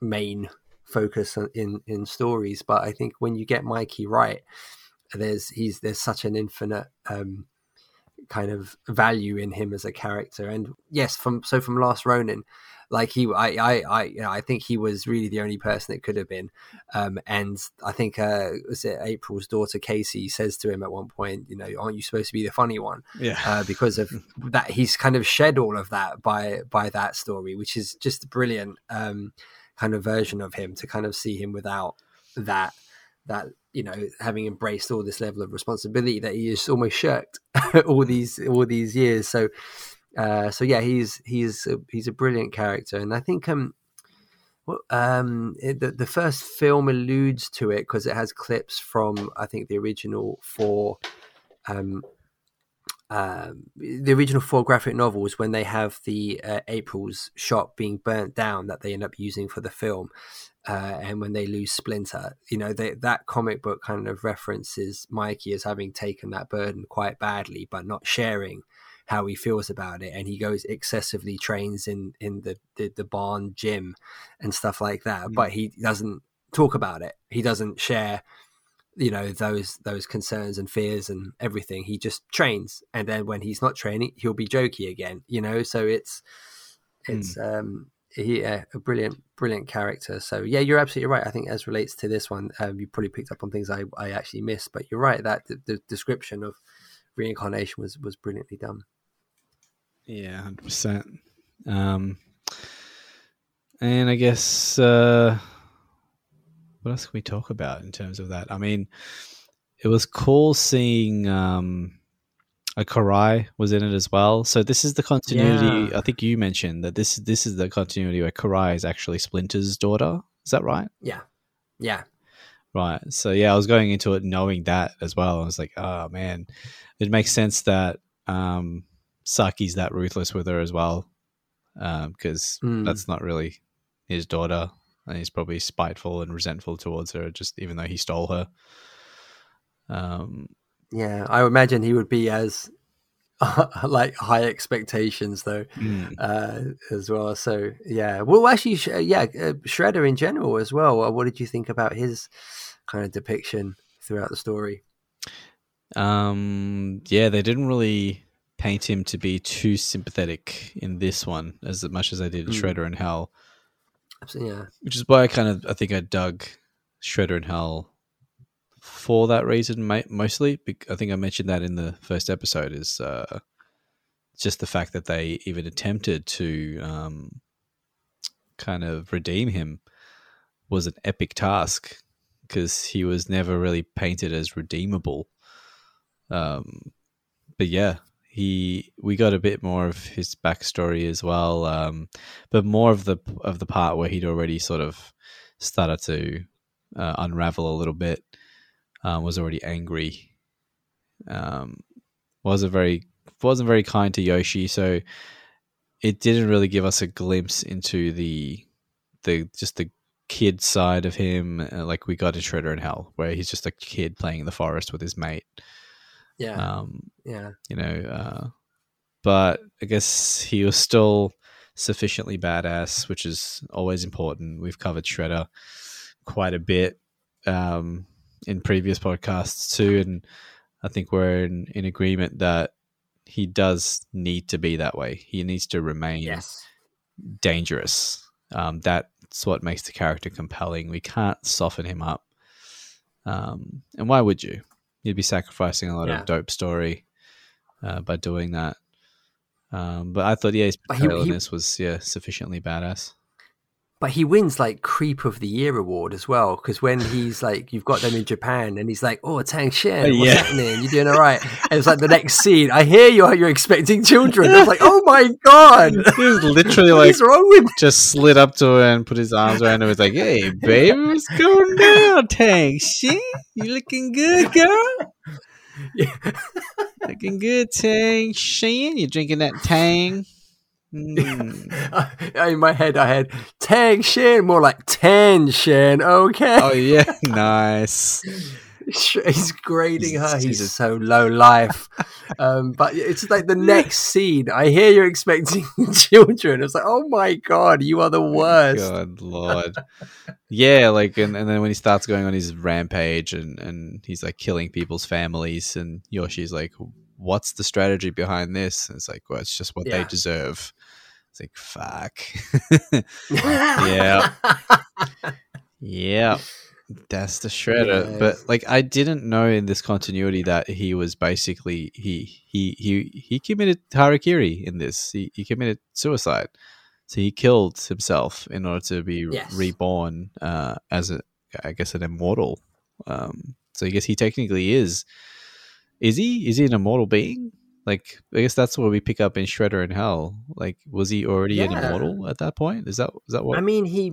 [0.00, 0.48] main
[0.84, 2.62] focus in in stories.
[2.62, 4.40] But I think when you get Mikey right,
[5.14, 7.46] there's he's there's such an infinite um,
[8.28, 10.48] kind of value in him as a character.
[10.48, 12.44] And yes, from so from Last Ronin,
[12.92, 15.94] like he, I, I, I, you know, I think he was really the only person
[15.94, 16.50] it could have been.
[16.92, 21.08] Um, and I think uh, was it April's daughter Casey says to him at one
[21.08, 23.02] point, you know, aren't you supposed to be the funny one?
[23.18, 27.16] Yeah, uh, because of that, he's kind of shed all of that by by that
[27.16, 29.32] story, which is just a brilliant um,
[29.76, 31.96] kind of version of him to kind of see him without
[32.36, 32.74] that
[33.26, 37.38] that you know having embraced all this level of responsibility that he has almost shirked
[37.86, 39.48] all these all these years so
[40.16, 42.98] uh, so yeah he's he's a, he's a brilliant character.
[42.98, 43.74] And i think um
[44.90, 49.44] um it, the, the first film alludes to it because it has clips from i
[49.44, 50.98] think the original four
[51.66, 52.02] um
[53.12, 58.34] um, the original four graphic novels when they have the uh, April's shop being burnt
[58.34, 60.08] down that they end up using for the film,
[60.66, 65.06] uh, and when they lose Splinter, you know they, that comic book kind of references
[65.10, 68.62] Mikey as having taken that burden quite badly, but not sharing
[69.06, 73.04] how he feels about it, and he goes excessively trains in in the the, the
[73.04, 73.94] barn gym
[74.40, 75.34] and stuff like that, mm-hmm.
[75.34, 76.22] but he doesn't
[76.52, 77.14] talk about it.
[77.30, 78.22] He doesn't share
[78.96, 83.40] you know those those concerns and fears and everything he just trains and then when
[83.40, 86.22] he's not training he'll be jokey again you know so it's
[87.08, 87.58] it's mm.
[87.58, 91.66] um he uh, a brilliant brilliant character so yeah you're absolutely right i think as
[91.66, 94.72] relates to this one um, you probably picked up on things i i actually missed
[94.72, 96.54] but you're right that the, the description of
[97.16, 98.80] reincarnation was was brilliantly done
[100.06, 101.04] yeah 100%
[101.66, 102.16] um
[103.80, 105.38] and i guess uh
[106.82, 108.50] what else can we talk about in terms of that?
[108.50, 108.88] I mean,
[109.82, 111.98] it was cool seeing um,
[112.76, 114.44] a Karai was in it as well.
[114.44, 115.90] So this is the continuity.
[115.90, 115.98] Yeah.
[115.98, 119.76] I think you mentioned that this this is the continuity where Karai is actually Splinter's
[119.76, 120.20] daughter.
[120.44, 120.88] Is that right?
[121.00, 121.20] Yeah,
[121.78, 122.02] yeah.
[122.74, 123.00] Right.
[123.10, 125.42] So yeah, I was going into it knowing that as well.
[125.42, 126.46] I was like, oh man,
[126.98, 128.84] it makes sense that um,
[129.24, 131.06] Saki's that ruthless with her as well,
[131.74, 132.86] because um, mm.
[132.86, 133.60] that's not really
[134.08, 134.70] his daughter
[135.06, 138.48] and he's probably spiteful and resentful towards her, just even though he stole her.
[139.88, 140.48] Um,
[140.92, 142.70] yeah, I imagine he would be as
[143.84, 146.14] like high expectations though mm.
[146.18, 147.34] uh, as well.
[147.34, 148.74] So yeah, well, actually,
[149.04, 151.02] yeah, uh, Shredder in general as well.
[151.02, 152.28] Uh, what did you think about his
[152.86, 154.84] kind of depiction throughout the story?
[155.96, 158.24] Um, yeah, they didn't really
[158.58, 162.52] paint him to be too sympathetic in this one as much as they did mm.
[162.52, 163.30] Shredder in Hell.
[164.34, 164.66] Yeah.
[164.82, 166.44] Which is why I kind of I think I dug
[167.02, 167.91] Shredder in Hell
[168.82, 170.58] for that reason mostly.
[170.90, 173.38] I think I mentioned that in the first episode is uh,
[174.36, 177.40] just the fact that they even attempted to um,
[178.58, 179.78] kind of redeem him
[180.68, 181.96] was an epic task
[182.40, 185.28] because he was never really painted as redeemable.
[186.28, 186.90] Um,
[187.56, 187.98] but yeah,
[188.28, 192.08] he we got a bit more of his backstory as well, um,
[192.50, 195.12] but more of the of the part where he'd already sort of
[195.58, 196.44] started to
[196.96, 198.24] uh, unravel a little bit.
[199.04, 200.30] Um, was already angry.
[201.28, 201.80] Um,
[202.42, 203.06] wasn't very
[203.42, 205.00] wasn't very kind to Yoshi, so
[206.00, 208.64] it didn't really give us a glimpse into the
[209.24, 209.90] the just the
[210.28, 213.66] kid side of him, uh, like we got in Shredder in Hell, where he's just
[213.66, 215.44] a kid playing in the forest with his mate.
[216.38, 216.56] Yeah.
[216.56, 217.50] Um, yeah.
[217.68, 218.48] You know, uh,
[219.22, 221.32] but I guess he was still
[221.74, 224.60] sufficiently badass, which is always important.
[224.60, 225.46] We've covered Shredder
[226.24, 226.98] quite a bit
[227.46, 228.06] um,
[228.46, 230.26] in previous podcasts too, and
[230.82, 232.74] I think we're in, in agreement that
[233.24, 235.14] he does need to be that way.
[235.14, 236.64] He needs to remain yes.
[237.40, 238.28] dangerous.
[238.50, 240.90] Um, that's what makes the character compelling.
[240.90, 242.24] We can't soften him up.
[243.24, 244.62] Um, and why would you?
[245.02, 246.20] you'd be sacrificing a lot yeah.
[246.20, 247.04] of dope story
[247.82, 248.76] uh, by doing that.
[249.70, 253.14] Um, but I thought, yeah, his portrayal in this was yeah sufficiently badass.
[254.02, 257.72] But he wins like creep of the year award as well because when he's like,
[257.72, 260.42] you've got them in Japan, and he's like, "Oh, Tang Shen, uh, what's yeah.
[260.42, 260.80] happening?
[260.80, 262.72] You're doing all right." And it's like the next scene.
[262.72, 263.32] I hear you.
[263.32, 264.50] You're expecting children.
[264.50, 268.56] I was like, "Oh my god!" He was literally like, wrong with?" Just slid up
[268.56, 269.86] to her and put his arms around her.
[269.86, 273.20] Was like, "Hey, baby, what's going down, Tang Shen?
[273.54, 275.12] You looking good, girl?"
[275.94, 276.14] Yeah.
[277.06, 278.96] looking good, Tang Shen.
[278.96, 280.26] You drinking that Tang?
[280.94, 282.52] Mm.
[282.52, 285.48] in my head, I had Tang Shin, more like Tan.
[285.48, 286.58] Okay.
[286.60, 288.22] Oh yeah, nice.
[288.86, 290.38] he's grading her.
[290.38, 291.88] He's so low life.
[292.38, 294.50] um, but it's like the next scene.
[294.50, 295.64] I hear you're expecting
[295.94, 296.62] children.
[296.62, 298.90] It's like, oh my god, you are the worst.
[298.90, 299.74] God lord.
[300.48, 304.22] yeah, like and, and then when he starts going on his rampage and, and he's
[304.22, 306.72] like killing people's families and Yoshi's like,
[307.16, 308.88] What's the strategy behind this?
[308.88, 310.72] And it's like, well, it's just what they deserve.
[311.32, 312.18] It's like fuck.
[313.30, 314.32] Yeah.
[315.80, 316.38] yeah.
[317.08, 318.18] That's the shredder.
[318.18, 323.10] But like I didn't know in this continuity that he was basically he he he
[323.14, 325.10] he committed harakiri in this.
[325.12, 326.48] He he committed suicide.
[327.06, 329.52] So he killed himself in order to be Yes.
[329.54, 331.20] reborn uh, as a,
[331.64, 332.58] I guess, an immortal.
[333.06, 335.04] Um, so I guess he technically is.
[336.00, 336.48] Is he?
[336.48, 337.52] Is he an immortal being?
[337.86, 340.36] Like I guess that's what we pick up in Shredder in Hell.
[340.54, 341.84] Like, was he already an Yeah.
[341.84, 342.88] immortal at that point?
[342.88, 343.58] Is that is that what?
[343.58, 344.12] I mean, he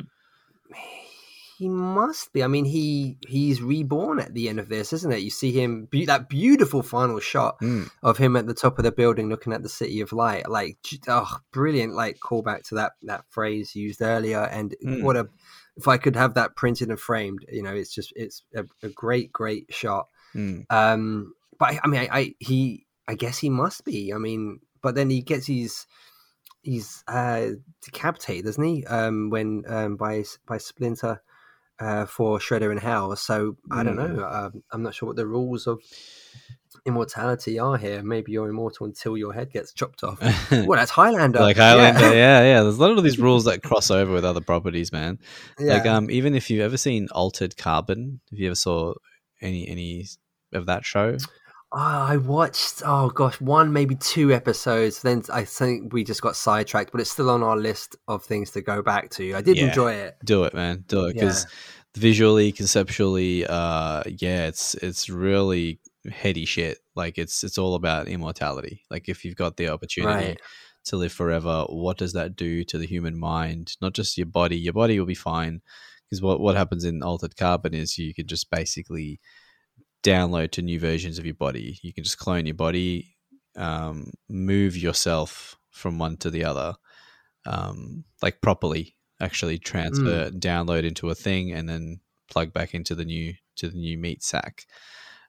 [1.57, 2.41] he must be.
[2.43, 5.19] I mean, he he's reborn at the end of this, isn't it?
[5.21, 8.85] You see him be- that beautiful final shot Mm, of him at the top of
[8.85, 10.49] the building looking at the city of light.
[10.49, 10.77] Like,
[11.07, 11.93] oh, brilliant!
[11.93, 14.41] Like callback to that that phrase used earlier.
[14.43, 15.03] And Mm.
[15.03, 15.27] what a
[15.75, 18.89] if I could have that printed and framed, you know, it's just it's a, a
[18.89, 20.07] great great shot.
[20.35, 24.13] mm, Um, but I, I mean, I, I he I guess he must be.
[24.13, 25.87] I mean, but then he gets his
[26.61, 27.47] he's uh
[27.83, 28.85] decapitated, doesn't he?
[28.85, 31.21] Um, when um by by Splinter.
[31.81, 34.27] Uh, for Shredder in Hell, so I don't know.
[34.29, 35.79] Um, I'm not sure what the rules of
[36.85, 38.03] immortality are here.
[38.03, 40.19] Maybe you're immortal until your head gets chopped off.
[40.51, 41.39] well, that's Highlander.
[41.39, 42.41] like Highlander, yeah.
[42.41, 45.19] yeah, There's a lot of these rules that cross over with other properties, man.
[45.57, 45.75] Yeah.
[45.75, 48.95] Like, um, even if you've ever seen Altered Carbon, if you ever saw
[49.41, 50.05] any any
[50.51, 51.15] of that show,
[51.71, 52.81] I watched.
[52.85, 55.01] Oh gosh, one maybe two episodes.
[55.03, 58.51] Then I think we just got sidetracked, but it's still on our list of things
[58.51, 59.35] to go back to.
[59.35, 59.67] I did Yeah.
[59.67, 60.17] enjoy it.
[60.25, 61.21] do it, man, do it Yeah.
[61.25, 61.45] because
[61.95, 65.79] visually, conceptually, uh, yeah, it's it's really
[66.11, 66.79] heady shit.
[66.95, 68.83] Like it's it's all about immortality.
[68.89, 70.41] Like if you've got the opportunity Right.
[70.85, 73.73] to live forever, what does that do to the human mind?
[73.79, 74.57] Not just your body.
[74.57, 75.61] Your body will be fine
[76.09, 79.19] because what what happens in altered carbon is you can just basically
[80.03, 81.79] download to new versions of your body.
[81.81, 83.15] You can just clone your body,
[83.55, 86.75] um, move yourself from one to the other,
[87.45, 88.95] um, like properly.
[89.21, 91.99] Actually, transfer, download into a thing, and then
[92.31, 94.65] plug back into the new to the new meat sack.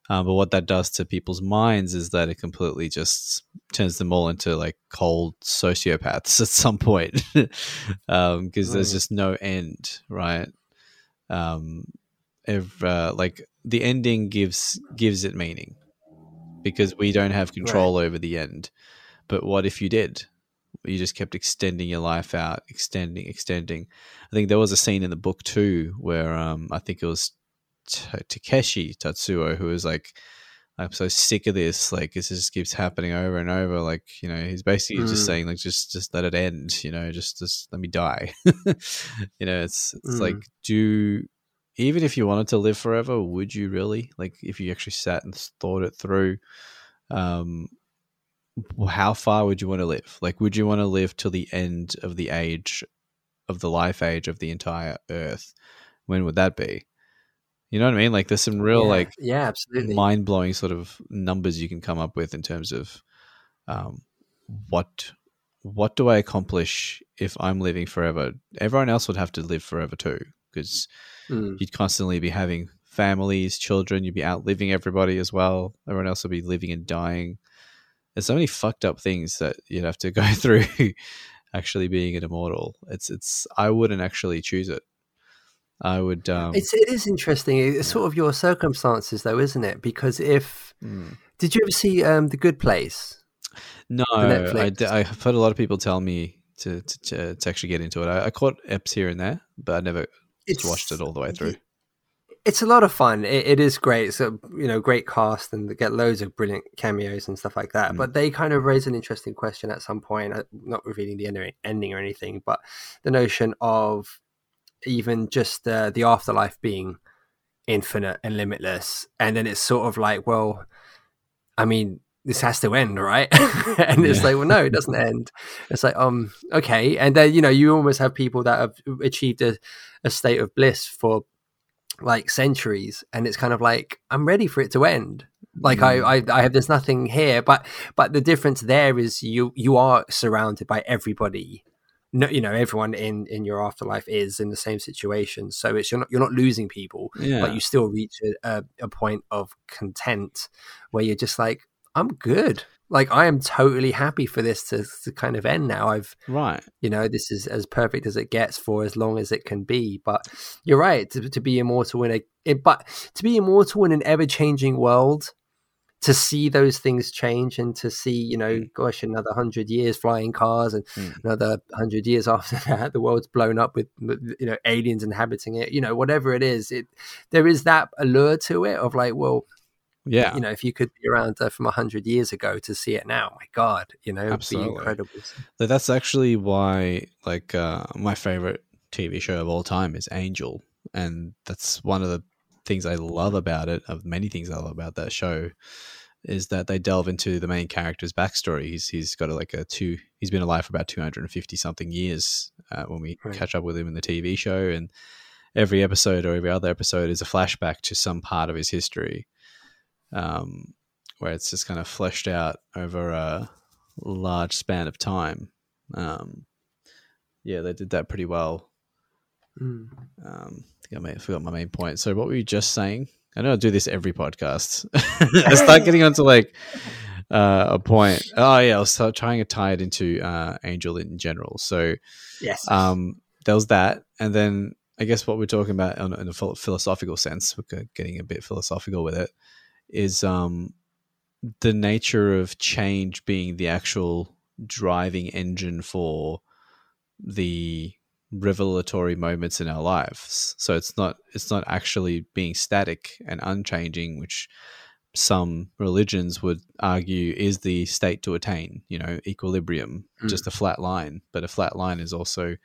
[0.08, 3.42] Um, but what that does to people's minds is that it completely just
[3.72, 8.92] turns them all into like cold sociopaths at some point, because there's Mm.
[8.92, 10.48] just no end, right?
[11.28, 11.84] Um,
[12.44, 15.76] if uh, like the ending gives gives it meaning
[16.62, 18.70] because we don't have control over the end.
[19.28, 20.24] But what if you did?
[20.84, 23.86] You just kept extending your life out, extending, extending.
[24.32, 27.06] I think there was a scene in the book too where um, I think it
[27.06, 27.32] was
[27.88, 30.12] T- Takeshi Tatsuo who was like,
[30.78, 31.92] "I'm so sick of this.
[31.92, 33.80] Like this just keeps happening over and over.
[33.80, 35.26] Like you know, he's basically just Mm.
[35.26, 36.82] saying like, just just let it end.
[36.82, 38.32] You know, just just let me die.
[38.44, 40.20] you know, it's it's Mm.
[40.20, 41.24] like do
[41.80, 44.10] even if you wanted to live forever, would you really?
[44.18, 46.38] Like if you actually sat and thought it through,
[47.10, 47.68] um,
[48.88, 50.18] how far would you want to live?
[50.20, 52.84] Like, would you want to live till the end of the age,
[53.48, 55.54] of the life age of the entire Earth?
[56.06, 56.86] When would that be?
[57.70, 58.12] You know what I mean?
[58.12, 58.88] Like, there's some real yeah.
[58.88, 59.94] like yeah, absolutely.
[59.94, 63.02] mind blowing sort of numbers you can come up with in terms of
[63.68, 64.02] um,
[64.68, 65.12] what
[65.62, 68.32] what do I accomplish if I'm living forever?
[68.58, 70.18] Everyone else would have to live forever too,
[70.52, 70.88] because
[71.30, 71.60] Mm.
[71.60, 74.04] you'd constantly be having families, children.
[74.04, 75.74] You'd be outliving everybody as well.
[75.88, 77.38] Everyone else would be living and dying.
[78.14, 80.64] There's so many fucked up things that you'd have to go through.
[81.54, 83.46] actually, being an immortal, it's it's.
[83.56, 84.82] I wouldn't actually choose it.
[85.80, 86.28] I would.
[86.28, 87.58] Um, It's it is interesting.
[87.58, 89.80] It's sort of your circumstances, though, isn't it?
[89.80, 91.16] Because if mm.
[91.38, 93.22] did you ever see um, the Good Place?
[93.88, 97.70] No, I, I've heard a lot of people tell me to to, to, to actually
[97.70, 98.08] get into it.
[98.08, 100.06] I, I caught eps here and there, but I never
[100.54, 101.54] just watched it all the way through.
[102.44, 103.24] It's a lot of fun.
[103.24, 104.08] It, it is great.
[104.08, 107.56] It's a you know great cast and they get loads of brilliant cameos and stuff
[107.56, 107.92] like that.
[107.92, 107.96] Mm.
[107.96, 110.32] But they kind of raise an interesting question at some point.
[110.32, 112.60] uh, Not revealing the ending, or anything, but
[113.02, 114.20] the notion of
[114.86, 116.96] even just uh, the afterlife being
[117.66, 120.64] infinite and limitless, and then it's sort of like, well,
[121.58, 123.28] I mean, this has to end, right?
[123.78, 125.30] and it's like, well, no, it doesn't end.
[125.70, 126.98] It's like, um, okay.
[126.98, 129.56] And then, you know, you almost have people that have achieved a,
[130.04, 131.22] a state of bliss for
[132.00, 133.04] like centuries.
[133.12, 135.26] And it's kind of like, I'm ready for it to end.
[135.60, 136.04] Like Mm.
[136.04, 137.66] I, I, I have there's nothing here, but
[137.96, 141.64] but the difference there is you you are surrounded by everybody.
[142.12, 145.90] No, you know everyone in in your afterlife is in the same situation, so it's
[145.90, 147.40] you're not you're not losing people, Yeah.
[147.40, 150.48] but you still reach a, a, a point of content
[150.92, 151.62] where you're just like,
[151.94, 152.64] I'm good.
[152.88, 155.88] Like I am totally happy for this to, to kind of end now.
[155.88, 156.62] I've right.
[156.80, 159.62] you know this is as perfect as it gets for as long as it can
[159.62, 160.26] be but
[160.64, 164.02] you're right to, to be immortal in a it, but to be immortal in an
[164.04, 165.32] ever-changing world
[166.00, 170.32] to see those things change and to see you know gosh another 100 years flying
[170.32, 171.14] cars and Mm.
[171.24, 175.70] another 100 years after that the world's blown up with you know aliens inhabiting it
[175.70, 176.86] you know whatever it is it
[177.30, 179.44] there is that allure to it of like well
[180.06, 180.34] Yeah.
[180.34, 183.06] you know if you could be around uh, from 100 years ago to see it
[183.06, 184.70] now my god you know it'd Absolutely.
[184.70, 185.10] be incredible
[185.58, 190.62] Th- That's actually why, like, uh, my favorite TV show of all time is Angel,
[190.94, 192.22] and that's one of the
[192.64, 193.82] things I love about it.
[193.88, 195.50] Of many things I love about that show,
[196.24, 198.64] is that they delve into the main character's backstory.
[198.64, 199.98] He's he's got a, like a two.
[200.18, 203.34] He's been alive for about two hundred and fifty something years uh, when we Right.
[203.36, 204.90] catch up with him in the TV show, and
[205.54, 209.26] every episode or every other episode is a flashback to some part of his history.
[210.12, 210.74] Um,
[211.18, 213.50] where it's just kind of fleshed out over a
[214.00, 215.50] large span of time.
[215.94, 216.46] Um,
[217.44, 218.70] yeah, they did that pretty well.
[219.60, 219.88] Mm.
[220.24, 221.98] Um, I think I may have forgot my main point.
[221.98, 223.08] So, what were you just saying?
[223.36, 224.86] I know I do this every podcast.
[224.94, 226.54] I start getting onto like
[227.30, 228.22] uh, a point.
[228.36, 231.58] Oh yeah, I was trying to tie it into uh, Angel in general.
[231.58, 231.94] So,
[232.40, 236.32] yes um, there was that, and then I guess what we're talking about in a
[236.32, 239.30] philosophical sense, we're getting a bit philosophical with it,
[239.92, 240.74] is um,
[241.60, 244.36] the nature of change being the actual
[244.66, 246.40] driving engine for
[247.18, 247.92] the
[248.32, 250.54] revelatory moments in our lives.
[250.58, 254.48] So it's not it's not actually being static and unchanging, which
[255.16, 258.82] some religions would argue is the state to attain.
[258.88, 260.28] You know, equilibrium, Mm.
[260.28, 261.22] just a flat line.
[261.32, 262.56] But a flat line is also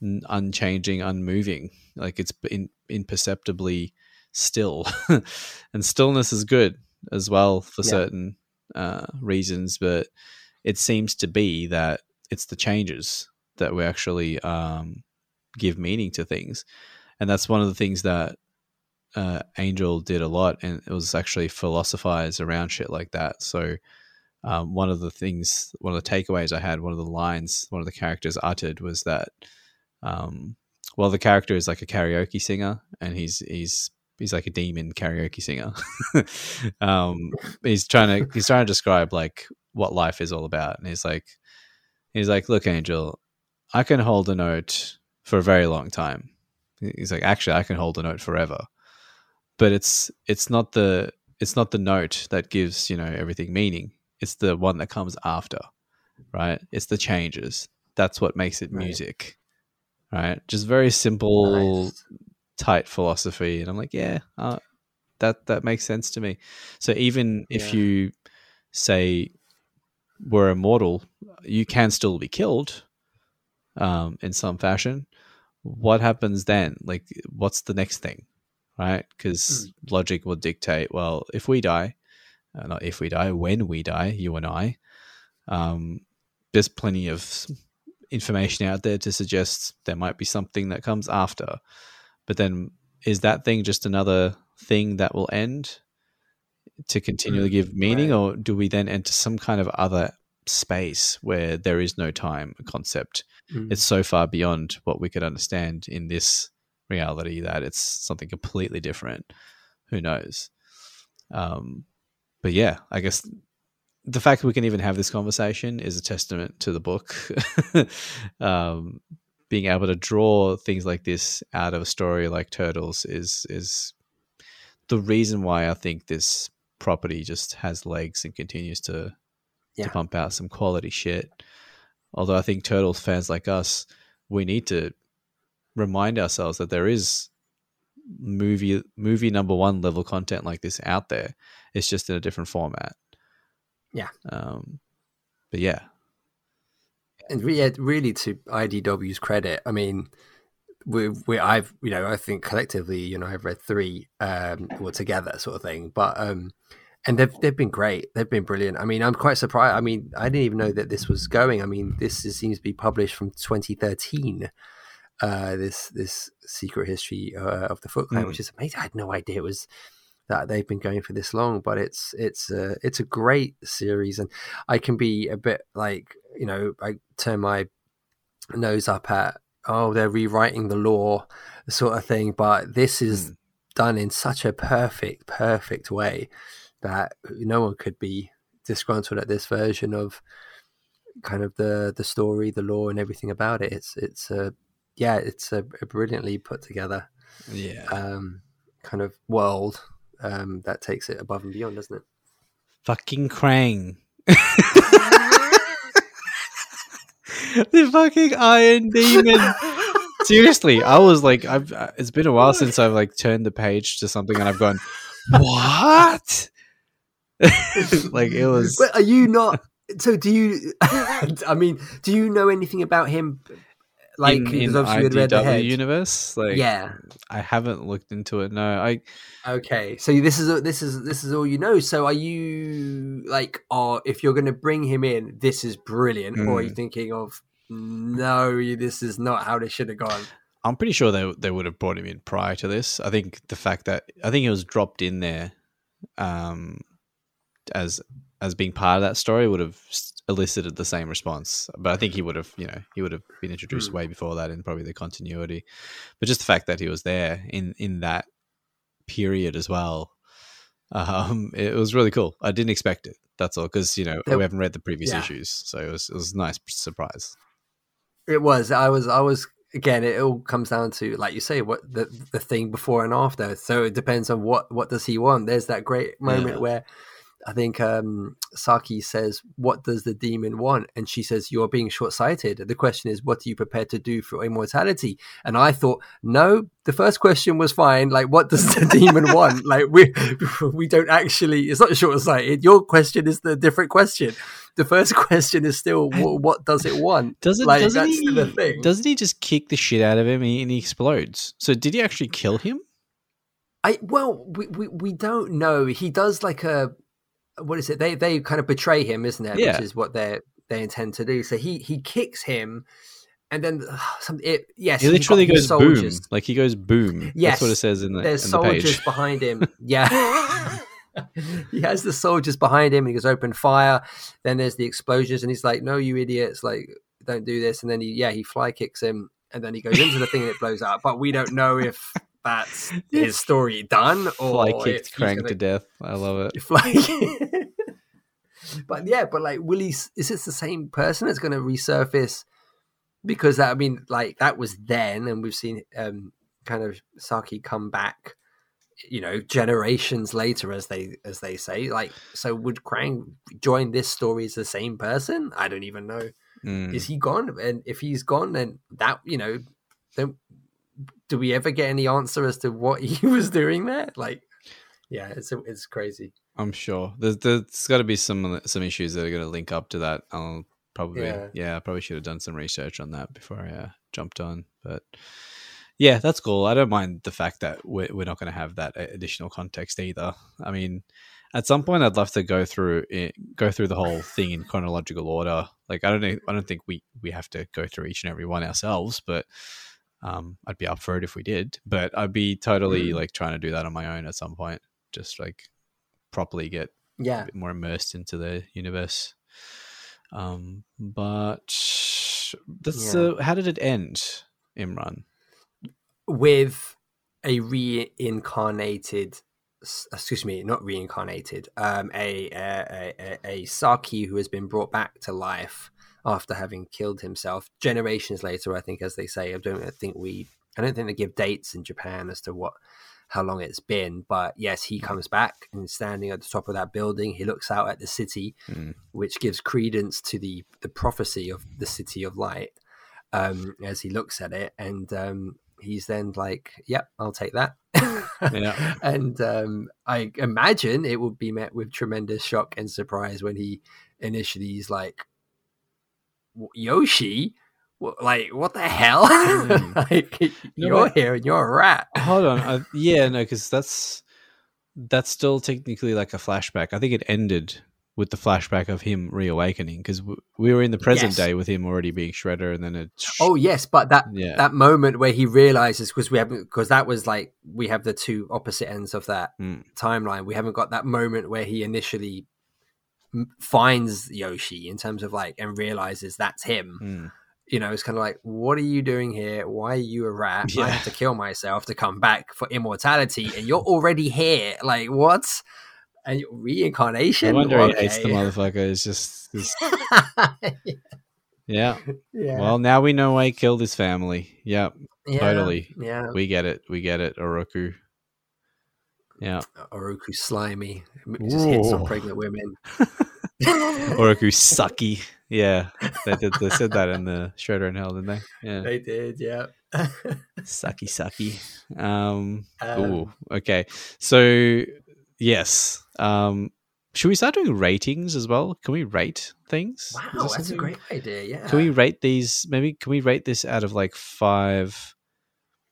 [0.00, 1.70] unchanging, unmoving.
[1.96, 3.94] Like it's in, imperceptibly
[4.32, 4.86] still,
[5.72, 6.76] and stillness is good
[7.12, 7.90] as well for Yeah.
[7.90, 8.36] certain
[8.74, 9.78] uh, reasons.
[9.78, 10.08] But
[10.64, 12.00] it seems to be that
[12.30, 15.02] it's the changes that we actually um,
[15.58, 16.64] give meaning to things,
[17.18, 18.36] and that's one of the things that
[19.16, 23.42] uh, Angel did a lot, and it was actually philosophize around shit like that.
[23.42, 23.76] So.
[24.42, 27.66] Um, one of the things, one of the takeaways I had, one of the lines,
[27.68, 29.28] one of the characters uttered was that,
[30.02, 30.56] um,
[30.96, 33.90] well, the character is like a karaoke singer, and he's he's
[34.20, 35.72] he's like a demon karaoke singer.
[36.80, 37.32] um,
[37.64, 41.04] he's trying to he's trying to describe like what life is all about, and he's
[41.04, 41.26] like,
[42.14, 43.18] he's like, look, Angel,
[43.74, 46.30] I can hold a note for a very long time.
[46.80, 48.66] He's like, actually, I can hold a note forever,
[49.58, 51.10] but it's it's not the
[51.40, 53.92] it's not the note that gives you know everything meaning.
[54.20, 55.58] It's the one that comes after,
[56.32, 56.60] right?
[56.72, 57.68] It's the changes.
[57.96, 58.84] That's what makes it Right.
[58.84, 59.38] music,
[60.12, 60.40] right?
[60.48, 62.04] Just very simple, Nice.
[62.60, 64.58] Tight philosophy, and I'm like, yeah, uh,
[65.18, 66.38] that that makes sense to me.
[66.78, 68.12] So even if you
[68.72, 69.30] say
[70.20, 71.02] we're immortal,
[71.42, 72.84] you can still be killed
[73.76, 75.06] um, in some fashion.
[75.62, 76.76] What happens then?
[76.82, 77.04] Like,
[77.34, 78.26] what's the next thing,
[78.78, 79.04] right?
[79.16, 80.92] Because logic will dictate.
[80.92, 81.96] Well, if we die,
[82.54, 84.76] uh, not if we die, when we die, you and I,
[85.48, 86.00] um,
[86.52, 87.46] there's plenty of
[88.10, 91.58] information out there to suggest there might be something that comes after.
[92.30, 92.70] But then,
[93.04, 95.80] is that thing just another thing that will end
[96.86, 98.16] to continually Mm, give meaning, right.
[98.16, 100.12] or do we then enter some kind of other
[100.46, 103.24] space where there is no time concept?
[103.52, 103.72] Mm.
[103.72, 106.50] It's so far beyond what we could understand in this
[106.88, 109.32] reality that it's something completely different.
[109.88, 110.50] Who knows?
[111.32, 111.84] Um,
[112.42, 113.28] but yeah, I guess
[114.04, 117.12] the fact that we can even have this conversation is a testament to the book.
[118.40, 119.00] um,
[119.50, 123.92] being able to draw things like this out of a story like Turtles is is
[124.88, 126.48] the reason why I think this
[126.78, 129.14] property just has legs and continues to
[129.76, 129.84] Yeah.
[129.86, 131.30] to pump out some quality shit.
[132.14, 133.86] Although I think Turtles fans like us,
[134.28, 134.92] we need to
[135.76, 137.28] remind ourselves that there is
[138.18, 141.34] movie movie number one level content like this out there.
[141.74, 142.96] It's just in a different format.
[143.92, 144.08] Yeah.
[144.28, 144.80] Um,
[145.50, 145.80] but yeah,
[147.30, 150.08] and yeah, really to IDW's credit, I mean,
[150.86, 154.90] we we I've you know I think collectively you know I've read three um all
[154.92, 156.50] together sort of thing, but um
[157.06, 158.78] and they've they've been great, they've been brilliant.
[158.78, 159.76] I mean, I'm quite surprised.
[159.76, 161.62] I mean, I didn't even know that this was going.
[161.62, 164.50] I mean, this is, seems to be published from 2013.
[165.22, 168.28] Uh, this this secret history uh, of the Foot Clan, Mm.
[168.28, 168.78] which is amazing.
[168.80, 169.68] I had no idea it was
[170.30, 171.60] that they've been going for this long.
[171.60, 174.30] But it's it's a it's a great series, and
[174.68, 177.66] I can be a bit like you know I turn my
[178.54, 179.36] nose up at
[179.68, 181.26] oh they're rewriting the lore
[181.68, 183.36] sort of thing, but this is Mm.
[183.74, 186.28] done in such a perfect perfect way
[186.82, 188.30] that no one could be
[188.66, 190.22] disgruntled at this version of
[191.22, 193.72] kind of the the story, the lore, and everything about it.
[193.72, 194.54] It's it's a
[194.96, 197.08] yeah, it's a, a brilliantly put together
[197.52, 197.86] Yeah.
[197.92, 198.42] um,
[198.82, 199.82] kind of world
[200.22, 202.02] um, that takes it above and beyond, doesn't it?
[202.84, 203.96] fucking Krang.
[204.26, 204.36] the
[207.92, 209.40] fucking Iron Demon.
[210.24, 211.72] Seriously, I was like, I've.
[211.72, 214.58] uh, It's been a while since I've like turned the page to something and I've
[214.58, 214.78] gone,
[215.30, 216.50] what?
[217.40, 218.76] like it was.
[218.78, 219.62] But are you not?
[219.98, 220.72] So do you?
[220.82, 223.40] I mean, do you know anything about him?
[224.20, 225.64] Like, in, in obviously you read the IDW head.
[225.64, 226.92] universe, like yeah.
[227.30, 228.52] I haven't looked into it.
[228.52, 229.00] No, I
[229.46, 229.96] Okay.
[229.96, 231.80] So this is this is this is all you know.
[231.80, 236.38] So are you like, oh, if you're going to bring him in, this is brilliant,
[236.38, 236.76] or are you Mm.
[236.76, 237.40] thinking of
[237.70, 240.22] no, this is not how this should have gone?
[240.64, 243.00] I'm pretty sure they they would have brought him in prior to this.
[243.00, 245.52] I think the fact that I think it was dropped in there,
[246.18, 246.80] um,
[247.74, 248.00] as
[248.42, 249.78] as being part of that story would have
[250.30, 251.68] elicited the same response.
[251.76, 253.96] But I think he would have, you know, he would have been introduced Hmm.
[253.96, 255.64] way before that in probably the continuity.
[256.18, 258.24] But just the fact that he was there in in that
[259.06, 260.10] period as well,
[260.92, 262.34] um, it was really cool.
[262.40, 263.16] I didn't expect it.
[263.38, 265.20] That's all because you know There- we haven't read the previous Yeah.
[265.20, 267.34] issues, so it was it was a nice surprise.
[268.28, 268.70] It was.
[268.70, 269.08] I was.
[269.08, 269.46] I was.
[269.72, 273.14] Again, it all comes down to, like you say, what the the thing before and
[273.14, 273.54] after.
[273.56, 275.46] So it depends on what what does he want.
[275.46, 276.60] There's that great moment Yeah.
[276.60, 276.84] where
[277.46, 281.88] I think um, Saki says, "What does the demon want?" And she says, "You're being
[281.88, 285.72] short sighted." The question is, "What are you prepared to do for immortality?" And I
[285.72, 288.10] thought, no, the first question was fine.
[288.10, 289.64] Like, what does the demon want?
[289.66, 290.12] Like, we
[290.72, 291.70] we don't actually.
[291.70, 292.62] It's not short sighted.
[292.62, 294.34] Your question is the different question.
[294.76, 297.40] The first question is still, what, what does it want?
[297.40, 298.80] Doesn't Like, doesn't he?
[298.80, 301.54] Doesn't he just kick the shit out of him and he, and he explodes?
[301.58, 302.80] So did he actually kill him?
[303.82, 305.86] I well, we, we we don't know.
[305.86, 306.92] He does like a
[307.62, 307.98] what is it?
[307.98, 309.58] They they kind of betray him, isn't it?
[309.58, 309.72] Yeah.
[309.72, 311.42] Which is what they they intend to do.
[311.42, 312.84] So he he kicks him,
[313.50, 313.82] and then
[314.20, 317.32] some it yes, He literally goes boom, like he goes boom.
[317.34, 317.52] Yes.
[317.52, 319.04] That's what it says in the, There's in the soldiers page.
[319.04, 319.68] behind him.
[319.80, 320.78] Yeah.
[321.70, 324.00] he has the soldiers behind him and he goes open fire
[324.44, 326.88] then there's the explosions and he's like no you idiots like
[327.24, 329.98] don't do this and then he yeah he fly kicks him and then he goes
[329.98, 332.12] into the thing and it blows up but we don't know if
[332.44, 335.84] that's his story done or Fly kicked Krang gonna to death.
[336.00, 336.62] I love it.
[336.62, 336.94] fly.
[338.86, 339.88] but yeah, but like, will he?
[339.88, 342.44] Is this the same person that's going to resurface?
[343.24, 346.32] Because that, I mean, like that was then, and we've seen um
[346.64, 348.36] kind of Saki come back,
[349.08, 351.90] you know, generations later, as they as they say.
[351.90, 355.52] Like, so would Krang join this story as the same person?
[355.56, 356.30] I don't even know.
[356.64, 356.94] Mm.
[356.94, 357.56] Is he gone?
[357.60, 359.58] And if he's gone, then that you know,
[360.16, 360.36] then
[361.28, 364.10] do we ever get any answer as to what he was doing there?
[364.16, 364.42] Like,
[365.08, 366.32] yeah, it's it's crazy.
[366.56, 369.72] I'm sure there's there's got to be some some issues that are going to link
[369.72, 370.22] up to that.
[370.32, 370.64] I'll
[370.94, 371.48] probably Yeah.
[371.54, 371.76] yeah.
[371.76, 374.64] I probably should have done some research on that before I uh, jumped on.
[374.82, 375.02] But
[375.98, 376.66] yeah, that's cool.
[376.66, 379.98] I don't mind the fact that we're we're not going to have that additional context
[379.98, 380.34] either.
[380.62, 381.02] I mean,
[381.54, 384.64] at some point, I'd love to go through it, go through the whole thing in
[384.64, 385.68] chronological order.
[385.88, 388.30] Like I don't know, I don't think we we have to go through each and
[388.30, 389.46] every one ourselves, but.
[390.22, 393.14] Um, I'd be up for it if we did, but I'd be totally Mm.
[393.14, 394.82] like trying to do that on my own at some point.
[395.12, 395.62] Just like
[396.30, 397.42] properly get Yeah.
[397.42, 399.34] a bit more immersed into the universe.
[400.32, 403.20] Um, but that's Yeah.
[403.20, 404.22] uh, how did it end,
[404.78, 405.24] Imran?
[406.28, 406.96] with
[407.44, 409.40] a reincarnated
[410.12, 415.18] excuse me not reincarnated um a a, a a saki who has been brought back
[415.20, 415.90] to life
[416.24, 420.46] after having killed himself generations later i think as they say i don't think we
[420.76, 422.72] i don't think they give dates in japan as to what
[423.28, 426.74] how long it's been but yes he comes back and standing at the top of
[426.74, 428.94] that building he looks out at the city Mm.
[429.12, 432.70] which gives credence to the the prophecy of the city of light
[433.32, 437.76] um as he looks at it and um he's then like yep i'll take that
[438.52, 438.94] Yeah.
[439.02, 443.80] and um i imagine it would be met with tremendous shock and surprise when he
[444.18, 445.29] initially is like "W-
[446.74, 447.54] yoshi
[448.22, 449.94] like what the hell Mm.
[450.10, 450.40] like
[450.76, 454.22] No, you're but- here and you're a rat Hold on, uh, yeah, no, because that's
[454.96, 456.88] that's still technically like a flashback.
[456.92, 457.80] I think it ended
[458.16, 461.36] with the flashback of him reawakening because w- we were in the present Yes.
[461.36, 463.10] day with him already being Shredder, and then it.
[463.40, 464.56] Oh yes, but that Yeah.
[464.56, 468.12] that moment where he realizes because we haven't because that was like we have the
[468.12, 469.84] two opposite ends of that Mm.
[469.94, 470.44] timeline.
[470.44, 472.46] We haven't got that moment where he initially
[473.60, 476.98] finds Yoshi in terms of like and realizes that's him.
[477.02, 477.32] Mm.
[477.68, 479.68] You know, it's kind of like, what are you doing here?
[479.68, 480.70] Why are you a rat?
[480.76, 480.86] I Yeah.
[480.88, 484.74] have to kill myself to come back for immortality, and you're already here.
[484.82, 485.44] Like what?
[486.26, 487.54] And No reincarnation?
[487.54, 488.74] wonder he hates the motherfucker.
[488.76, 489.74] It's just, it's-
[491.66, 491.96] yeah.
[492.32, 492.58] yeah.
[492.60, 494.58] Well, now we know why he killed his family.
[494.64, 494.94] Yep,
[495.26, 495.38] yeah.
[495.38, 495.94] totally.
[495.96, 496.30] Yeah.
[496.34, 496.82] we get it.
[496.88, 497.36] We get it.
[497.36, 497.94] Oroku.
[499.40, 499.60] Yeah,
[499.90, 501.02] Oroku slimy.
[501.48, 502.74] Just hits on pregnant women.
[503.62, 505.22] Oroku sucky.
[505.48, 505.88] Yeah,
[506.24, 506.54] they did.
[506.60, 508.40] They said that in the Shredder in Hell, didn't they?
[508.62, 509.66] Yeah, They did, yeah.
[510.60, 511.60] sucky, sucky.
[511.98, 513.86] Um, Um, ooh, okay.
[514.18, 514.82] So
[515.38, 516.02] yes.
[516.18, 516.70] Um,
[517.14, 518.76] should we start doing ratings as well?
[518.84, 520.12] Can we rate things?
[520.14, 521.42] Wow, that's a great idea.
[521.42, 521.66] Yeah.
[521.66, 522.66] Can we rate these?
[522.70, 525.16] Maybe can we rate this out of like five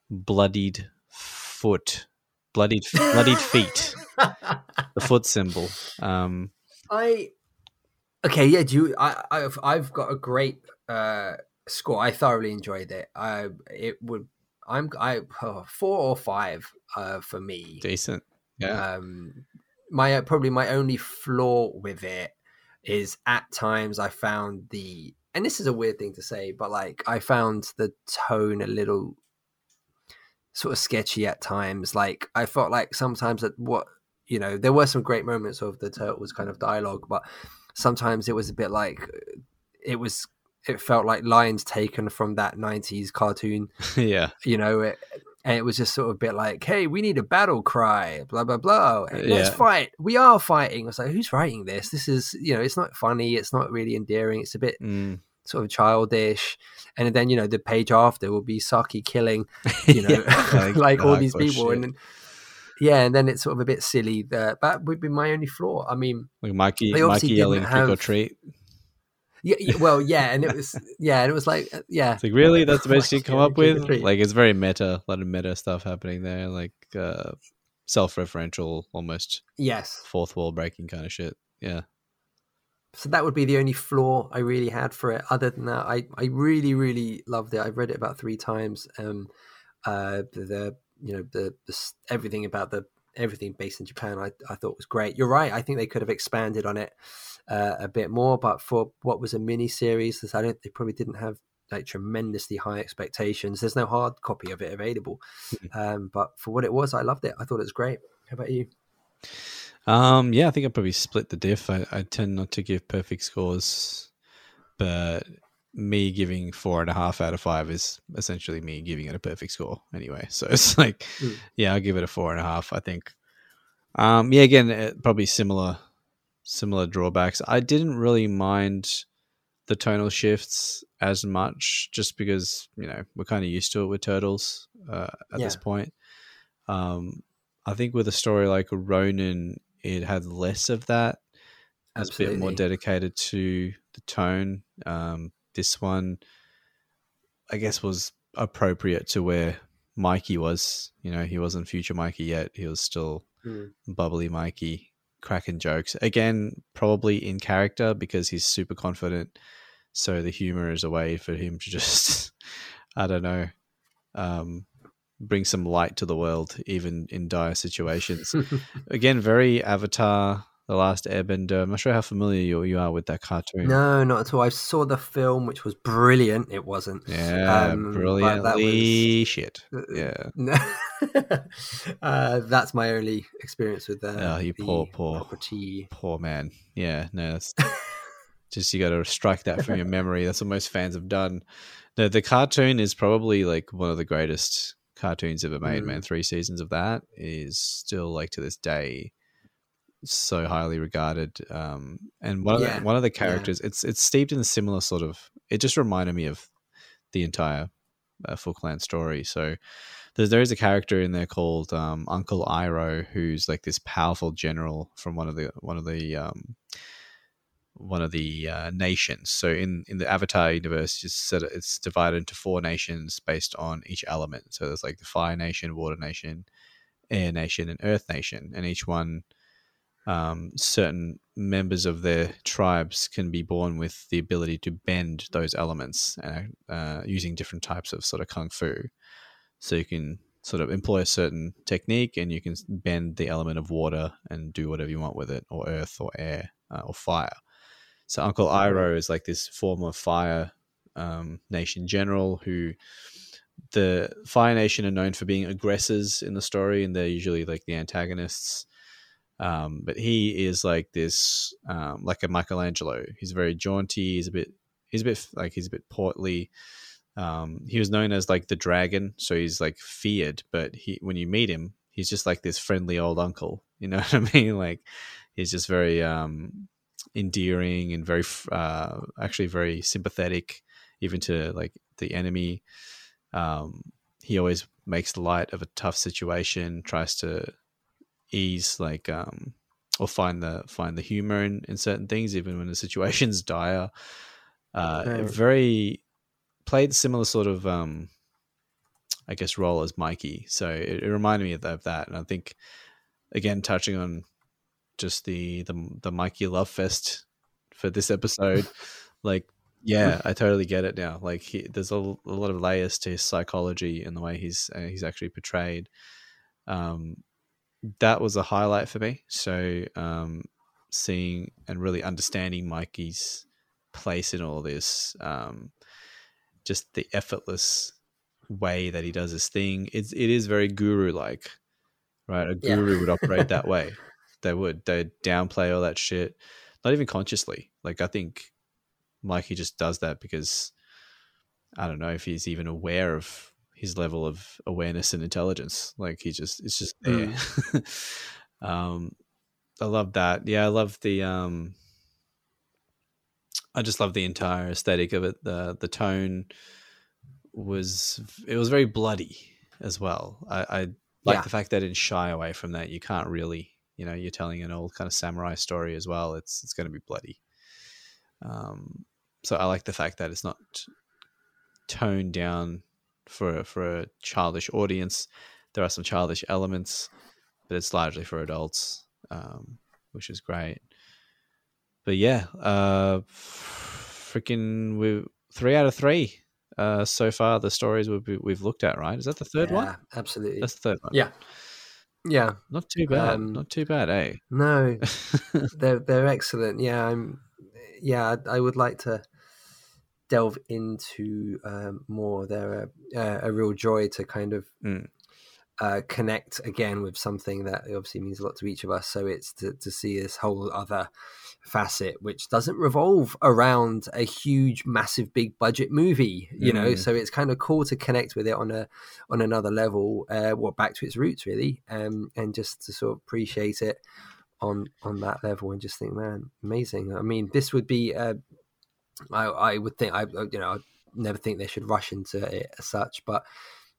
[0.09, 2.07] bloodied foot,
[2.53, 5.69] bloodied bloodied feet, the foot symbol.
[6.01, 6.51] Um,
[6.91, 7.31] I
[8.25, 8.63] okay, yeah.
[8.63, 8.95] Do you?
[8.99, 11.35] I, I've I've got a great uh,
[11.69, 12.01] score.
[12.01, 13.09] I thoroughly enjoyed it.
[13.15, 14.29] I it would.
[14.67, 17.79] I'm I oh, four or five uh, for me.
[17.81, 18.23] decent.
[18.59, 18.95] Yeah.
[18.95, 19.47] Um,
[19.91, 22.33] my uh, probably my only flaw with it
[22.85, 26.71] is at times I found the and this is a weird thing to say, but
[26.71, 27.93] like I found the
[28.29, 29.17] tone a little
[30.59, 31.95] sort of sketchy at times.
[31.95, 33.87] Like I felt like sometimes that what
[34.27, 37.23] you know there were some great moments of the turtles kind of dialogue, but
[37.75, 38.99] sometimes it was a bit like
[39.87, 40.27] it was
[40.67, 44.31] it felt like lines taken from that 90s cartoon yeah.
[44.45, 44.99] you know it,
[45.45, 48.25] and it was just sort of a bit like hey we need a battle cry
[48.29, 51.91] blah blah blah and let's fight we are fighting i was like who's writing this
[51.91, 55.21] this is you know it's not funny it's not really endearing it's a bit Mm.
[55.49, 56.59] Sort of childish
[56.97, 59.47] and then you know the page after will be saki killing
[59.87, 60.09] you know
[60.53, 61.75] Yeah, like, all these people shit.
[61.75, 61.95] and then
[62.81, 65.47] yeah and then it's sort of a bit silly that that would be my only
[65.47, 68.37] flaw i mean like Mikey, Mikey yelling didn't trick or treat.
[69.43, 72.23] yeah, yeah, well yeah and it was yeah and it was like uh, yeah It's
[72.25, 73.89] like really that's the best you come up with.
[73.89, 77.33] Like it's very meta, a lot of meta stuff happening there, like uh,
[77.87, 81.37] self-referential, almost yes fourth wall breaking kind of shit.
[81.61, 81.83] Yeah.
[82.99, 85.23] So that would be the only flaw I really had for it.
[85.31, 87.61] Other than that, I, I really really loved it.
[87.61, 88.89] I've read it about three times.
[88.99, 89.29] Um,
[89.87, 94.33] uh, the, the you know the, the everything about the everything based in Japan, I
[94.51, 95.17] I thought was great.
[95.17, 95.53] You're right.
[95.53, 96.93] I think they could have expanded on it
[97.49, 100.61] uh, a bit more, but for what was a mini series, I don't.
[100.61, 101.39] They probably didn't have
[101.71, 103.61] like tremendously high expectations.
[103.61, 105.21] There's no hard copy of it available,
[105.73, 107.35] um, but for what it was, I loved it.
[107.39, 108.01] I thought it was great.
[108.29, 108.67] How about you?
[109.89, 111.71] Um, yeah, I think I probably split the diff.
[111.71, 114.11] I, I tend not to give perfect scores,
[114.79, 115.27] but
[115.75, 119.19] me giving four and a half out of five is essentially me giving it a
[119.19, 120.27] perfect score anyway.
[120.31, 121.37] So it's like, Mm.
[121.57, 122.73] yeah, I'll give it a four and a half.
[122.73, 123.13] I think.
[123.95, 125.79] Um, yeah, again, uh, probably similar,
[126.43, 127.41] similar drawbacks.
[127.49, 129.05] I didn't really mind
[129.69, 133.87] the tonal shifts as much, just because you know we're kind of used to it
[133.87, 135.95] with turtles uh, at this point.
[136.69, 137.23] Um,
[137.65, 141.19] I think with a story like Ronin, it had less of that.
[141.97, 144.63] It was a bit more dedicated to the tone.
[144.87, 146.19] Um, this one,
[147.51, 149.57] I guess, was appropriate to where
[149.97, 150.93] Mikey was.
[151.03, 152.51] You know, he wasn't future Mikey yet.
[152.55, 153.73] He was still Mm.
[153.87, 155.97] bubbly Mikey, cracking jokes.
[156.03, 159.39] Again, probably in character because he's super confident.
[159.93, 162.33] So the humor is a way for him to just,
[162.97, 163.49] I don't know,
[164.15, 164.67] um,
[165.21, 168.35] bring some light to the world, even in dire situations.
[168.91, 171.63] Again, very Avatar, The Last Airbender.
[171.63, 173.67] I'm not sure how familiar you, you are with that cartoon.
[173.69, 174.43] No, not at all.
[174.43, 176.49] I saw the film, which was brilliant.
[176.53, 177.03] It wasn't.
[177.09, 179.59] Yeah, Um, that brilliantly was- shit.
[179.75, 180.31] Uh, Yeah.
[180.37, 180.57] No.
[182.03, 185.17] uh, that's my only experience with uh, Oh, you the poor, poor.
[185.17, 185.89] property.
[185.91, 186.51] Poor man.
[186.75, 187.55] Yeah, no, that's
[188.53, 190.25] just you got to strike that from your memory.
[190.25, 191.43] That's what most fans have done.
[191.97, 195.83] No, the cartoon is probably like one of the greatest cartoons ever made.
[195.83, 195.87] Mm.
[195.87, 199.13] Man, three seasons of that is still like to this day
[200.05, 201.39] so highly regarded.
[201.51, 203.19] Um, and one of the, one of the yeah.
[203.19, 205.31] characters, it's it's steeped in a similar sort of.
[205.51, 206.49] It just reminded me of
[207.13, 207.69] the entire
[208.27, 209.25] uh, Foot Clan story.
[209.25, 209.57] So
[210.15, 214.33] there's there is a character in there called um, Uncle Iroh, who's like this powerful
[214.33, 216.57] general from one of the one of the um,
[217.79, 219.31] one of the uh, nations.
[219.31, 224.05] So in in the Avatar universe, it's it's divided into four nations based on each
[224.07, 224.55] element.
[224.55, 226.45] So there's like the Fire Nation, Water Nation,
[227.11, 229.23] Air Nation, and Earth Nation, and each one
[230.09, 235.55] um, certain members of their tribes can be born with the ability to bend those
[235.55, 238.75] elements uh, uh, using different types of sort of kung fu.
[239.59, 243.59] So you can sort of employ a certain technique and you can bend the element
[243.59, 246.95] of water and do whatever you want with it, or earth, or air, uh, or
[246.95, 247.37] fire.
[248.09, 250.51] So Uncle Iroh is like this former fire
[250.97, 252.73] um, nation general who
[253.73, 257.65] the Fire Nation are known for being aggressors in the story, and they're usually like
[257.65, 258.67] the antagonists.
[259.41, 263.05] Um, but he is like this, um, like a Michelangelo.
[263.19, 264.15] He's very jaunty.
[264.17, 264.53] He's a bit,
[264.89, 266.51] he's a bit like he's a bit portly.
[267.17, 270.43] Um, he was known as like the dragon, so he's like feared.
[270.51, 273.63] But he, when you meet him, he's just like this friendly old uncle.
[273.79, 274.57] You know what I mean?
[274.57, 274.81] Like
[275.35, 276.69] he's just very um,
[277.15, 280.63] endearing and very, uh, actually very sympathetic,
[281.01, 282.63] even to like the enemy.
[283.33, 283.83] Um,
[284.23, 287.53] he always makes light of a tough situation, tries to
[288.31, 289.55] ease like um,
[289.99, 293.91] or find the find the humor in, in certain things, even when the situation's dire.
[294.75, 295.31] Uh, right.
[295.31, 296.03] Very
[296.67, 298.09] played similar sort of um,
[299.29, 302.23] I guess role as Mikey, so it, it reminded me of of that, and I
[302.23, 302.55] think
[303.33, 304.25] again touching on
[304.99, 307.25] just the the the Mikey love fest
[307.75, 308.67] for this episode,
[309.23, 309.49] like
[309.83, 311.19] yeah, I totally get it now.
[311.23, 314.71] Like he, there's a, a, lot of layers to his psychology and the way he's
[314.75, 315.89] uh, he's actually portrayed.
[316.67, 317.17] Um,
[318.01, 319.23] that was a highlight for me.
[319.29, 320.43] So um,
[320.91, 323.47] seeing and really understanding Mikey's
[323.93, 325.71] place in all this, um,
[326.65, 327.93] just the effortless
[328.49, 329.89] way that he does his thing.
[329.93, 331.51] It's it is very guru like,
[332.27, 332.51] right?
[332.51, 333.01] A guru yeah.
[333.01, 333.93] would operate that way.
[334.43, 334.85] They would.
[334.85, 336.37] They downplay all that shit,
[336.85, 337.71] not even consciously.
[337.83, 338.45] Like I think
[339.23, 340.73] Mikey just does that because
[341.77, 345.95] I don't know if he's even aware of his level of awareness and intelligence.
[345.99, 347.27] Like he just it's just there.
[347.27, 348.29] Mm.
[348.63, 349.13] um,
[349.81, 350.47] I love that.
[350.47, 351.75] Yeah, I love the um,
[353.75, 355.37] I just love the entire aesthetic of it.
[355.43, 356.47] The the tone
[357.53, 359.37] was it was very bloody
[359.81, 360.39] as well.
[360.49, 360.81] I, I
[361.25, 361.41] like yeah.
[361.43, 362.89] the fact that didn't shy away from that.
[362.89, 366.35] You can't really, you know, you're telling an old kind of samurai story as well.
[366.35, 367.39] It's it's going to be bloody.
[368.41, 369.05] Um,
[369.45, 370.57] so I like the fact that it's not
[371.89, 372.83] toned down
[373.27, 375.29] for for a childish audience.
[375.75, 377.11] There are some childish elements,
[377.69, 379.79] but it's largely for adults, um,
[380.13, 380.79] which is great.
[382.05, 386.41] But yeah, uh, freaking we three out of three
[386.79, 387.59] uh, so far.
[387.59, 389.19] The stories we've we've looked at, right?
[389.19, 389.97] Is that the third yeah, one?
[390.15, 391.11] Absolutely, that's the third one.
[391.13, 391.31] Yeah,
[392.25, 393.35] yeah, not too bad.
[393.35, 394.35] Um, not too bad, eh?
[394.51, 394.99] No,
[395.79, 396.81] they're they're excellent.
[396.81, 397.41] Yeah, I'm.
[398.01, 399.23] Yeah, I, I would like to
[400.29, 402.47] delve into um, more.
[402.47, 405.07] They're a, a, real joy to kind of mm.
[405.81, 409.07] uh, connect again with something that obviously means a lot to each of us.
[409.09, 411.09] So it's to, to see this whole other
[411.69, 416.77] facet, which doesn't revolve around a huge, massive, big budget movie, you mm.
[416.77, 416.95] know.
[416.95, 418.89] So it's kind of cool to connect with it on a
[419.31, 423.13] on another level, uh, what back to its roots really, um, and just to sort
[423.13, 423.99] of appreciate it
[424.61, 427.15] on on that level and just think, man, amazing.
[427.17, 428.15] I mean, this would be.
[428.15, 428.35] Uh,
[429.33, 430.79] I, I would think I you know I
[431.15, 433.45] never think they should rush into it as such, but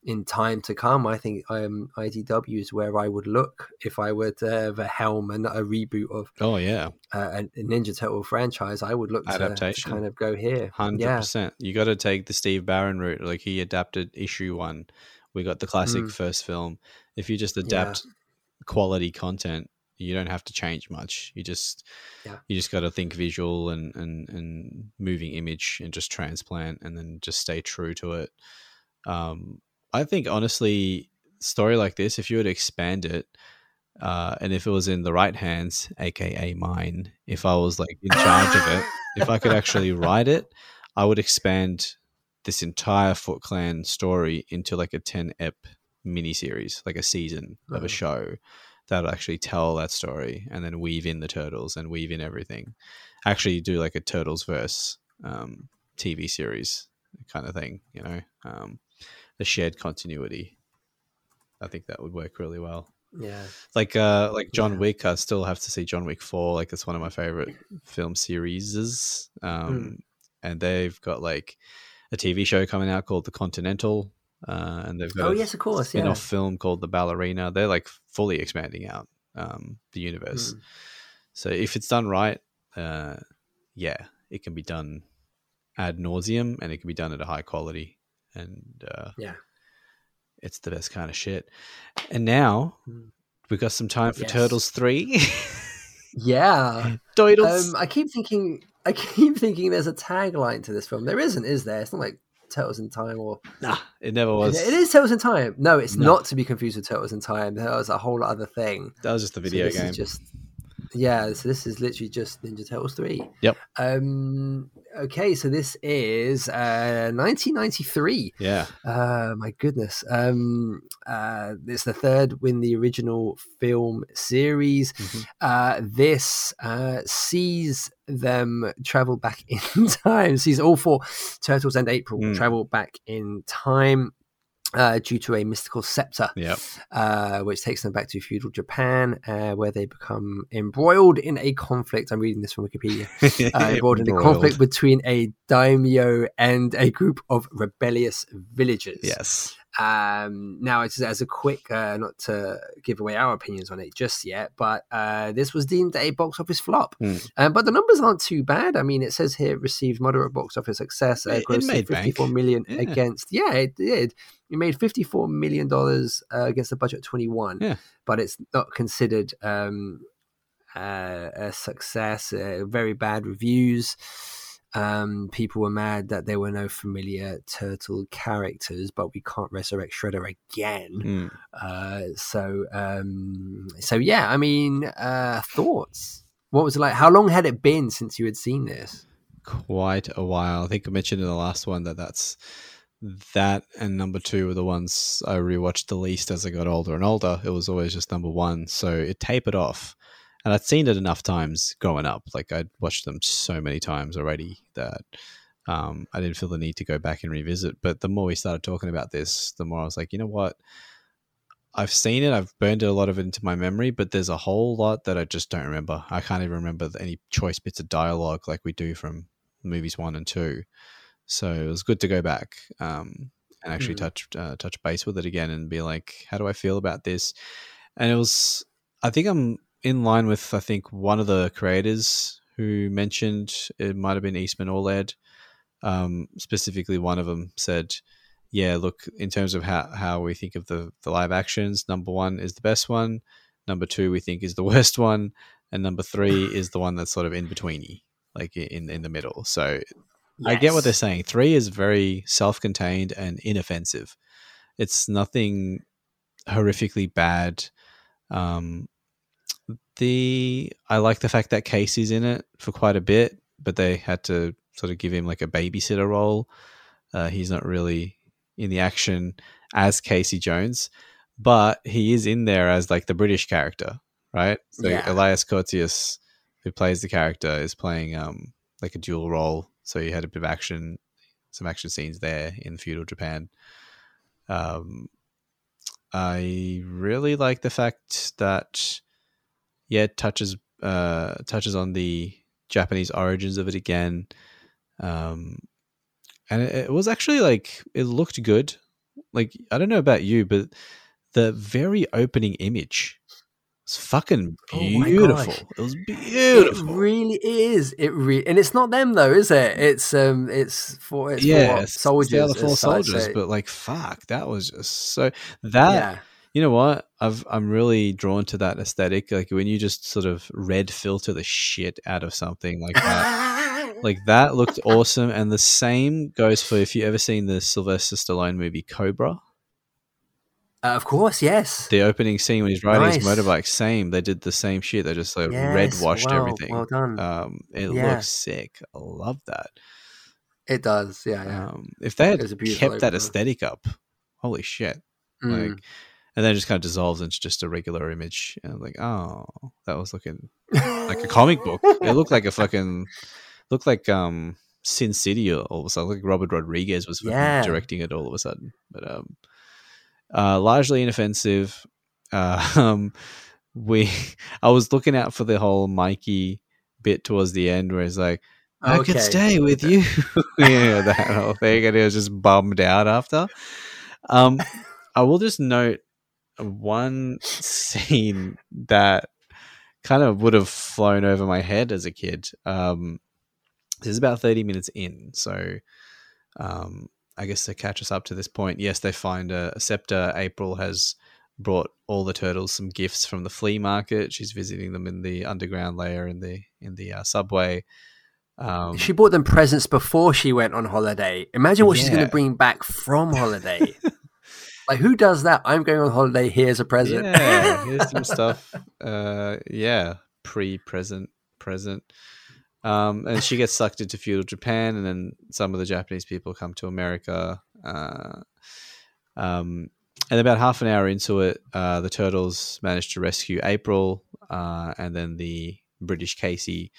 [0.04, 4.14] in time to come, I think um, IDW is where I would look if I
[4.14, 8.24] were to have a helm and a reboot of oh yeah uh, a Ninja Turtle
[8.24, 8.82] franchise.
[8.82, 10.72] I would look adaptation to kind of go here.
[10.74, 11.18] Hundred yeah.
[11.18, 11.54] percent.
[11.60, 13.22] You got to take the Steve Barron route.
[13.22, 14.88] Like he adapted issue one.
[15.34, 16.12] We got the classic mm.
[16.12, 16.80] first film.
[17.16, 18.12] If you just adapt yeah.
[18.66, 21.34] quality content, you don't have to change much.
[21.36, 21.86] You just
[22.26, 22.38] yeah.
[22.48, 26.98] you just got to think visual and, and and moving image and just transplant and
[26.98, 28.30] then just stay true to it.
[29.06, 29.62] Um,
[29.94, 31.10] I think honestly,
[31.40, 33.28] story like this, if you were to expand it,
[34.02, 37.98] uh, and if it was in the right hands, aka mine, if I was like
[38.02, 38.86] in charge of it,
[39.18, 40.46] if I could actually write it,
[40.96, 41.96] I would expand
[42.46, 45.56] this entire Foot Clan story into like a ten ep
[46.06, 48.36] miniseries, like a season of a show
[48.88, 52.74] that'll actually tell that story and then weave in the turtles and weave in everything.
[53.26, 55.68] Actually, do like a turtles verse um,
[55.98, 56.88] TV series
[57.32, 58.80] kind of thing, you know, um,
[59.40, 60.58] the shared continuity.
[61.60, 62.88] I think that would work really well.
[63.18, 63.42] Yeah,
[63.74, 64.78] like uh, like John yeah.
[64.78, 65.06] Wick.
[65.06, 66.54] I still have to see John Wick four.
[66.54, 69.30] Like it's one of my favorite film series.
[69.42, 69.98] Um, mm.
[70.44, 71.58] and they've got like
[72.12, 74.12] a TV show coming out called The Continental,
[74.48, 76.30] uh, and they've got oh yes, of course, spin-off yeah.
[76.30, 77.50] film called The Ballerina.
[77.50, 80.54] They're like fully expanding out um, the universe.
[80.54, 80.60] Mm.
[81.34, 82.40] So if it's done right,
[82.76, 83.18] uh,
[83.74, 83.98] yeah,
[84.30, 85.04] it can be done
[85.78, 87.98] ad nauseum, and it can be done at a high quality,
[88.40, 89.34] and uh, yeah,
[90.42, 91.50] it's the best kind of shit.
[92.12, 93.10] And now mm.
[93.50, 94.32] we've got some time for yes.
[94.32, 95.22] Turtles three.
[96.14, 96.96] Yeah.
[97.16, 97.70] Doidles.
[97.70, 101.06] Um, I keep thinking, I keep thinking there's a tagline to this film.
[101.06, 101.82] There isn't, is there?
[101.82, 104.60] It's not like Turtles in Time or nah, it never was.
[104.60, 105.56] it is Turtles in Time.
[105.58, 106.06] No, it's No.
[106.06, 107.56] not to be confused with Turtles in Time.
[107.56, 108.92] That was a whole other thing.
[109.04, 109.94] That was just So video is game.
[109.94, 110.22] just
[110.94, 111.34] yeah.
[111.34, 113.22] So this is literally just Ninja Turtles three.
[113.42, 113.58] Yep.
[113.78, 114.72] Um.
[114.98, 118.34] Okay, so this is uh 1993.
[118.40, 118.66] Yeah.
[118.86, 120.04] Uh, my goodness.
[120.10, 124.94] Um, uh, it's the third in the original film series.
[124.94, 125.26] Mhm.
[125.42, 129.44] Uh, this uh, sees them travel back
[129.76, 131.00] in time, sees all four
[131.44, 132.36] Turtles and April Mm.
[132.36, 134.12] travel back in time.
[134.76, 136.60] Uh, due to a mystical scepter, Yep.
[136.92, 141.54] uh, which takes them back to feudal Japan, uh, where they become embroiled in a
[141.54, 142.12] conflict.
[142.12, 143.08] I'm reading this from Wikipedia
[143.56, 149.00] uh, embroiled in a conflict between a daimyo and a group of rebellious villagers.
[149.02, 149.56] Yes.
[149.78, 153.94] Um, now, it's as a quick, uh, not to give away our opinions on it
[153.94, 156.96] just yet, but uh, this was deemed a box office flop.
[157.00, 157.18] Hmm.
[157.38, 158.76] Um, but the numbers aren't too bad.
[158.76, 162.06] I mean, it says here it received moderate box office success, uh, grossing made bank.
[162.06, 162.82] 54 million Yeah.
[162.82, 163.28] against.
[163.32, 164.16] Yeah, it did.
[164.50, 167.60] It made 54 million dollars uh, against a budget of 21.
[167.62, 167.76] Yeah.
[168.06, 170.02] But it's not considered um,
[170.76, 172.34] uh, a success.
[172.34, 173.96] Uh, very bad reviews.
[174.76, 179.94] Um, people were mad that there were no familiar turtle characters, but we can't resurrect
[179.94, 181.02] Shredder again.
[181.04, 181.32] Mm.
[181.54, 184.32] Uh, so, um, so yeah.
[184.32, 186.24] I mean, uh, thoughts.
[186.52, 186.94] What was it like?
[186.94, 189.06] How long had it been since you had seen this?
[189.44, 190.64] Quite a while.
[190.64, 192.38] I think I mentioned in the last one that that's
[193.34, 196.96] that and number two were the ones I rewatched the least as I got older
[196.96, 197.40] and older.
[197.44, 199.96] It was always just number one, so it tapered off.
[200.46, 202.24] And I'd seen it enough times growing up.
[202.34, 205.02] Like I'd watched them so many times already that
[205.68, 207.78] um, I didn't feel the need to go back and revisit.
[207.82, 210.28] But the more we started talking about this, the more I was like, you know
[210.28, 210.56] what?
[211.76, 212.34] I've seen it.
[212.34, 215.18] I've burned a lot of it into my memory, but there's a whole lot that
[215.18, 216.04] I just don't remember.
[216.10, 219.28] I can't even remember any choice bits of dialogue like we do from
[219.64, 220.64] movies one and two.
[221.26, 223.32] So it was good to go back um,
[223.64, 224.00] and actually Mhm.
[224.00, 227.04] touch uh, touch base with it again and be like, how do I feel about
[227.04, 227.34] this?
[227.98, 228.66] And it was,
[229.04, 233.96] I think I'm in line with I think one of the creators who mentioned it
[233.96, 235.14] might have been Eastman or Laird.
[235.82, 237.96] Um, specifically, one of them said,
[238.52, 242.12] "Yeah, look, in terms of how how we think of the the live actions, number
[242.12, 243.22] one is the best one,
[243.68, 245.32] number two we think is the worst one,
[245.72, 248.02] and number three is the one that's sort of in betweeny,
[248.36, 249.80] like in in the middle." So
[250.46, 251.24] I get what they're saying.
[251.24, 254.16] Three is very self-contained and inoffensive.
[254.78, 255.82] It's nothing
[256.48, 257.66] horrifically bad.
[258.32, 258.88] Um,
[260.00, 263.98] the I like the fact that Casey's in it for quite a bit, but they
[263.98, 266.50] had to sort of give him like a babysitter role.
[267.14, 268.18] Uh, he's not really
[268.58, 269.36] in the action
[269.74, 270.90] as Casey Jones,
[271.38, 274.00] but he is in there as like the British character,
[274.34, 274.58] right?
[274.72, 275.10] So Yeah.
[275.12, 276.18] Elias Koteas,
[276.64, 279.70] who plays the character, is playing um like a dual role.
[279.84, 280.98] So he had a bit of action,
[281.52, 283.50] some action scenes there in feudal Japan.
[284.48, 285.10] Um,
[286.12, 289.02] I really like the fact that
[289.90, 292.34] yeah, it touches uh touches on the
[292.70, 294.28] Japanese origins of it again.
[295.02, 295.58] Um,
[296.50, 298.76] and it, it was actually like it looked good.
[299.34, 300.70] Like I don't know about you, but
[301.34, 303.20] the very opening image
[303.86, 305.46] was fucking Oh beautiful.
[305.54, 305.64] gosh.
[305.78, 306.90] it was beautiful.
[306.90, 307.94] It really is.
[308.00, 309.78] It re- and it's not them though, is it?
[309.80, 312.32] It's um, it's for it's yeah, for it's- it's soldiers.
[312.32, 315.30] the other four soldiers, so- but like fuck, that was just so
[315.64, 316.18] that yeah,
[316.54, 319.32] you know what I've I'm really drawn to that aesthetic.
[319.32, 323.96] Like when you just sort of red filter the shit out of something like that.
[324.04, 328.16] like that looked awesome, and the same goes for if you ever seen the Sylvester
[328.16, 329.40] Stallone movie Cobra.
[330.82, 331.90] Uh, of course, yes.
[331.90, 334.12] The opening scene when he's riding his motorbike, same.
[334.12, 335.04] They did the same shit.
[335.04, 336.72] They just like red washed wow, everything.
[336.74, 337.20] Well done.
[337.20, 338.12] Um, it Yeah.
[338.14, 338.80] looks sick.
[338.96, 339.72] I love that.
[340.68, 341.24] it does.
[341.26, 341.68] Yeah, yeah.
[341.68, 343.88] Um, if they had It was a beautiful kept that aesthetic up,
[344.38, 345.02] holy shit!
[345.44, 345.72] Mm.
[345.72, 345.84] Like,
[346.36, 348.58] and then it just kind of dissolves into just a regular image.
[348.64, 349.46] And I'm like, oh,
[349.86, 351.82] that was looking like a comic book.
[351.84, 353.06] It looked like a fucking
[353.70, 356.10] looked like um Sin City all of a sudden.
[356.10, 357.62] Like Robert Rodriguez was Yeah.
[357.64, 358.72] directing it all of a sudden.
[358.92, 359.36] But um,
[360.34, 361.86] uh, largely inoffensive.
[362.32, 363.14] Uh, um,
[363.74, 364.10] we
[364.62, 366.62] I was looking out for the whole Mikey
[367.02, 368.42] bit towards the end where he's like.
[368.82, 370.00] I could stay with you.
[370.58, 373.48] yeah, that whole thing, and he was just bummed out after.
[374.30, 374.62] Um,
[375.14, 376.00] I will just note
[376.60, 378.58] one scene
[378.88, 379.30] that
[380.04, 382.50] kind of would have flown over my head as a kid.
[382.66, 383.20] Um,
[384.00, 385.80] this is about thirty minutes in, so
[386.60, 387.08] um,
[387.38, 390.34] I guess to catch us up to this point, yes, they find a, a scepter.
[390.36, 391.16] April has
[391.58, 394.34] brought all the turtles some gifts from the flea market.
[394.34, 397.84] She's visiting them in the underground layer in the in the uh, subway.
[398.58, 401.48] Um, she bought them presents before she went on holiday.
[401.54, 403.80] Imagine what she's going to bring back from holiday.
[404.90, 405.62] like, who does that?
[405.66, 406.50] I'm going on holiday.
[406.50, 407.24] Here's a present.
[407.24, 408.74] Yeah, here's some stuff.
[409.00, 411.30] Uh, yeah, pre-present,
[411.60, 412.04] present.
[412.84, 416.56] Um, and she gets sucked into feudal Japan, and then some of the Japanese people
[416.56, 417.62] come to America.
[417.84, 418.40] Uh,
[419.38, 419.90] um,
[420.32, 424.96] and about half an hour into it, uh, the turtles manage to rescue April, uh,
[424.98, 426.92] and then the British Casey,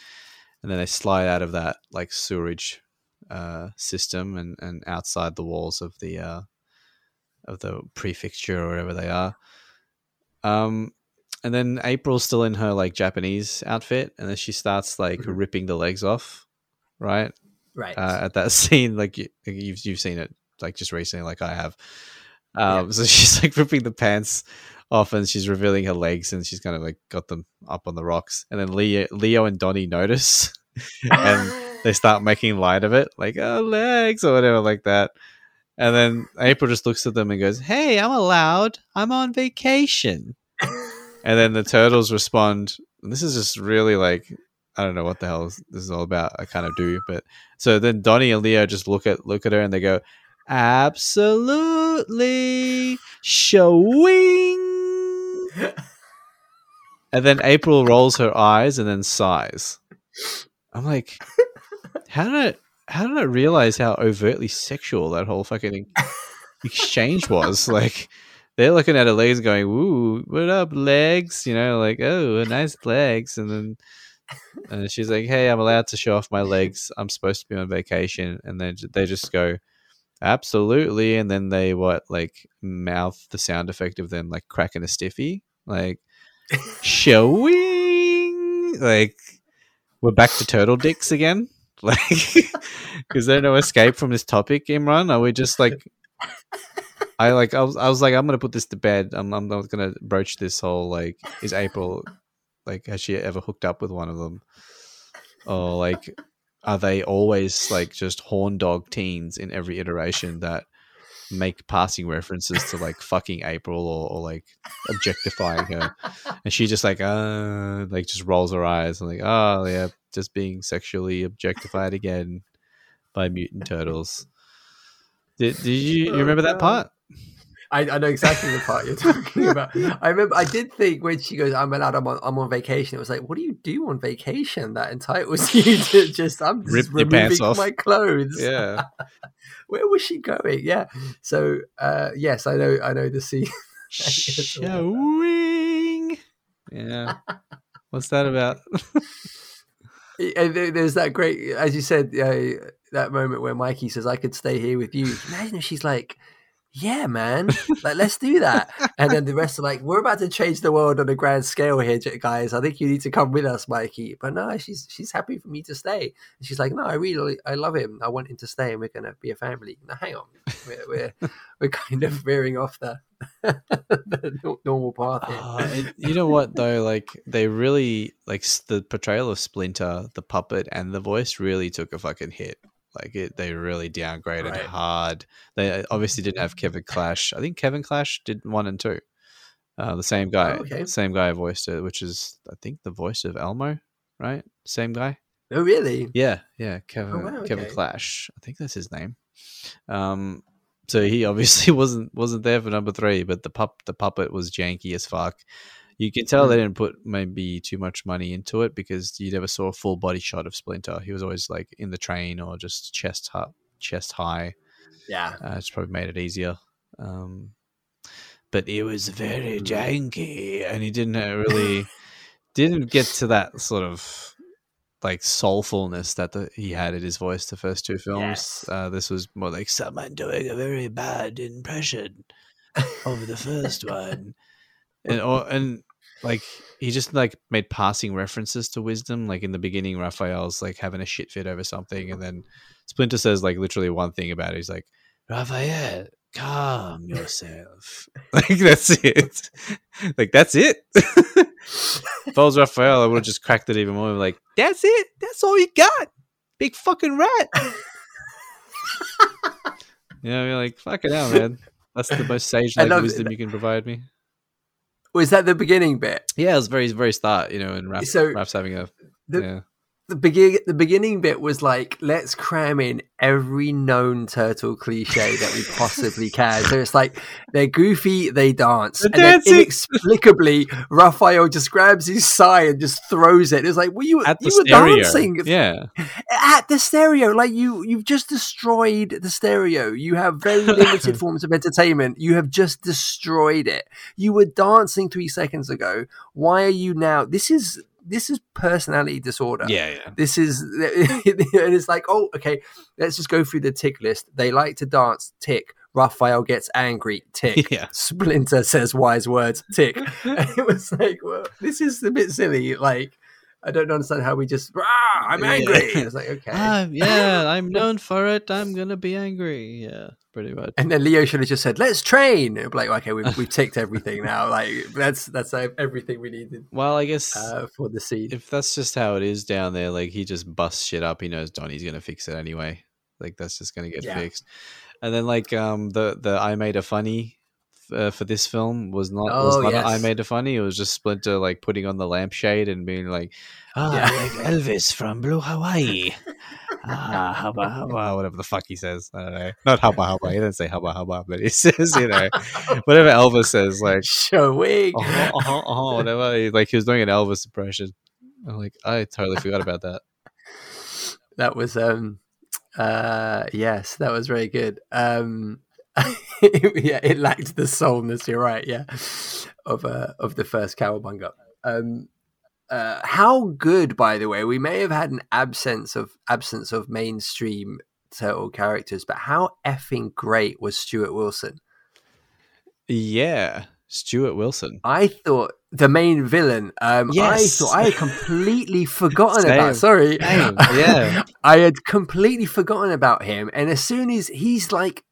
[0.63, 2.83] and then they slide out of that like sewerage
[3.31, 6.41] uh, system and, and outside the walls of the uh,
[7.51, 9.37] of the prefecture or wherever they are.
[10.43, 10.93] Um,
[11.45, 15.37] and then April's still in her like Japanese outfit, and then she starts like Mhm.
[15.37, 16.47] ripping the legs off,
[16.99, 17.33] right?
[17.75, 17.97] Right.
[17.97, 21.55] Uh, at that scene, like you, you've you've seen it like just recently, like I
[21.55, 21.77] have.
[22.55, 24.45] Um, So she's like ripping the pants
[24.91, 27.95] off, and she's revealing her legs, and she's kind of like got them up on
[27.95, 28.45] the rocks.
[28.51, 30.53] And then Leo, Leo and Donnie notice,
[31.11, 31.53] and
[31.85, 35.13] they start making light of it, like oh legs or whatever, like that.
[35.81, 38.79] And then April just looks at them and goes, "Hey, I'm allowed.
[38.95, 40.37] I'm on vacation."
[41.23, 42.77] And then the turtles respond.
[43.03, 44.33] This is just really like
[44.77, 46.33] I don't know what the hell this is all about.
[46.39, 47.25] I kind of do, but
[47.59, 50.01] so then Donnie and Leo just look at look at her and they go,
[50.49, 51.49] "Absolutely
[53.23, 54.59] showing."
[57.13, 59.79] And then April rolls her eyes and then sighs.
[60.73, 61.19] I'm like,
[62.09, 62.57] how did
[62.91, 65.87] how did I realize how overtly sexual that whole fucking
[66.65, 67.69] exchange was?
[67.69, 68.09] Like
[68.57, 71.47] they're looking at her legs going, Ooh, what up, legs?
[71.47, 73.39] You know, like, oh, nice legs.
[73.39, 73.77] And then
[74.71, 76.91] and she's like, Hey, I'm allowed to show off my legs.
[76.97, 78.41] I'm supposed to be on vacation.
[78.43, 79.59] And then they just go,
[80.21, 81.17] Absolutely.
[81.17, 85.45] And then they what, like mouth the sound effect of them like cracking a stiffy.
[85.65, 86.01] Like
[86.83, 89.17] showing like
[90.01, 91.49] we're back to turtle dicks again.
[91.83, 92.01] Like
[93.15, 95.11] is there no escape from this topic, Imran?
[95.11, 95.83] Are we just like
[97.19, 99.11] I like I was I was like I'm gonna put this to bed.
[99.13, 102.05] I'm I'm not gonna broach this whole like is April
[102.67, 104.43] like has she ever hooked up with one of them?
[105.47, 106.15] Or like
[106.65, 110.65] are they always like just horn dog teens in every iteration that
[111.31, 114.45] make passing references to like fucking April or, or like
[114.89, 115.95] objectifying her?
[116.45, 120.33] And she just like uh like just rolls her eyes and like, oh yeah, just
[120.33, 122.43] being sexually objectified again
[123.13, 124.27] by mutant turtles.
[125.39, 126.91] Did, did you, you Oh, remember that part?
[127.73, 129.71] I, I know exactly the part you're talking about.
[130.03, 130.35] I remember.
[130.35, 131.95] I did think when she goes, "I'm allowed.
[131.95, 132.19] I'm on.
[132.23, 135.77] I'm on vacation." It was like, what do you do on vacation that entitles you
[135.79, 136.43] to just?
[136.43, 137.57] I'm just Rip your removing pants off.
[137.59, 138.37] my clothes.
[138.41, 138.85] Yeah.
[139.69, 140.61] Where was she going?
[140.65, 140.87] Yeah.
[141.23, 142.79] So uh, yes, I know.
[142.83, 143.47] I know the scene.
[144.71, 146.19] Showing.
[146.73, 147.17] Yeah.
[147.91, 148.61] What's that about?
[150.37, 154.35] And there's that great, as you said, uh, that moment where Mikey says, "I could
[154.35, 156.19] stay here with you." Imagine if she's like,
[156.73, 157.49] "Yeah, man,
[157.83, 160.71] like let's do that," and then the rest are like, "We're about to change the
[160.73, 162.53] world on a grand scale here, guys.
[162.53, 165.49] I think you need to come with us, Mikey." But no, she's she's happy for
[165.49, 166.15] me to stay.
[166.39, 167.99] And she's like, "No, I really, I love him.
[168.03, 170.27] I want him to stay, and we're gonna be a family." Now, hang on,
[170.69, 171.15] we're we're,
[171.61, 173.01] we're kind of veering off the,
[173.43, 175.25] the normal path.
[175.29, 176.83] Uh, it- you know what though?
[176.85, 181.93] Like they really like the portrayal of Splinter, the puppet, and the voice really took
[181.93, 182.59] a fucking hit.
[182.95, 184.63] Like it, they really downgraded Right.
[184.63, 185.27] hard.
[185.57, 187.33] They obviously didn't have Kevin Clash.
[187.37, 188.99] I think Kevin Clash did one and two.
[189.79, 190.85] Uh, the same guy, Oh, okay.
[190.85, 193.79] same guy voiced it, which is I think the voice of Elmo,
[194.19, 194.45] right?
[194.67, 195.19] Same guy.
[195.53, 196.09] oh, really?
[196.15, 197.71] Yeah, yeah, Kevin wow, Kevin.
[197.71, 198.31] Clash.
[198.37, 199.17] I think that's his name.
[199.89, 200.43] Um,
[200.89, 204.51] so he obviously wasn't wasn't there for number three, but the pup the puppet was
[204.51, 205.39] janky as fuck.
[206.01, 209.47] You can tell they didn't put maybe too much money into it because you never
[209.47, 210.99] saw a full body shot of Splinter.
[211.01, 213.49] He was always like in the train or just chest high,
[213.81, 214.55] chest high.
[215.11, 215.35] Yeah.
[215.45, 216.57] Uh, it's probably made it easier.
[216.99, 217.51] Um,
[218.51, 221.85] but it was very janky, and he didn't uh, really
[222.55, 224.35] didn't get to that sort of
[225.03, 228.23] like soulfulness that the, he had in his voice the first two films.
[228.23, 228.65] Yes.
[228.67, 232.25] Uh, this was more like someone doing a very bad impression
[233.05, 234.33] of the first one,
[235.05, 235.83] and or and
[236.23, 236.43] like
[236.79, 239.27] he just like made passing references to wisdom.
[239.27, 242.45] Like in the beginning, Raphael's like having a shit fit over something, and then
[242.87, 244.57] Splinter says like literally one thing about it.
[244.57, 244.87] He's like,
[245.29, 248.09] Raphael, calm yourself.
[248.33, 249.51] like that's it.
[250.19, 250.79] like that's it.
[250.95, 254.13] if I was Raphael, I would have just cracked it even more.
[254.13, 255.07] Like, that's it.
[255.21, 256.09] That's all you got.
[256.59, 257.49] Big fucking rat.
[260.23, 261.59] you know, you're like, fucking hell, man.
[261.95, 263.33] That's the most sage-like wisdom it.
[263.33, 264.01] you can provide me.
[265.13, 266.33] Was that the beginning bit?
[266.37, 268.89] Yeah, it was very very start, you know, and Raph, So, Raph's having a
[269.29, 269.61] The, yeah.
[270.11, 275.55] The begin the beginning bit was like let's cram in every known turtle cliche that
[275.55, 276.65] we possibly can.
[276.65, 277.23] So it's like
[277.53, 283.09] they're goofy, they dance, They're and then inexplicably Raphael just grabs his sai and just
[283.09, 283.65] throws it.
[283.65, 284.97] It's like, well, you At the you were stereo.
[284.97, 285.85] dancing Yeah.
[286.33, 287.29] at the stereo.
[287.31, 289.93] Like you, you've just destroyed the stereo.
[289.93, 292.19] You have very limited forms of entertainment.
[292.21, 293.87] You have just destroyed it.
[294.17, 296.07] You were dancing three seconds ago.
[296.33, 297.25] Why are you now?
[297.25, 297.81] This is
[298.11, 299.65] this is personality disorder.
[299.69, 300.11] Yeah, yeah.
[300.17, 302.61] This is, and it's like, oh, okay,
[302.99, 304.27] let's just go through the tick list.
[304.35, 305.75] They like to dance, tick.
[305.95, 307.71] Raphael gets angry, tick.
[307.71, 307.87] Yeah.
[307.93, 309.97] Splinter says wise words, tick.
[309.97, 310.09] and
[310.59, 312.75] it was like, well, this is a bit silly.
[312.75, 313.17] Like,
[313.63, 315.51] I don't understand how we just, ah, I'm Yeah.
[315.53, 315.93] angry.
[315.95, 316.51] It's like, okay.
[316.55, 318.51] Ah, yeah, I'm known for it.
[318.51, 319.83] I'm gonna be angry.
[319.85, 320.73] Yeah, pretty much.
[320.79, 323.49] and then Leo should have just said, "Let's train." It'd be like, okay, we've, we've
[323.51, 324.49] ticked everything now.
[324.57, 328.29] Like that's that's everything we needed Well, I guess uh, for the scene.
[328.33, 331.21] if that's just how it is down there, like he just busts shit up.
[331.21, 332.83] He knows Donnie's gonna fix it anyway.
[333.21, 334.19] Like that's just gonna get Yeah.
[334.19, 334.45] fixed.
[335.03, 337.39] And then like um the the I made a funny
[337.93, 340.03] uh, for this film was not was Oh, not a I yes.
[340.03, 340.57] made a funny.
[340.57, 343.33] It was just Splinter like putting on the lampshade and being like,
[343.77, 344.11] ah, Yeah.
[344.11, 346.11] like Elvis from Blue Hawaii.
[346.87, 349.11] ah, hubba hubba, whatever the fuck he says.
[349.15, 349.51] I don't know.
[349.67, 350.31] Not hubba hubba.
[350.33, 352.29] He doesn't say hubba hubba, but he says you know
[352.85, 354.93] whatever Elvis says like Showing.
[354.97, 356.37] uh-huh, uh-huh, uh-huh, whatever.
[356.37, 357.89] He- Like he was doing an Elvis impression.
[358.49, 360.01] I'm like, I totally forgot about that.
[361.37, 362.19] That was um
[362.79, 364.81] uh yes, that was very good.
[364.93, 365.61] Um
[366.43, 368.85] yeah, it lacked the soulness, you're right, yeah.
[369.67, 371.31] Of uh of the first cowabunga.
[371.65, 372.09] Um
[372.71, 376.89] uh how good by the way, we may have had an absence of absence of
[376.89, 377.79] mainstream
[378.17, 381.61] turtle characters, but how effing great was Stuart Wilson?
[382.89, 384.81] Yeah, Stuart Wilson.
[384.85, 386.73] I thought the main villain.
[386.81, 387.61] Um, Yes.
[387.61, 389.53] I thought I had completely forgotten Same.
[389.53, 389.77] about.
[389.77, 391.23] Sorry, Same, yeah.
[391.45, 393.51] I had completely forgotten about him.
[393.53, 395.05] And as soon as he's like,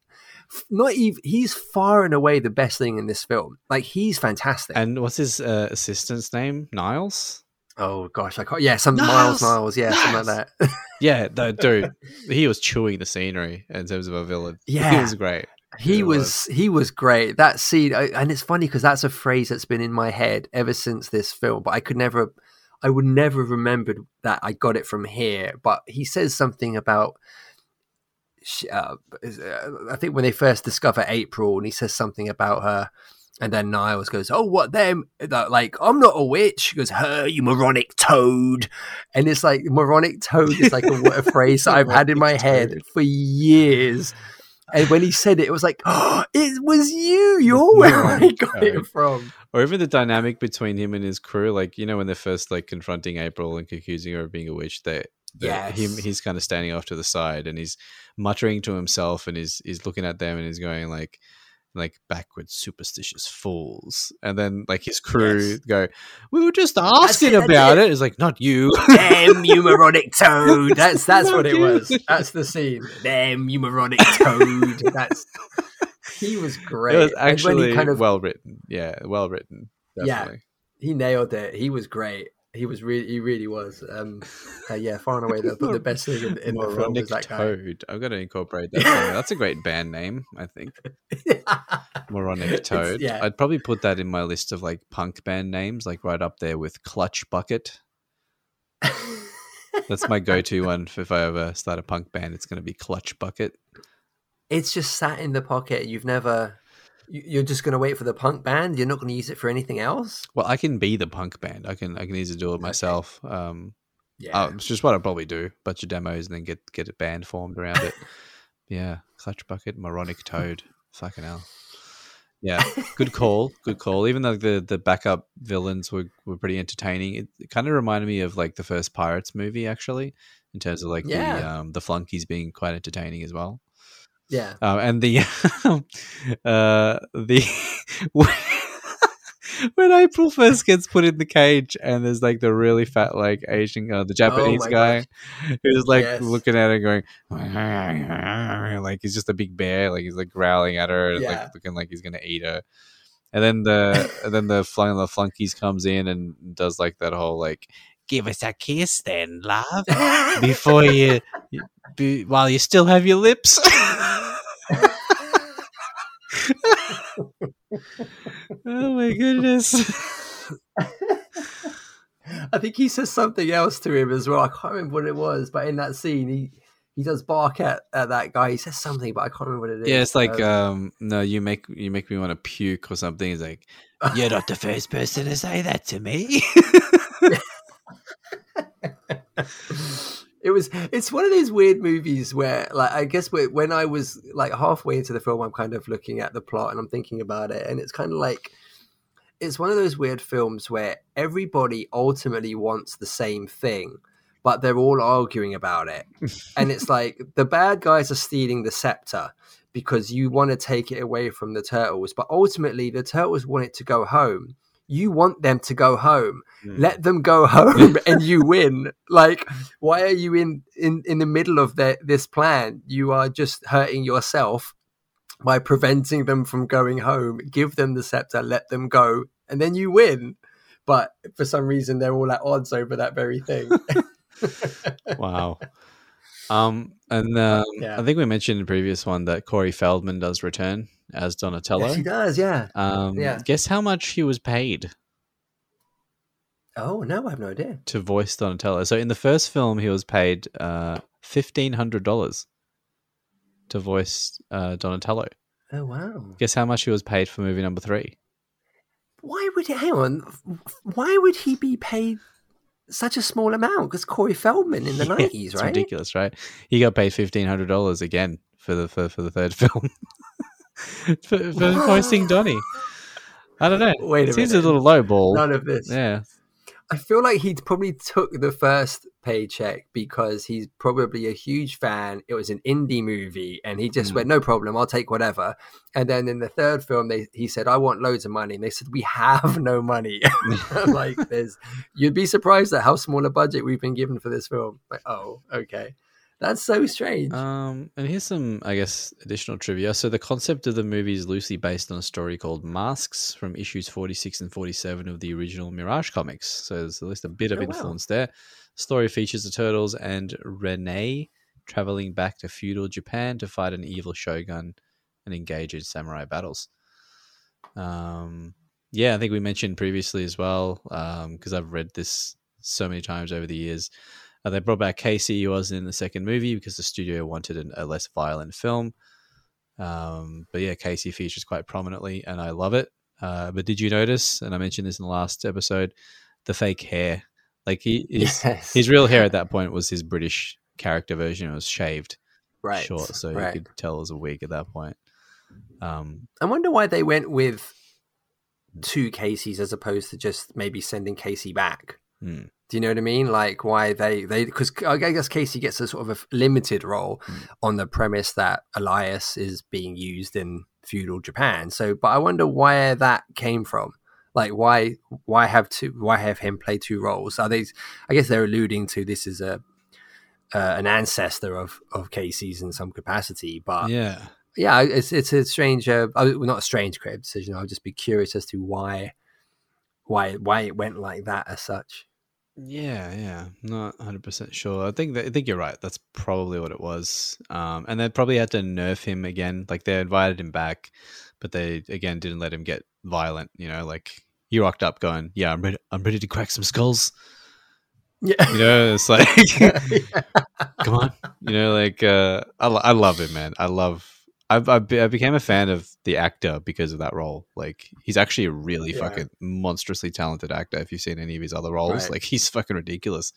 [0.69, 3.57] not even he's far and away the best thing in this film.
[3.69, 4.75] Like he's fantastic.
[4.77, 6.67] And what's his uh, assistant's name?
[6.73, 7.43] Niles.
[7.77, 8.61] oh gosh, I can't.
[8.61, 9.41] Yeah, some Miles Niles!
[9.41, 9.77] Niles.
[9.77, 10.69] Yeah, something like that.
[11.01, 11.93] Yeah, no, dude,
[12.27, 14.59] he was chewing the scenery in terms of a villain.
[14.67, 15.45] Yeah, he was great.
[15.79, 19.47] he It was he was great that scene and it's funny because that's a phrase
[19.47, 22.33] that's been in my head ever since this film but i could never
[22.81, 26.75] i would never have remembered that i got it from here but he says something
[26.75, 27.15] about
[28.71, 32.89] uh, uh, i think when they first discover april and he says something about her
[33.41, 35.05] and then Niles goes, "Oh, what them?
[35.29, 38.69] Like, I'm not a witch." He goes, "Her, you moronic toad,"
[39.15, 42.79] and it's like moronic toad is like a, a phrase I've had in my head
[42.93, 44.13] for years.
[44.73, 47.39] And when he said it, it was like, oh, it was you.
[47.39, 49.33] You're where I got it from.
[49.53, 52.51] Or even the dynamic between him and his crew, like you know when they're first
[52.51, 55.05] like confronting April and accusing her of being a witch, they
[55.39, 55.77] Yes.
[55.77, 57.77] him he's kind of standing off to the side and he's
[58.17, 61.19] muttering to himself and he's he's looking at them and he's going like
[61.75, 65.59] like backward superstitious fools and then like his crew Yes.
[65.59, 65.87] go
[66.31, 67.85] we were just asking about it.
[67.85, 67.91] it.
[67.91, 70.75] it's like not you Damn you, moronic toad.
[70.75, 71.61] That's that's what it you.
[71.61, 71.95] was.
[72.07, 72.83] That's the scene.
[73.03, 74.79] Damn you, moronic toad.
[74.93, 75.25] That's
[76.19, 76.95] he was great.
[76.97, 80.31] it was actually kind of well written yeah well written Yeah.
[80.79, 81.53] he nailed it.
[81.53, 82.29] He was great.
[82.53, 83.83] He was really he really was.
[83.87, 84.21] Um,
[84.69, 87.09] uh, yeah, far and away the, the best thing in, in the film moronic was
[87.09, 87.37] that guy.
[87.37, 90.71] toad i've got to incorporate that that's a great band name i think
[92.09, 93.19] moronic toad yeah.
[93.23, 96.39] i'd probably put that in my list of like punk band names like right up
[96.39, 97.79] there with clutch bucket
[99.89, 102.33] That's my go-to one for if I ever start a punk band.
[102.33, 103.57] It's going to be Clutch Bucket.
[104.49, 105.87] it's just sat in the pocket.
[105.87, 106.59] You've never.
[107.09, 108.77] You- You're just going to wait for the punk band.
[108.77, 110.25] You're not going to use it for anything else.
[110.35, 111.65] Well, I can be the punk band.
[111.67, 113.19] I can I can easily do it myself.
[113.25, 113.73] Um,
[114.19, 114.37] Yeah.
[114.43, 116.93] uh, it's just what I'll probably do: bunch of demos and then get get a
[116.93, 117.93] band formed around it.
[118.69, 120.63] yeah, Clutch Bucket, Moronic Toad.
[120.93, 121.41] Fucking hell.
[122.41, 122.63] Yeah,
[122.95, 124.07] good call, good call.
[124.07, 128.07] Even though the the backup villains were, were pretty entertaining, it, it kind of reminded
[128.07, 130.13] me of like the first Pirates movie, actually,
[130.53, 133.59] in terms of like the um, the flunkies being quite entertaining as well.
[134.29, 134.53] Yeah.
[134.61, 135.19] Um, and the
[136.45, 137.43] uh, the
[139.75, 143.43] when April first gets put in the cage, and there's like the really fat like
[143.47, 145.05] Asian, uh, the Japanese Oh guy,
[145.63, 146.21] who's like Yes.
[146.21, 147.03] looking at her, going
[148.83, 151.29] like he's just a big bear, like he's like growling at her, and, Yeah.
[151.43, 152.61] like looking like he's gonna eat her.
[153.31, 157.13] And then the and then the flung the flunkies comes in and does like that
[157.13, 157.67] whole like
[158.09, 159.85] give us a kiss then, love,
[160.41, 161.21] before you,
[161.95, 163.59] be, while you still have your lips.
[168.65, 169.73] Oh my goodness.
[172.53, 174.41] I think he says something else to him as well.
[174.41, 176.51] I can't remember what it was, but in that scene, he
[176.95, 178.51] he does bark at, at that guy.
[178.51, 179.87] He says something, but I can't remember what it is.
[179.87, 182.95] Yeah, it's like Um, um no, you make you make me want to puke or
[182.95, 183.29] something.
[183.29, 183.67] He's like
[184.15, 186.41] you're not the first person to say that to me.
[190.41, 194.21] it was it's one of those weird movies where like i guess when i was
[194.33, 197.21] like halfway into the film i'm kind of looking at the plot and i'm thinking
[197.21, 198.51] about it and it's kind of like
[199.39, 203.97] it's one of those weird films where everybody ultimately wants the same thing
[204.43, 206.05] but they're all arguing about it.
[206.57, 209.29] And it's like the bad guys are stealing the scepter
[209.73, 213.65] because you want to take it away from the turtles but ultimately the turtles want
[213.65, 214.55] it to go home
[214.89, 216.41] you want them to go home.
[216.63, 216.75] Hmm.
[216.77, 218.91] Let them go home and you win.
[219.07, 219.47] Like
[219.79, 222.81] why are you in in in the middle of the, this plan?
[222.87, 224.73] You are just hurting yourself
[225.41, 227.39] by preventing them from going home.
[227.49, 230.35] Give them the scepter let them go and then you win.
[230.85, 233.69] But for some reason they're all at odds over that very thing.
[235.17, 235.59] Wow.
[236.49, 237.99] Um, and um, Yeah.
[237.99, 241.87] I think we mentioned in the previous one that Corey Feldman does return as Donatello.
[241.87, 243.39] yes he does yeah Um, Yeah.
[243.45, 244.91] Guess how much he was paid
[246.77, 248.83] oh no i have no idea to voice Donatello?
[248.83, 252.45] So in the first film, he was paid uh, fifteen hundred dollars
[253.69, 255.25] to voice uh, Donatello.
[255.73, 258.17] oh wow Guess how much he was paid for movie number three?
[259.21, 260.21] why would he hang on
[260.83, 262.17] why would he be paid
[262.89, 266.33] such a small amount because corey feldman in the Yeah, 90s it's right ridiculous, right?
[266.69, 269.89] He got paid fifteen hundred dollars again for the for, for the third film
[271.25, 272.59] for, for voicing Donnie.
[273.59, 273.93] I don't know.
[273.99, 274.63] Wait a it seems minute.
[274.63, 275.35] a little low ball.
[275.35, 276.21] none of this Yeah,
[276.91, 282.21] I feel like he probably took the first paycheck because he's probably a huge fan.
[282.27, 284.15] It was an indie movie, and he just Mm.
[284.15, 285.55] went, "No problem, I'll take whatever."
[285.95, 288.63] And then in the third film, they he said, "I want loads of money," and
[288.63, 290.21] they said, "We have no money."
[290.87, 291.57] like, there's
[291.95, 294.79] you'd be surprised at how small a budget we've been given for this film.
[294.89, 295.95] Like, oh, okay,
[296.39, 297.33] that's so strange.
[297.33, 299.93] Um, and here's some, I guess, additional trivia.
[299.93, 303.55] So the concept of the movie is loosely based on a story called Masks from
[303.57, 306.47] issues 46 and 47 of the original Mirage comics.
[306.47, 307.67] So there's at least a bit of Oh, wow.
[307.67, 308.29] influence there.
[308.79, 311.29] Story features the turtles and Renet
[311.65, 314.73] traveling back to feudal Japan to fight an evil shogun
[315.25, 316.69] and engage in samurai battles.
[317.75, 318.53] Um,
[318.93, 323.33] yeah, I think we mentioned previously as well, because I've read this so many times
[323.33, 323.91] over the years.
[324.45, 327.57] Uh, they brought back Casey, who wasn't in the second movie because the studio wanted
[327.57, 328.93] an, a less violent film.
[329.77, 332.87] Um, but yeah, Casey features quite prominently, and I love it.
[333.21, 334.41] Uh, but did you notice?
[334.41, 335.93] And I mentioned this in the last episode,
[336.45, 337.23] the fake hair.
[337.65, 341.49] Like he, his, yes, his real hair at that point was his British character version.
[341.49, 342.17] It was shaved
[342.63, 343.55] right, short, so right.
[343.55, 344.97] you could tell it was a wig at that point.
[345.81, 347.73] Um, I wonder why they went with
[348.81, 351.99] two Caseys as opposed to just maybe sending Casey back.
[352.21, 352.43] hmm.
[352.69, 353.31] Do you know what I mean?
[353.31, 357.19] Like why they they because I guess Casey gets a sort of a limited role
[357.25, 357.47] Mm.
[357.63, 361.71] on the premise that Elias is being used in feudal Japan.
[361.71, 363.93] So, but I wonder where that came from.
[364.35, 364.95] Like why
[365.25, 367.39] why have two why have him play two roles?
[367.39, 367.65] Are they?
[368.09, 369.61] I guess they're alluding to this is a
[370.53, 374.27] uh, an ancestor of of Casey's in some capacity, but yeah,
[374.59, 377.55] yeah, it's it's a strange, uh, well, not a strange creative decision.
[377.55, 379.13] I'll just be curious as to why,
[380.03, 382.07] why, why it went like that as such.
[382.57, 384.85] Yeah, yeah, not hundred percent sure.
[384.85, 385.79] I think that, I think you're right.
[385.79, 387.37] That's probably what it was.
[387.49, 389.65] Um, and they probably had to nerf him again.
[389.69, 390.91] Like they invited him back,
[391.39, 393.51] but they again didn't let him get violent.
[393.57, 394.11] You know, like
[394.49, 395.77] he rocked up going, "Yeah, I'm ready.
[395.91, 397.11] I'm ready to crack some skulls."
[398.21, 399.27] Yeah, You know, it's like,
[400.83, 401.11] come on.
[401.41, 403.53] You know, like uh, I I love it, man.
[403.57, 404.15] I love.
[404.51, 407.45] I, be- I became a fan of the actor because of that role.
[407.55, 409.01] Like he's actually a really Yeah.
[409.01, 410.79] fucking monstrously talented actor.
[410.79, 412.13] If you've seen any of his other roles, Right.
[412.13, 413.31] like he's fucking ridiculous.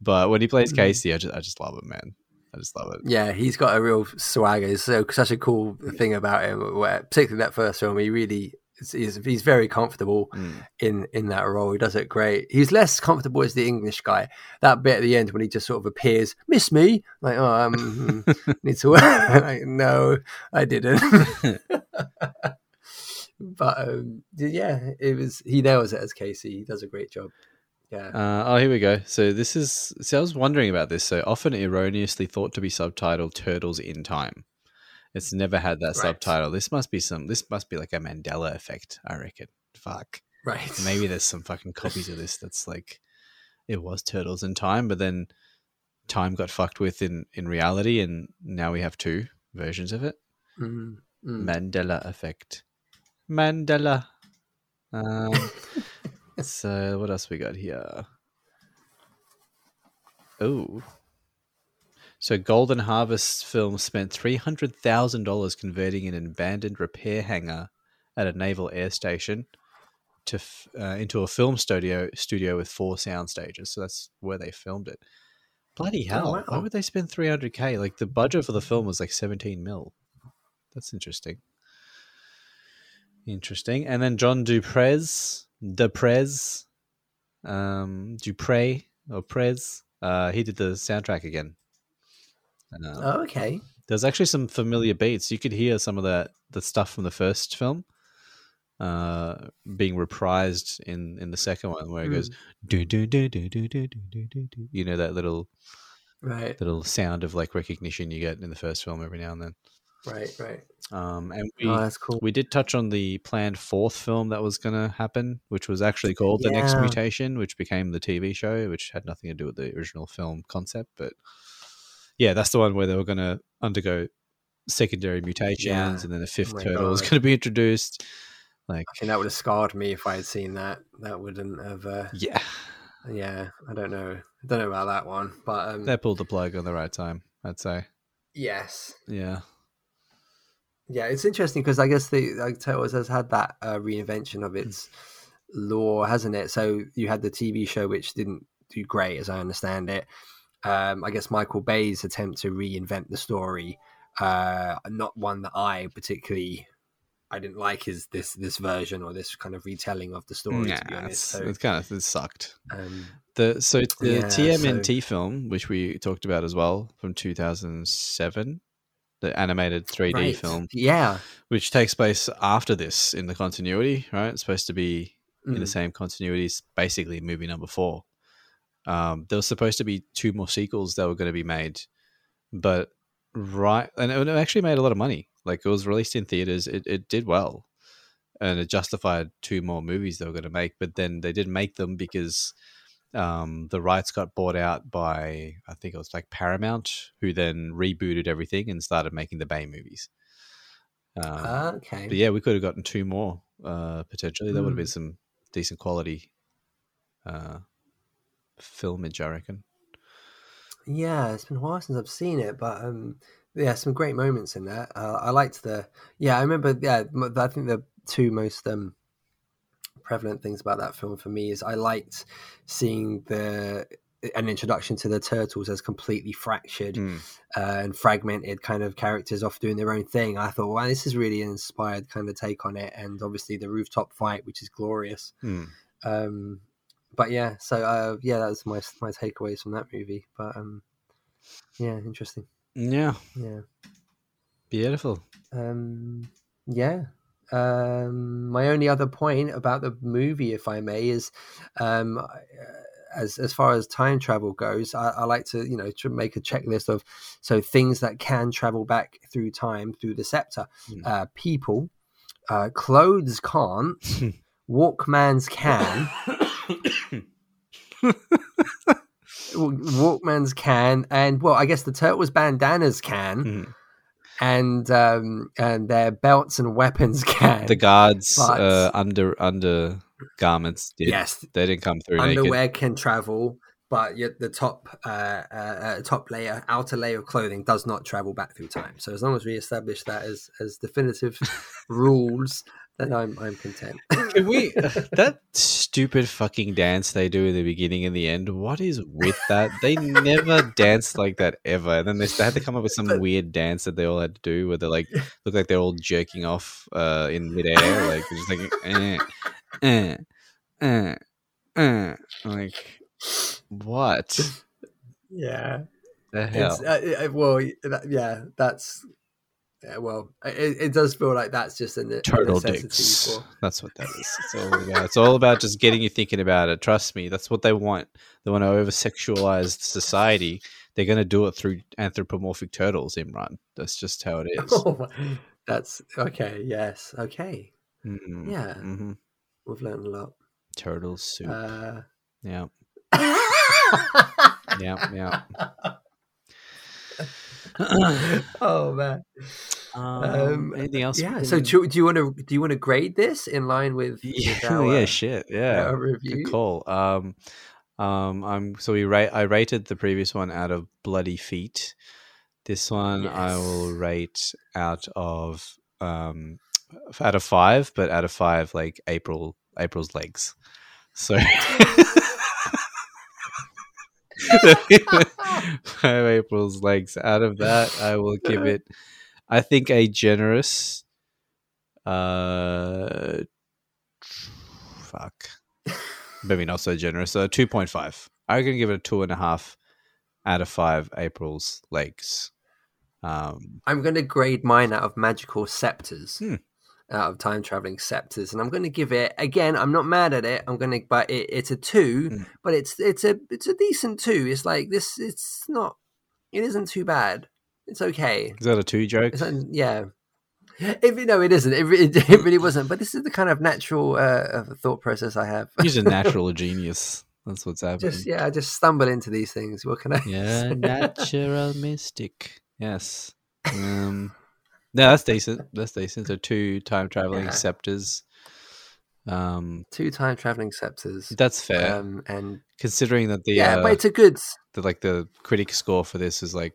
[0.00, 0.76] But when he plays Mhm.
[0.76, 2.14] Casey, I just I just love him, man.
[2.56, 3.00] I just love it.
[3.04, 4.66] yeah, he's got a real swagger.
[4.66, 6.76] It's so such a cool thing about him.
[6.78, 10.66] Where particularly that first film, he really is, he's, he's very comfortable Mm.
[10.80, 11.72] in in that role.
[11.72, 12.46] He does it great.
[12.50, 14.28] He's less comfortable as the English guy.
[14.62, 17.44] That bit at the end when he just sort of appears, miss me, like oh,
[17.44, 18.24] um,
[18.62, 18.88] need to.
[18.90, 20.18] like, no,
[20.52, 21.02] I didn't.
[23.40, 26.58] but um, yeah, it was he nails it as Casey.
[26.58, 27.30] He does a great job.
[27.90, 28.08] Yeah.
[28.08, 29.00] Uh, oh, here we go.
[29.06, 29.92] So this is.
[30.00, 31.04] See, I was wondering about this.
[31.04, 34.44] So often erroneously thought to be subtitled "Turtles in Time."
[35.14, 35.96] It's never had that Right.
[35.96, 36.50] subtitle.
[36.50, 37.26] This must be some.
[37.28, 38.98] This must be like a Mandela effect.
[39.06, 39.46] I reckon.
[39.74, 40.20] Fuck.
[40.44, 40.70] right.
[40.84, 43.00] Maybe there's some fucking copies of this that's like
[43.68, 45.26] it was Turtles in Time, but then
[46.08, 50.16] time got fucked with in in reality, and now we have two versions of it.
[50.60, 51.44] Mm, mm.
[51.44, 52.64] Mandela effect.
[53.30, 54.06] Mandela.
[54.92, 55.32] Um,
[56.42, 58.06] so what else we got here?
[60.40, 60.82] Oh,
[62.18, 67.68] so Golden Harvest Film spent three hundred thousand dollars converting an abandoned repair hangar
[68.16, 69.46] at a naval air station
[70.26, 70.40] to
[70.78, 73.70] uh, into a film studio studio with four sound stages.
[73.70, 74.98] So that's where they filmed it.
[75.76, 76.32] Bloody hell!
[76.32, 76.44] wow.
[76.46, 77.78] Why would they spend three hundred k?
[77.78, 79.92] Like the budget for the film was like seventeen mil.
[80.74, 81.38] That's interesting.
[83.26, 83.86] Interesting.
[83.86, 86.64] And then John Du Prez, Duprez,
[87.44, 91.56] um, Dupre or Prez, uh, he did the soundtrack again.
[92.72, 93.60] Uh, Oh, okay.
[93.88, 95.30] there's actually some familiar beats.
[95.30, 97.84] You could hear some of that the stuff from the first film
[98.80, 102.30] uh, being reprised in in the second one, where it goes
[102.66, 104.48] do do do do do do do do do.
[104.50, 104.68] do.
[104.70, 105.48] You know that little
[106.22, 109.40] Right, little sound of like recognition you get in the first film every now and
[109.40, 109.54] then.
[110.06, 110.60] Right, right.
[110.92, 112.18] Um, and we Oh, that's cool.
[112.22, 115.82] we did touch on the planned fourth film that was going to happen, which was
[115.82, 119.46] actually called The Next Mutation, which became the TV show, which had nothing to do
[119.46, 120.90] with the original film concept.
[120.96, 121.12] But
[122.18, 124.06] yeah, that's the one where they were going to undergo
[124.68, 125.90] secondary mutations, Yeah.
[125.90, 128.04] and then the fifth Oh turtle was going to be introduced.
[128.68, 130.78] Like, I think that would have scarred me if I had seen that.
[131.00, 131.84] That wouldn't have.
[131.86, 132.40] Uh, yeah,
[133.10, 134.12] yeah, I don't know.
[134.20, 136.92] I don't know about that one, but um, they pulled the plug on the right
[136.92, 137.86] time, I'd say.
[138.34, 139.40] yes, Yeah.
[140.88, 144.54] Yeah, it's interesting because I guess the like Turtles has had that uh, reinvention of
[144.54, 144.88] its
[145.52, 146.50] lore, hasn't it?
[146.50, 150.06] So you had the TV show which didn't do great, as I understand it.
[150.64, 153.78] Um, I guess Michael Bay's attempt to reinvent the story,
[154.20, 156.66] uh, not one that I particularly.
[157.28, 160.68] I didn't like his this this version or this kind of retelling of the story.
[160.68, 162.54] Yeah, to be honest, it's, so it's kind of it sucked.
[162.70, 168.60] um, The so the Yeah, TMNT film, which we talked about as well from 2007,
[169.20, 170.36] the animated 3D right.
[170.36, 171.18] film, yeah,
[171.48, 174.28] which takes place after this in the continuity, right?
[174.28, 175.16] It's supposed to be
[175.46, 175.68] in the Mm.
[175.68, 178.04] same continuity, as basically movie number four.
[178.86, 181.80] Um, there was supposed to be two more sequels that were going to be made,
[182.52, 182.90] but
[183.34, 185.28] right, and it actually made a lot of money.
[185.44, 187.66] Like it was released in theaters, it, it did well,
[188.40, 190.74] and it justified two more movies they were going to make.
[190.78, 192.54] But then they didn't make them because
[193.14, 197.72] um, the rights got bought out by I think it was like Paramount, who then
[197.74, 200.08] rebooted everything and started making the Bay movies.
[201.22, 202.08] Um, okay.
[202.08, 204.52] but yeah, we could have gotten two more uh, potentially.
[204.52, 204.76] That would have Mm.
[204.76, 205.18] been some
[205.52, 206.30] decent quality
[207.26, 207.60] uh,
[208.60, 209.64] filmage, I reckon.
[210.86, 213.18] Yeah, it's been a while since I've seen it, but um,
[213.54, 214.88] yeah, some great moments in there.
[214.96, 215.88] Uh, I liked the
[216.18, 216.76] yeah, I remember.
[216.80, 217.04] Yeah,
[217.36, 218.94] I think the two most um
[220.06, 222.24] prevalent things about that film for me is I liked
[222.66, 223.86] seeing the
[224.34, 227.18] an introduction to the turtles as completely fractured Mm.
[227.56, 230.38] uh, and fragmented kind of characters off doing their own thing.
[230.38, 233.56] I thought, wow, this is really an inspired kind of take on it, and obviously
[233.58, 235.32] the rooftop fight, which is glorious.
[235.44, 235.66] Mm.
[236.04, 236.60] Um,
[237.14, 240.24] but yeah, so uh, yeah, that's my my takeaways from that movie.
[240.36, 240.82] But um,
[241.78, 242.46] yeah, interesting.
[242.74, 243.60] Yeah, Yeah,
[244.70, 245.22] beautiful.
[245.52, 246.28] um,
[246.66, 247.04] yeah.
[247.52, 251.30] Um, my only other point about the movie, if I may, is
[251.78, 252.26] um, uh,
[253.14, 256.36] as as far as time travel goes, I, I like to you know to make
[256.36, 257.04] a checklist of
[257.40, 260.66] so things that can travel back through time through the scepter.
[260.90, 261.06] Mm.
[261.06, 261.88] Uh, people,
[262.50, 263.98] uh, clothes can't,
[264.70, 266.08] Walkmans can.
[269.54, 273.74] Walkmans can, and well, I guess the turtles bandanas can, Mhm.
[274.40, 277.66] And um, and their belts and weapons can.
[277.66, 280.00] The guards But- uh, under under
[280.38, 281.08] garments did.
[281.08, 282.38] yes, They didn't come through naked.
[282.38, 283.58] underwear can travel,
[283.90, 288.04] but yet the top uh, uh, uh, top layer, outer layer of clothing does not
[288.04, 288.94] travel back through time.
[288.98, 291.38] So as long as we establish that as as definitive
[291.88, 292.64] rules,
[292.98, 294.00] then I'm I'm content.
[294.10, 294.70] Can we
[295.12, 298.48] that stupid fucking dance they do in the beginning and the end?
[298.48, 299.70] What is with that?
[299.82, 301.98] They never danced like that ever.
[301.98, 304.20] And then they, they had to come up with some weird dance that they all
[304.20, 305.08] had to do, where they like
[305.44, 309.18] look like they're all jerking off uh, in midair, like just like eh,
[309.82, 310.16] eh,
[310.80, 311.14] eh,
[311.76, 312.14] eh.
[312.44, 313.02] like
[313.68, 314.38] what
[315.30, 315.82] yeah.
[316.32, 316.80] the hell?
[316.84, 319.06] Uh, uh, well, that, yeah, that's
[319.84, 323.34] yeah, well, it, it does feel like that's just a, ne- a Turtle dicks.
[323.36, 323.44] for.
[323.62, 324.36] That's what that is.
[324.40, 325.04] It's all about.
[325.04, 326.80] It's all about just getting you thinking about it.
[326.80, 328.08] Trust me, that's what they want.
[328.44, 330.62] They want to over sexualize society.
[330.94, 333.58] They're going to do it through anthropomorphic turtles, Imran.
[333.76, 334.72] That's just how it is.
[334.72, 335.08] Oh
[335.66, 336.62] that's okay.
[336.64, 337.14] Yes.
[337.18, 337.72] Okay.
[338.06, 338.74] Mm, Yeah.
[338.74, 339.12] hmm
[339.66, 340.32] We've learned a lot.
[340.76, 341.48] Turtle soup.
[341.50, 342.00] Uh,
[342.42, 342.66] yeah.
[344.80, 345.08] Yeah.
[345.12, 345.40] Yeah.
[348.60, 349.22] Oh man.
[349.94, 351.20] Um, anything else?
[351.20, 351.42] Yeah.
[351.42, 354.20] So do, do you want to do you want to grade this in line with,
[354.22, 355.84] yeah, with our, yeah, uh, shit, yeah.
[355.84, 356.82] our Good call.
[356.86, 357.34] Um,
[357.98, 359.30] um, I'm so we rate.
[359.30, 361.94] I rated the previous one out of bloody feet.
[362.66, 366.58] This one I will rate out of um,
[367.20, 370.54] out of five, but out of five, like April April's legs.
[371.14, 371.38] So
[375.84, 377.16] five April's legs.
[377.16, 378.82] Out of that, I will give it.
[379.48, 381.04] I think a generous.
[382.04, 383.40] Uh,
[384.22, 385.48] fuck
[386.48, 387.30] maybe not so generous.
[387.32, 388.28] So two point five.
[388.48, 389.76] I'm gonna give it a two and a half
[390.44, 391.10] out of five.
[391.16, 392.52] April's legs.
[393.22, 396.56] Um, I'm going to grade mine out of magical scepters, Hmm.
[397.10, 399.76] Out of time traveling scepters, and I'm going to give it again.
[399.76, 400.64] I'm not mad at it.
[400.66, 402.42] I'm going to, but it, it's a two, Hmm.
[402.64, 404.46] but it's it's a it's a decent two.
[404.48, 405.18] It's like this.
[405.18, 405.96] It's not.
[406.52, 407.48] It isn't too bad.
[407.86, 408.52] It's okay.
[408.58, 409.34] is that a two joke?
[409.70, 410.06] Yeah.
[410.78, 411.72] If, no, it isn't.
[411.72, 412.88] It, re- it really wasn't.
[412.88, 415.68] But this is the kind of natural uh, thought process I have.
[415.80, 417.24] He's a natural genius.
[417.46, 418.10] That's what's happening.
[418.10, 419.86] just yeah, I just stumble into these things.
[419.86, 420.22] What can I?
[420.26, 422.60] yeah, natural mystic.
[422.78, 423.32] Yes.
[423.72, 424.32] Um,
[424.96, 425.62] no, that's decent.
[425.72, 426.26] That's decent.
[426.26, 427.50] So two time traveling Yeah.
[427.50, 428.22] scepters.
[429.28, 431.28] Um, Two time traveling scepters.
[431.30, 434.38] that's fair, Um, and considering that the yeah, uh, but it's a good.
[434.74, 436.74] the like the critic score for this is like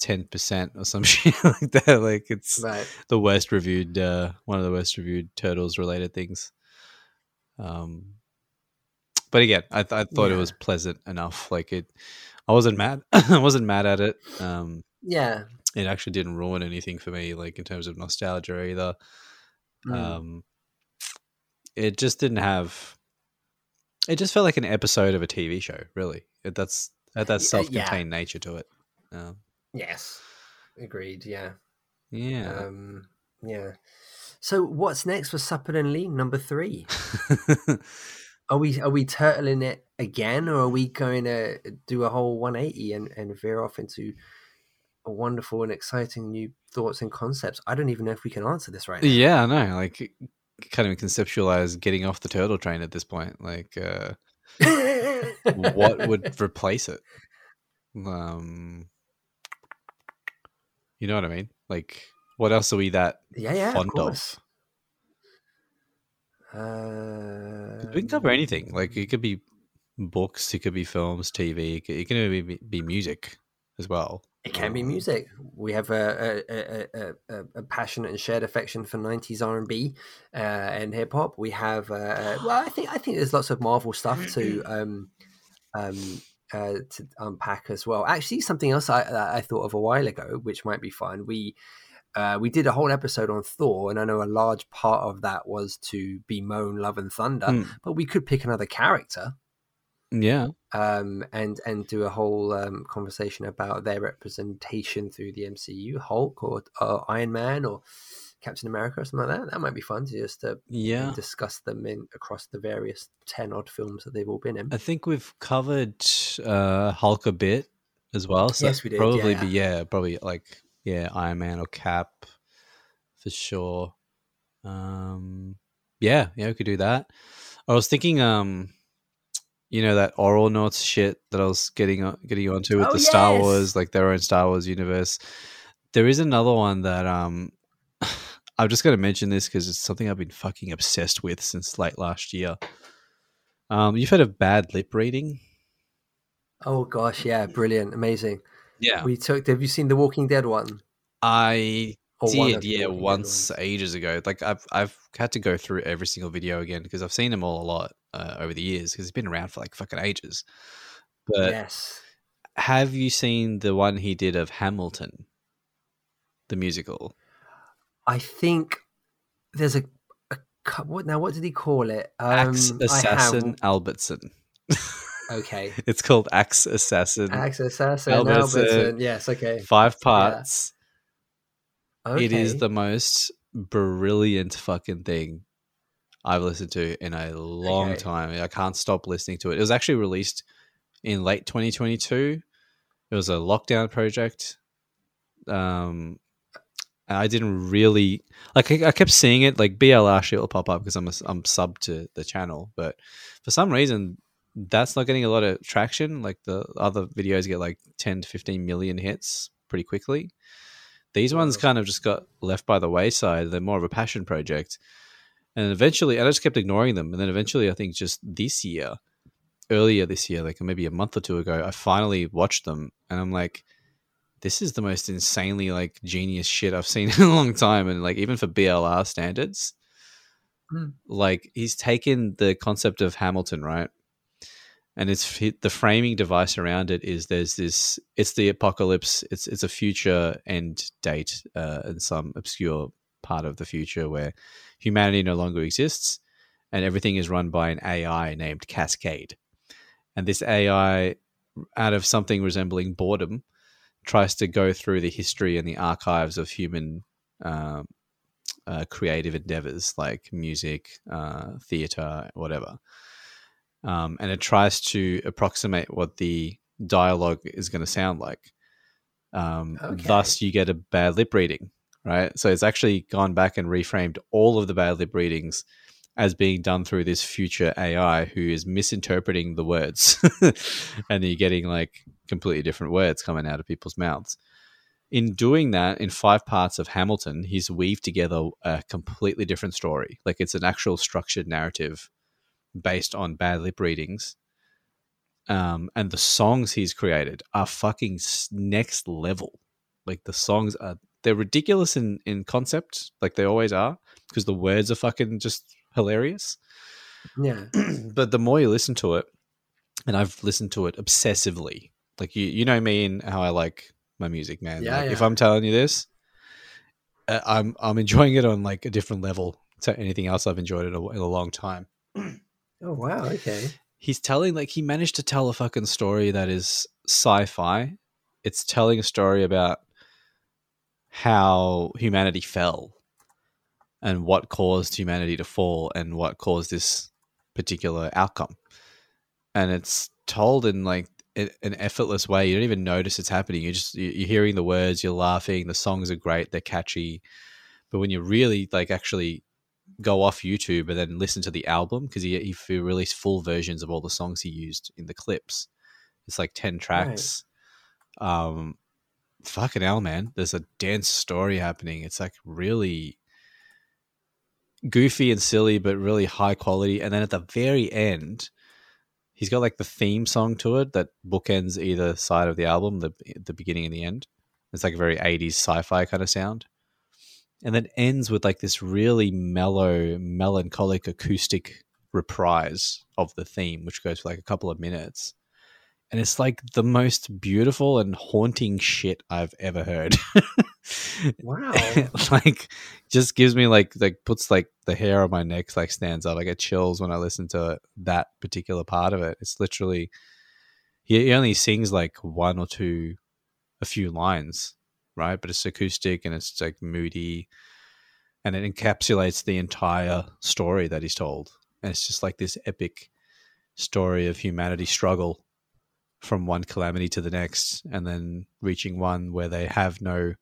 [0.00, 2.00] ten percent or some shit like that.
[2.02, 2.86] Like it's Right.
[3.08, 6.52] the worst reviewed, uh, one of the worst reviewed turtles related things.
[7.58, 8.14] Um,
[9.30, 11.50] but again, I, th- I thought it was pleasant enough.
[11.50, 11.86] Like it,
[12.46, 13.00] I wasn't mad.
[13.12, 14.16] I wasn't mad at it.
[14.40, 15.44] Um, Yeah.
[15.74, 18.94] It actually didn't ruin anything for me, like in terms of nostalgia either.
[19.86, 19.94] Mm.
[19.94, 20.44] Um,
[21.76, 22.96] it just didn't have.
[24.08, 25.84] It just felt like an episode of a TV show.
[25.94, 27.48] Really, it, that's had that Yeah, yeah.
[27.48, 28.66] self-contained nature to it.
[29.12, 29.36] Um,
[29.74, 30.20] yes.
[30.80, 31.26] Agreed.
[31.26, 31.50] Yeah.
[32.10, 32.52] yeah.
[32.52, 33.08] Um,
[33.42, 33.72] yeah.
[34.40, 36.86] So what's next for Supple and Lean number three?
[38.50, 42.38] Are we are we turtling it again, or are we going to do a whole
[42.38, 44.14] 180 and, and veer off into
[45.10, 47.60] wonderful and exciting new thoughts and concepts?
[47.66, 49.08] I don't even know if we can answer this right now.
[49.08, 49.76] Yeah, I know.
[49.76, 50.12] Like,
[50.72, 53.42] kind of conceptualize getting off the turtle train at this point.
[53.42, 54.14] Like, uh,
[55.54, 57.00] what would replace it?
[57.96, 58.88] Um,
[61.00, 61.50] you know what I mean?
[61.68, 62.02] Like,
[62.36, 64.36] what else are we that yeah, yeah, fond of of?
[66.54, 68.72] Uh, We can cover anything.
[68.72, 69.42] Like, it could be
[69.98, 73.38] books, it could be films, TV, it can be, be music
[73.78, 74.22] as well.
[74.44, 75.26] It can be Um, music.
[75.54, 79.94] We have a a, a, a, a, passionate and shared affection for '90s R&B
[80.32, 81.34] uh, and hip hop.
[81.38, 85.10] We have uh, well, I think I think there's lots of Marvel stuff to um,
[85.74, 88.06] um, uh, to unpack as well.
[88.06, 91.26] Actually, something else I, I thought of a while ago, which might be fun.
[91.26, 91.54] We
[92.14, 95.22] uh, we did a whole episode on Thor, and I know a large part of
[95.22, 97.46] that was to bemoan Love and Thunder.
[97.46, 97.62] Hmm.
[97.84, 99.34] But we could pick another character
[100.10, 100.48] Yeah.
[100.72, 106.42] um, and and do a whole um, conversation about their representation through the MCU, Hulk
[106.42, 107.82] or uh, Iron Man or
[108.40, 109.50] Captain America or something like that.
[109.50, 111.12] That might be fun to just uh, Yeah.
[111.14, 114.72] discuss them in across the various ten odd films that they've all been in.
[114.72, 116.04] I think we've covered
[116.44, 117.68] uh, Hulk a bit
[118.14, 118.50] as well.
[118.50, 119.40] So Yes, we did, Probably yeah.
[119.40, 122.24] be yeah, probably like yeah, Iron Man or Cap
[123.16, 123.94] for sure.
[124.64, 125.56] Um,
[126.00, 127.10] yeah, yeah, we could do that.
[127.66, 128.70] I was thinking, um,
[129.70, 132.92] you know, that oral notes shit that I was getting on, getting onto with Oh,
[132.92, 133.38] the Star!
[133.38, 135.18] Wars, like their own Star Wars universe.
[135.92, 137.50] There is another one that um,
[138.58, 141.78] I'm just going to mention this because it's something I've been fucking obsessed with since
[141.78, 142.56] late last year.
[143.70, 145.40] Um, you've heard of bad lip reading?
[146.64, 148.40] Oh gosh, yeah, brilliant, amazing.
[148.80, 149.46] Yeah, We took.
[149.48, 150.80] Have you seen the Walking Dead one?
[151.20, 152.64] I Or did.
[152.64, 154.20] Yeah, once ages ago.
[154.24, 157.42] Like I've I've had to go through every single video again because I've seen them
[157.44, 160.44] all a lot uh, over the years because it's been around for like fucking ages.
[161.26, 162.00] But yes.
[162.56, 165.26] have you seen the one he did of Hamilton,
[166.48, 167.16] the musical?
[168.06, 168.78] I think
[169.52, 169.84] there's a,
[170.30, 170.36] a
[170.84, 171.18] what now?
[171.18, 172.12] What did he call it?
[172.18, 174.30] Axe Um, I Assassin Albertson.
[175.30, 175.72] Okay.
[175.86, 177.30] It's called Axe Assassin.
[177.32, 178.60] Axe Assassin, Albertson.
[178.64, 179.00] Albertson.
[179.00, 179.28] Yes.
[179.28, 179.60] Okay.
[179.60, 180.72] Five parts.
[182.06, 182.24] okay.
[182.24, 185.42] It is the most brilliant fucking thing
[186.24, 188.00] I've listened to in a long Okay.
[188.00, 188.30] time.
[188.42, 189.56] I can't stop listening to it.
[189.56, 190.42] It was actually released
[191.02, 192.40] in late 2022.
[193.10, 194.58] It was a lockdown project.
[195.46, 196.18] Um,
[197.08, 198.22] I didn't really
[198.54, 198.70] like.
[198.70, 201.44] I, I kept seeing it like BLR shit will pop up because I'm a, I'm
[201.44, 202.96] sub to the channel, but
[203.42, 204.18] for some reason
[204.54, 206.20] that's not getting a lot of traction.
[206.20, 210.30] Like the other videos get like 10 to 15 million hits pretty quickly.
[211.14, 213.50] These ones kind of just got left by the wayside.
[213.50, 214.78] They're more of a passion project.
[215.58, 217.12] And eventually, I just kept ignoring them.
[217.12, 218.94] And then eventually, I think just this year,
[219.70, 222.90] earlier this year, like maybe a month or two ago, I finally watched them.
[223.10, 223.64] And I'm like,
[224.40, 227.88] this is the most insanely like genius shit I've seen in a long time.
[227.88, 229.74] And like, even for BLR standards,
[230.72, 230.92] Mm.
[231.06, 233.88] like he's taken the concept of Hamilton, right?
[234.98, 239.62] And it's the framing device around it is there's this it's the apocalypse it's it's
[239.62, 244.32] a future end date uh, in some obscure part of the future where
[244.78, 246.20] humanity no longer exists
[246.72, 249.36] and everything is run by an AI named Cascade.
[250.16, 251.16] And this AI,
[251.76, 253.42] out of something resembling boredom,
[254.04, 257.04] tries to go through the history and the archives of human
[257.44, 257.86] um,
[258.66, 262.78] uh, creative endeavors like music, uh, theater, whatever.
[263.84, 268.52] Um, and it tries to approximate what the dialogue is going to sound like.
[269.32, 270.06] Um, Okay.
[270.06, 271.70] Thus, you get a bad lip reading,
[272.04, 272.36] right?
[272.38, 275.64] So it's actually gone back and reframed all of the bad lip readings
[276.16, 280.18] as being done through this future AI who is misinterpreting the words.
[281.10, 284.36] and you're getting like completely different words coming out of people's mouths
[285.10, 290.20] in doing that in five parts of Hamilton, he's weaved together a completely different story.
[290.24, 292.10] Like it's an actual structured narrative
[292.78, 294.36] based on bad lip readings.
[295.48, 298.18] Um, and the songs he's created are fucking
[298.52, 299.60] next level.
[300.04, 300.96] Like the songs are
[301.28, 303.98] they're ridiculous in in concept, like they always are,
[304.30, 306.56] because the words are fucking just hilarious.
[307.36, 307.66] Yeah.
[308.14, 309.26] but the more you listen to it,
[310.06, 311.90] and I've listened to it obsessively.
[312.18, 314.82] Like you, you know me and how I like my music, man.
[314.82, 315.20] Yeah, like, If.
[315.20, 316.06] I'm telling you this,
[317.28, 320.86] uh, I'm I'm enjoying it on like a different level to anything else I've enjoyed
[320.86, 321.86] in a, in a long time.
[322.80, 323.24] Oh wow.
[323.24, 323.70] Okay.
[323.96, 327.94] He's telling like he managed to tell a fucking story that is sci-fi.
[328.44, 329.80] It's telling a story about
[331.08, 332.92] how humanity fell
[334.02, 337.10] and what caused humanity to fall and what caused this
[337.54, 338.56] particular outcome.
[339.54, 342.48] And it's told in like an effortless way.
[342.48, 343.62] You don't even notice it's happening.
[343.62, 345.66] You're just you- you're hearing the words, you're laughing.
[345.66, 347.22] The songs are great, they're catchy.
[347.90, 349.42] But when you really like actually
[350.02, 353.82] go off YouTube and then listen to the album because he, he released full versions
[353.82, 355.68] of all the songs he used in the clips.
[356.26, 357.44] It's like ten tracks.
[358.20, 358.76] Um,
[359.44, 360.32] fucking hell, man!
[360.34, 362.02] There's a dense story happening.
[362.02, 363.18] It's like really
[364.88, 367.00] goofy and silly, but really high quality.
[367.00, 368.50] And then at the very end,
[369.34, 373.00] he's got like the theme song to it that bookends either side of the album,
[373.00, 374.26] the the beginning and the end.
[374.72, 376.66] It's like a very 80s sci-fi kind of sound.
[377.64, 384.02] And then ends with like this really mellow, melancholic acoustic reprise of the theme, which
[384.04, 385.34] goes for like a couple of minutes.
[386.10, 390.16] And it's like the most beautiful and haunting shit I've ever heard.
[391.42, 391.72] Wow.
[392.30, 392.72] like
[393.10, 396.38] just gives me like like puts like the hair on my neck like stands up.
[396.38, 399.36] I get chills when I listen to that particular part of it.
[399.40, 400.10] It's literally
[401.02, 403.16] he, he only sings like one or two
[403.82, 404.74] a few lines,
[405.16, 405.40] right?
[405.40, 407.48] But it's acoustic and it's like moody
[408.44, 411.50] and it encapsulates the entire story that he's told.
[411.82, 413.10] And it's just like this epic
[413.74, 415.44] story of humanity struggle
[416.20, 420.34] from one calamity to the next and then reaching one where they have no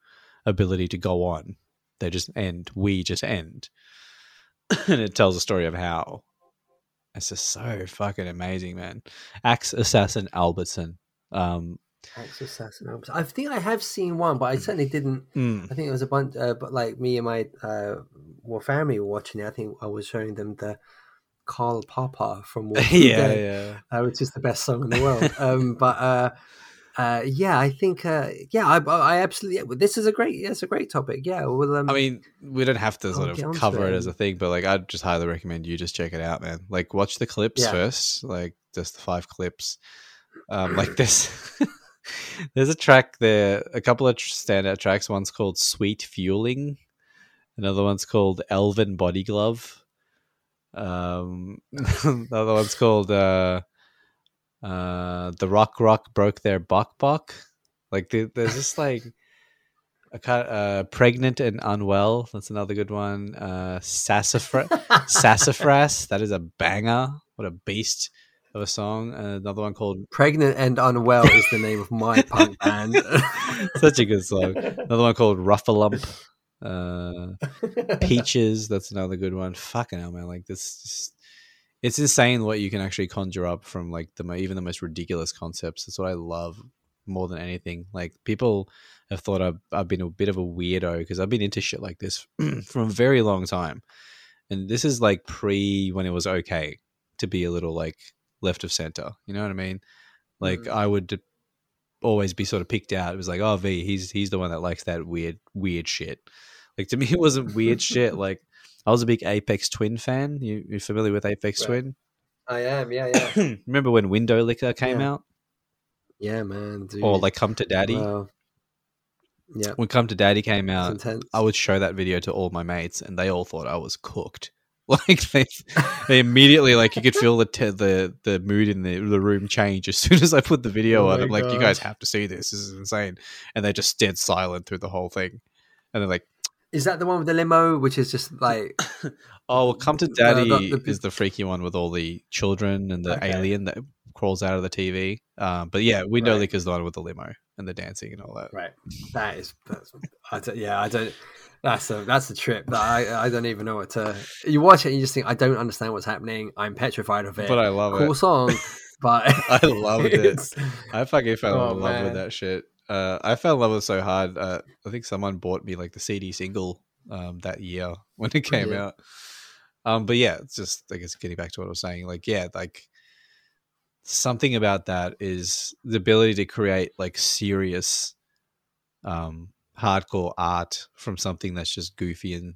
[0.45, 1.57] ability to go on.
[2.01, 2.71] They just end.
[2.75, 3.69] We just end.
[4.87, 6.23] and it tells a story of how.
[7.15, 9.03] It's just so fucking amazing, man.
[9.43, 10.99] Axe Assassin Albertson.
[11.33, 11.79] Um,
[12.17, 13.03] Axe Assassin.
[13.13, 15.25] I think I have seen one, but I certainly didn't.
[15.35, 17.97] mm, I think it was a bunch, uh, but like me and my uh,
[18.43, 19.47] well, family were watching it.
[19.47, 20.79] I think I was showing them the
[21.47, 23.99] Carl Poppa from Walking yeah, Dead, yeah.
[23.99, 25.33] uh, which is the best song in the world.
[25.39, 26.31] um, but uh,
[26.99, 29.58] uh, yeah, I think uh, yeah, I, I absolutely.
[29.58, 30.34] Yeah, this is a great.
[30.36, 31.20] It's a great topic.
[31.25, 33.92] Yeah, well, um, I mean, we don't have to I'll sort of cover it.
[33.92, 36.41] it as a thing, but like, I'd just highly recommend you just check it out,
[36.42, 36.60] man.
[36.68, 37.70] Like, watch the clips Yeah.
[37.70, 39.78] first, like just the five clips.
[40.49, 41.60] Um, like this,
[42.55, 45.08] there's a track there, a couple of standout tracks.
[45.08, 46.78] One's called "Sweet Fueling,"
[47.58, 49.83] another one's called "Elven Body Glove."
[50.77, 53.63] Um, the other one's called uh,
[54.63, 57.35] uh, "The Rock Rock Broke Their Buck Buck."
[57.91, 59.03] Like, the, there's just like
[60.13, 62.29] a uh, pregnant and unwell.
[62.33, 63.35] That's another good one.
[63.35, 64.69] Uh, Sassafras,
[65.07, 66.07] Sassafras.
[66.09, 67.09] That is a banger.
[67.37, 68.11] What a beast
[68.55, 69.15] of a song.
[69.15, 72.97] Uh, another one called Pregnant and Unwell is the name of my punk band.
[73.77, 74.57] such a good song.
[74.57, 76.05] Another one called Ruffalump.
[76.62, 77.28] Uh,
[78.01, 78.68] Peaches.
[78.68, 79.55] That's another good one.
[79.55, 80.26] Fucking hell, man!
[80.26, 81.15] Like this, just,
[81.83, 85.33] it's insane what you can actually conjure up from like the even the most ridiculous
[85.33, 85.85] concepts.
[85.85, 86.60] That's what I love
[87.07, 87.86] more than anything.
[87.93, 88.68] Like people
[89.10, 91.81] have thought I've, I've been a bit of a weirdo because I've been into shit
[91.81, 92.26] like this
[92.65, 93.83] for a very long time.
[94.51, 96.78] And this is like pre when it was okay
[97.18, 97.99] to be a little like
[98.41, 99.10] left of center.
[99.26, 99.81] You know what I mean?
[100.41, 100.73] Like Mm.
[100.73, 101.20] I would
[102.02, 103.15] always be sort of picked out.
[103.15, 106.20] It was like, oh, V, he's he's the one that likes that weird weird shit.
[106.78, 108.15] Like to me, it wasn't weird shit.
[108.15, 108.41] Like
[108.86, 110.39] I was a big Aphex Twin fan.
[110.41, 111.66] You you familiar with Aphex Right.
[111.66, 111.94] Twin?
[112.49, 115.12] I am, yeah, yeah, Remember when Window Licker came Yeah.
[115.15, 115.23] out,
[116.20, 116.86] yeah, man.
[116.86, 117.02] Dude.
[117.02, 117.97] or like Come to Daddy?
[117.97, 118.28] Wow.
[119.55, 121.05] Yeah, When Come to Daddy came out.
[121.33, 123.97] I would show that video to all my mates, and they all thought I was
[123.97, 124.50] cooked.
[125.08, 125.44] Like they,
[126.06, 129.48] they immediately like you could feel the te- the the mood in the the room
[129.48, 131.23] change as soon as I put the video Oh on.
[131.23, 132.50] I'm like, you guys have to see this.
[132.50, 133.16] This is insane.
[133.55, 135.40] And they just dead silent through the whole thing.
[135.92, 136.26] And they're like,
[136.73, 138.81] Is that the one with the limo, which is just like
[139.48, 142.23] "Oh, well, Come to Uh, the- Daddy the- is the freaky one with all the
[142.31, 143.32] children and the Okay.
[143.32, 143.78] alien that
[144.15, 146.40] crawls out of the TV." Um, but yeah, Window Right.
[146.42, 148.51] Licker's the one with the limo and the dancing and all that.
[148.52, 148.70] right?
[149.12, 149.93] That is, that's,
[150.31, 151.15] I don't, yeah, I don't.
[151.62, 154.15] That's a that's a trip that I I don't even know what to.
[154.47, 156.52] You watch it, and you just think I don't understand what's happening.
[156.57, 157.49] I'm petrified of it.
[157.49, 158.07] But I love cool it.
[158.07, 158.52] Cool song,
[159.01, 160.39] but I loved it.
[160.93, 162.05] I fucking fell Oh, in love man.
[162.05, 162.65] with that shit.
[162.89, 164.39] Uh, I fell in love with it so hard.
[164.39, 168.43] Uh, I think someone bought me like the CD single um, that year when it
[168.43, 168.75] came Brilliant.
[168.83, 168.94] out.
[169.85, 172.07] Um, but yeah, it's just I guess getting back to what I was saying.
[172.07, 172.83] Like, yeah, like
[174.12, 178.15] something about that is the ability to create like serious,
[179.05, 182.55] um, hardcore art from something that's just goofy and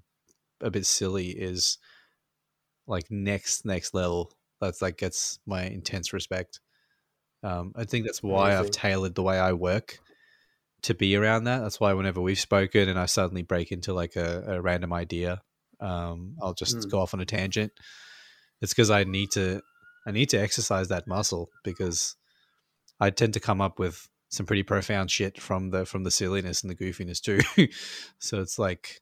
[0.61, 1.79] a bit silly is
[2.87, 4.33] like next next level.
[4.61, 6.61] That's like gets my intense respect.
[7.43, 10.01] Um, I think that's why I've tailored the way I work
[10.83, 11.61] to be around that.
[11.61, 15.43] That's why whenever we've spoken and I suddenly break into like a, a random idea,
[15.81, 16.91] um, I'll just Mm.
[16.91, 17.73] go off on a tangent.
[18.61, 19.63] It's because I need to
[20.07, 22.17] I need to exercise that muscle because
[22.99, 26.63] I tend to come up with some pretty profound shit from the from the silliness
[26.63, 27.41] and the goofiness too.
[28.19, 29.01] so it's like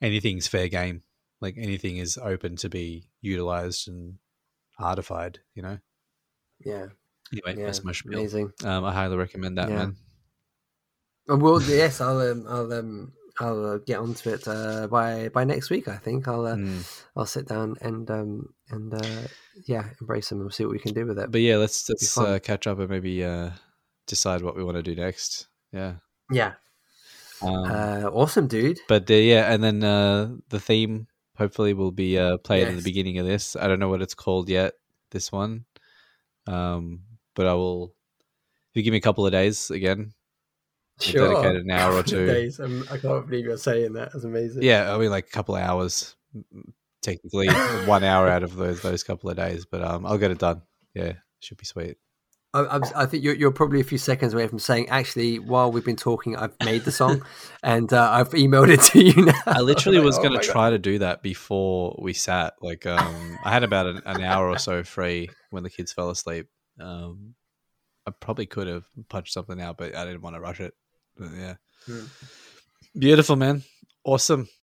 [0.00, 1.02] anything's fair game.
[1.40, 4.18] Like anything is open to be utilized and
[4.78, 5.78] artified, you know?
[6.64, 6.86] yeah,
[7.32, 8.18] Anyway, yeah, that's my spiel.
[8.18, 8.52] amazing.
[8.64, 9.76] Um, I highly recommend that, Yeah.
[9.76, 9.96] man.
[11.28, 15.44] And well, yes, I'll um, I'll um, I'll uh, get onto it uh, by by
[15.44, 15.88] next week.
[15.88, 16.84] I think I'll uh, Mm.
[17.16, 19.22] I'll sit down and um and uh,
[19.66, 21.30] yeah, embrace them and see what we can do with it.
[21.30, 23.50] But yeah, let's let's uh, catch up and maybe uh,
[24.06, 25.48] decide what we want to do next.
[25.72, 25.94] Yeah.
[26.30, 26.54] yeah,
[27.40, 28.78] Um, uh, awesome, dude.
[28.88, 31.06] but uh, yeah, and then uh, the theme
[31.38, 33.56] hopefully will be uh, played in the beginning of this.
[33.56, 34.74] I don't know what it's called yet.
[35.10, 35.64] This one,
[36.46, 37.00] um,
[37.34, 37.94] but I will.
[38.70, 40.12] If you give me a couple of days again,
[41.02, 42.26] Sure, dedicate an hour or two.
[42.26, 42.60] days.
[42.60, 44.12] I can't believe you're saying that.
[44.12, 44.62] That's amazing.
[44.62, 46.16] yeah, I mean like a couple of hours,
[47.02, 47.48] technically
[47.86, 50.62] one hour out of those those couple of days, but um, I'll get it done.
[50.94, 51.96] Yeah, should be sweet.
[52.54, 55.84] I, I'm, think you're, you're probably a few seconds away from saying, actually, while we've
[55.84, 57.24] been talking, I've made the song
[57.62, 59.32] and uh, I've emailed it to you now.
[59.46, 60.52] I literally was oh going to God.
[60.52, 62.54] try to do that before we sat.
[62.60, 66.10] Like, um, I had about an, an hour or so free when the kids fell
[66.10, 66.48] asleep.
[66.78, 67.34] Um,
[68.06, 70.74] I probably could have punched something out, but I didn't want to rush it.
[71.16, 71.54] But yeah,
[71.86, 72.06] Hmm.
[72.98, 73.62] beautiful, man.
[74.04, 74.48] Awesome.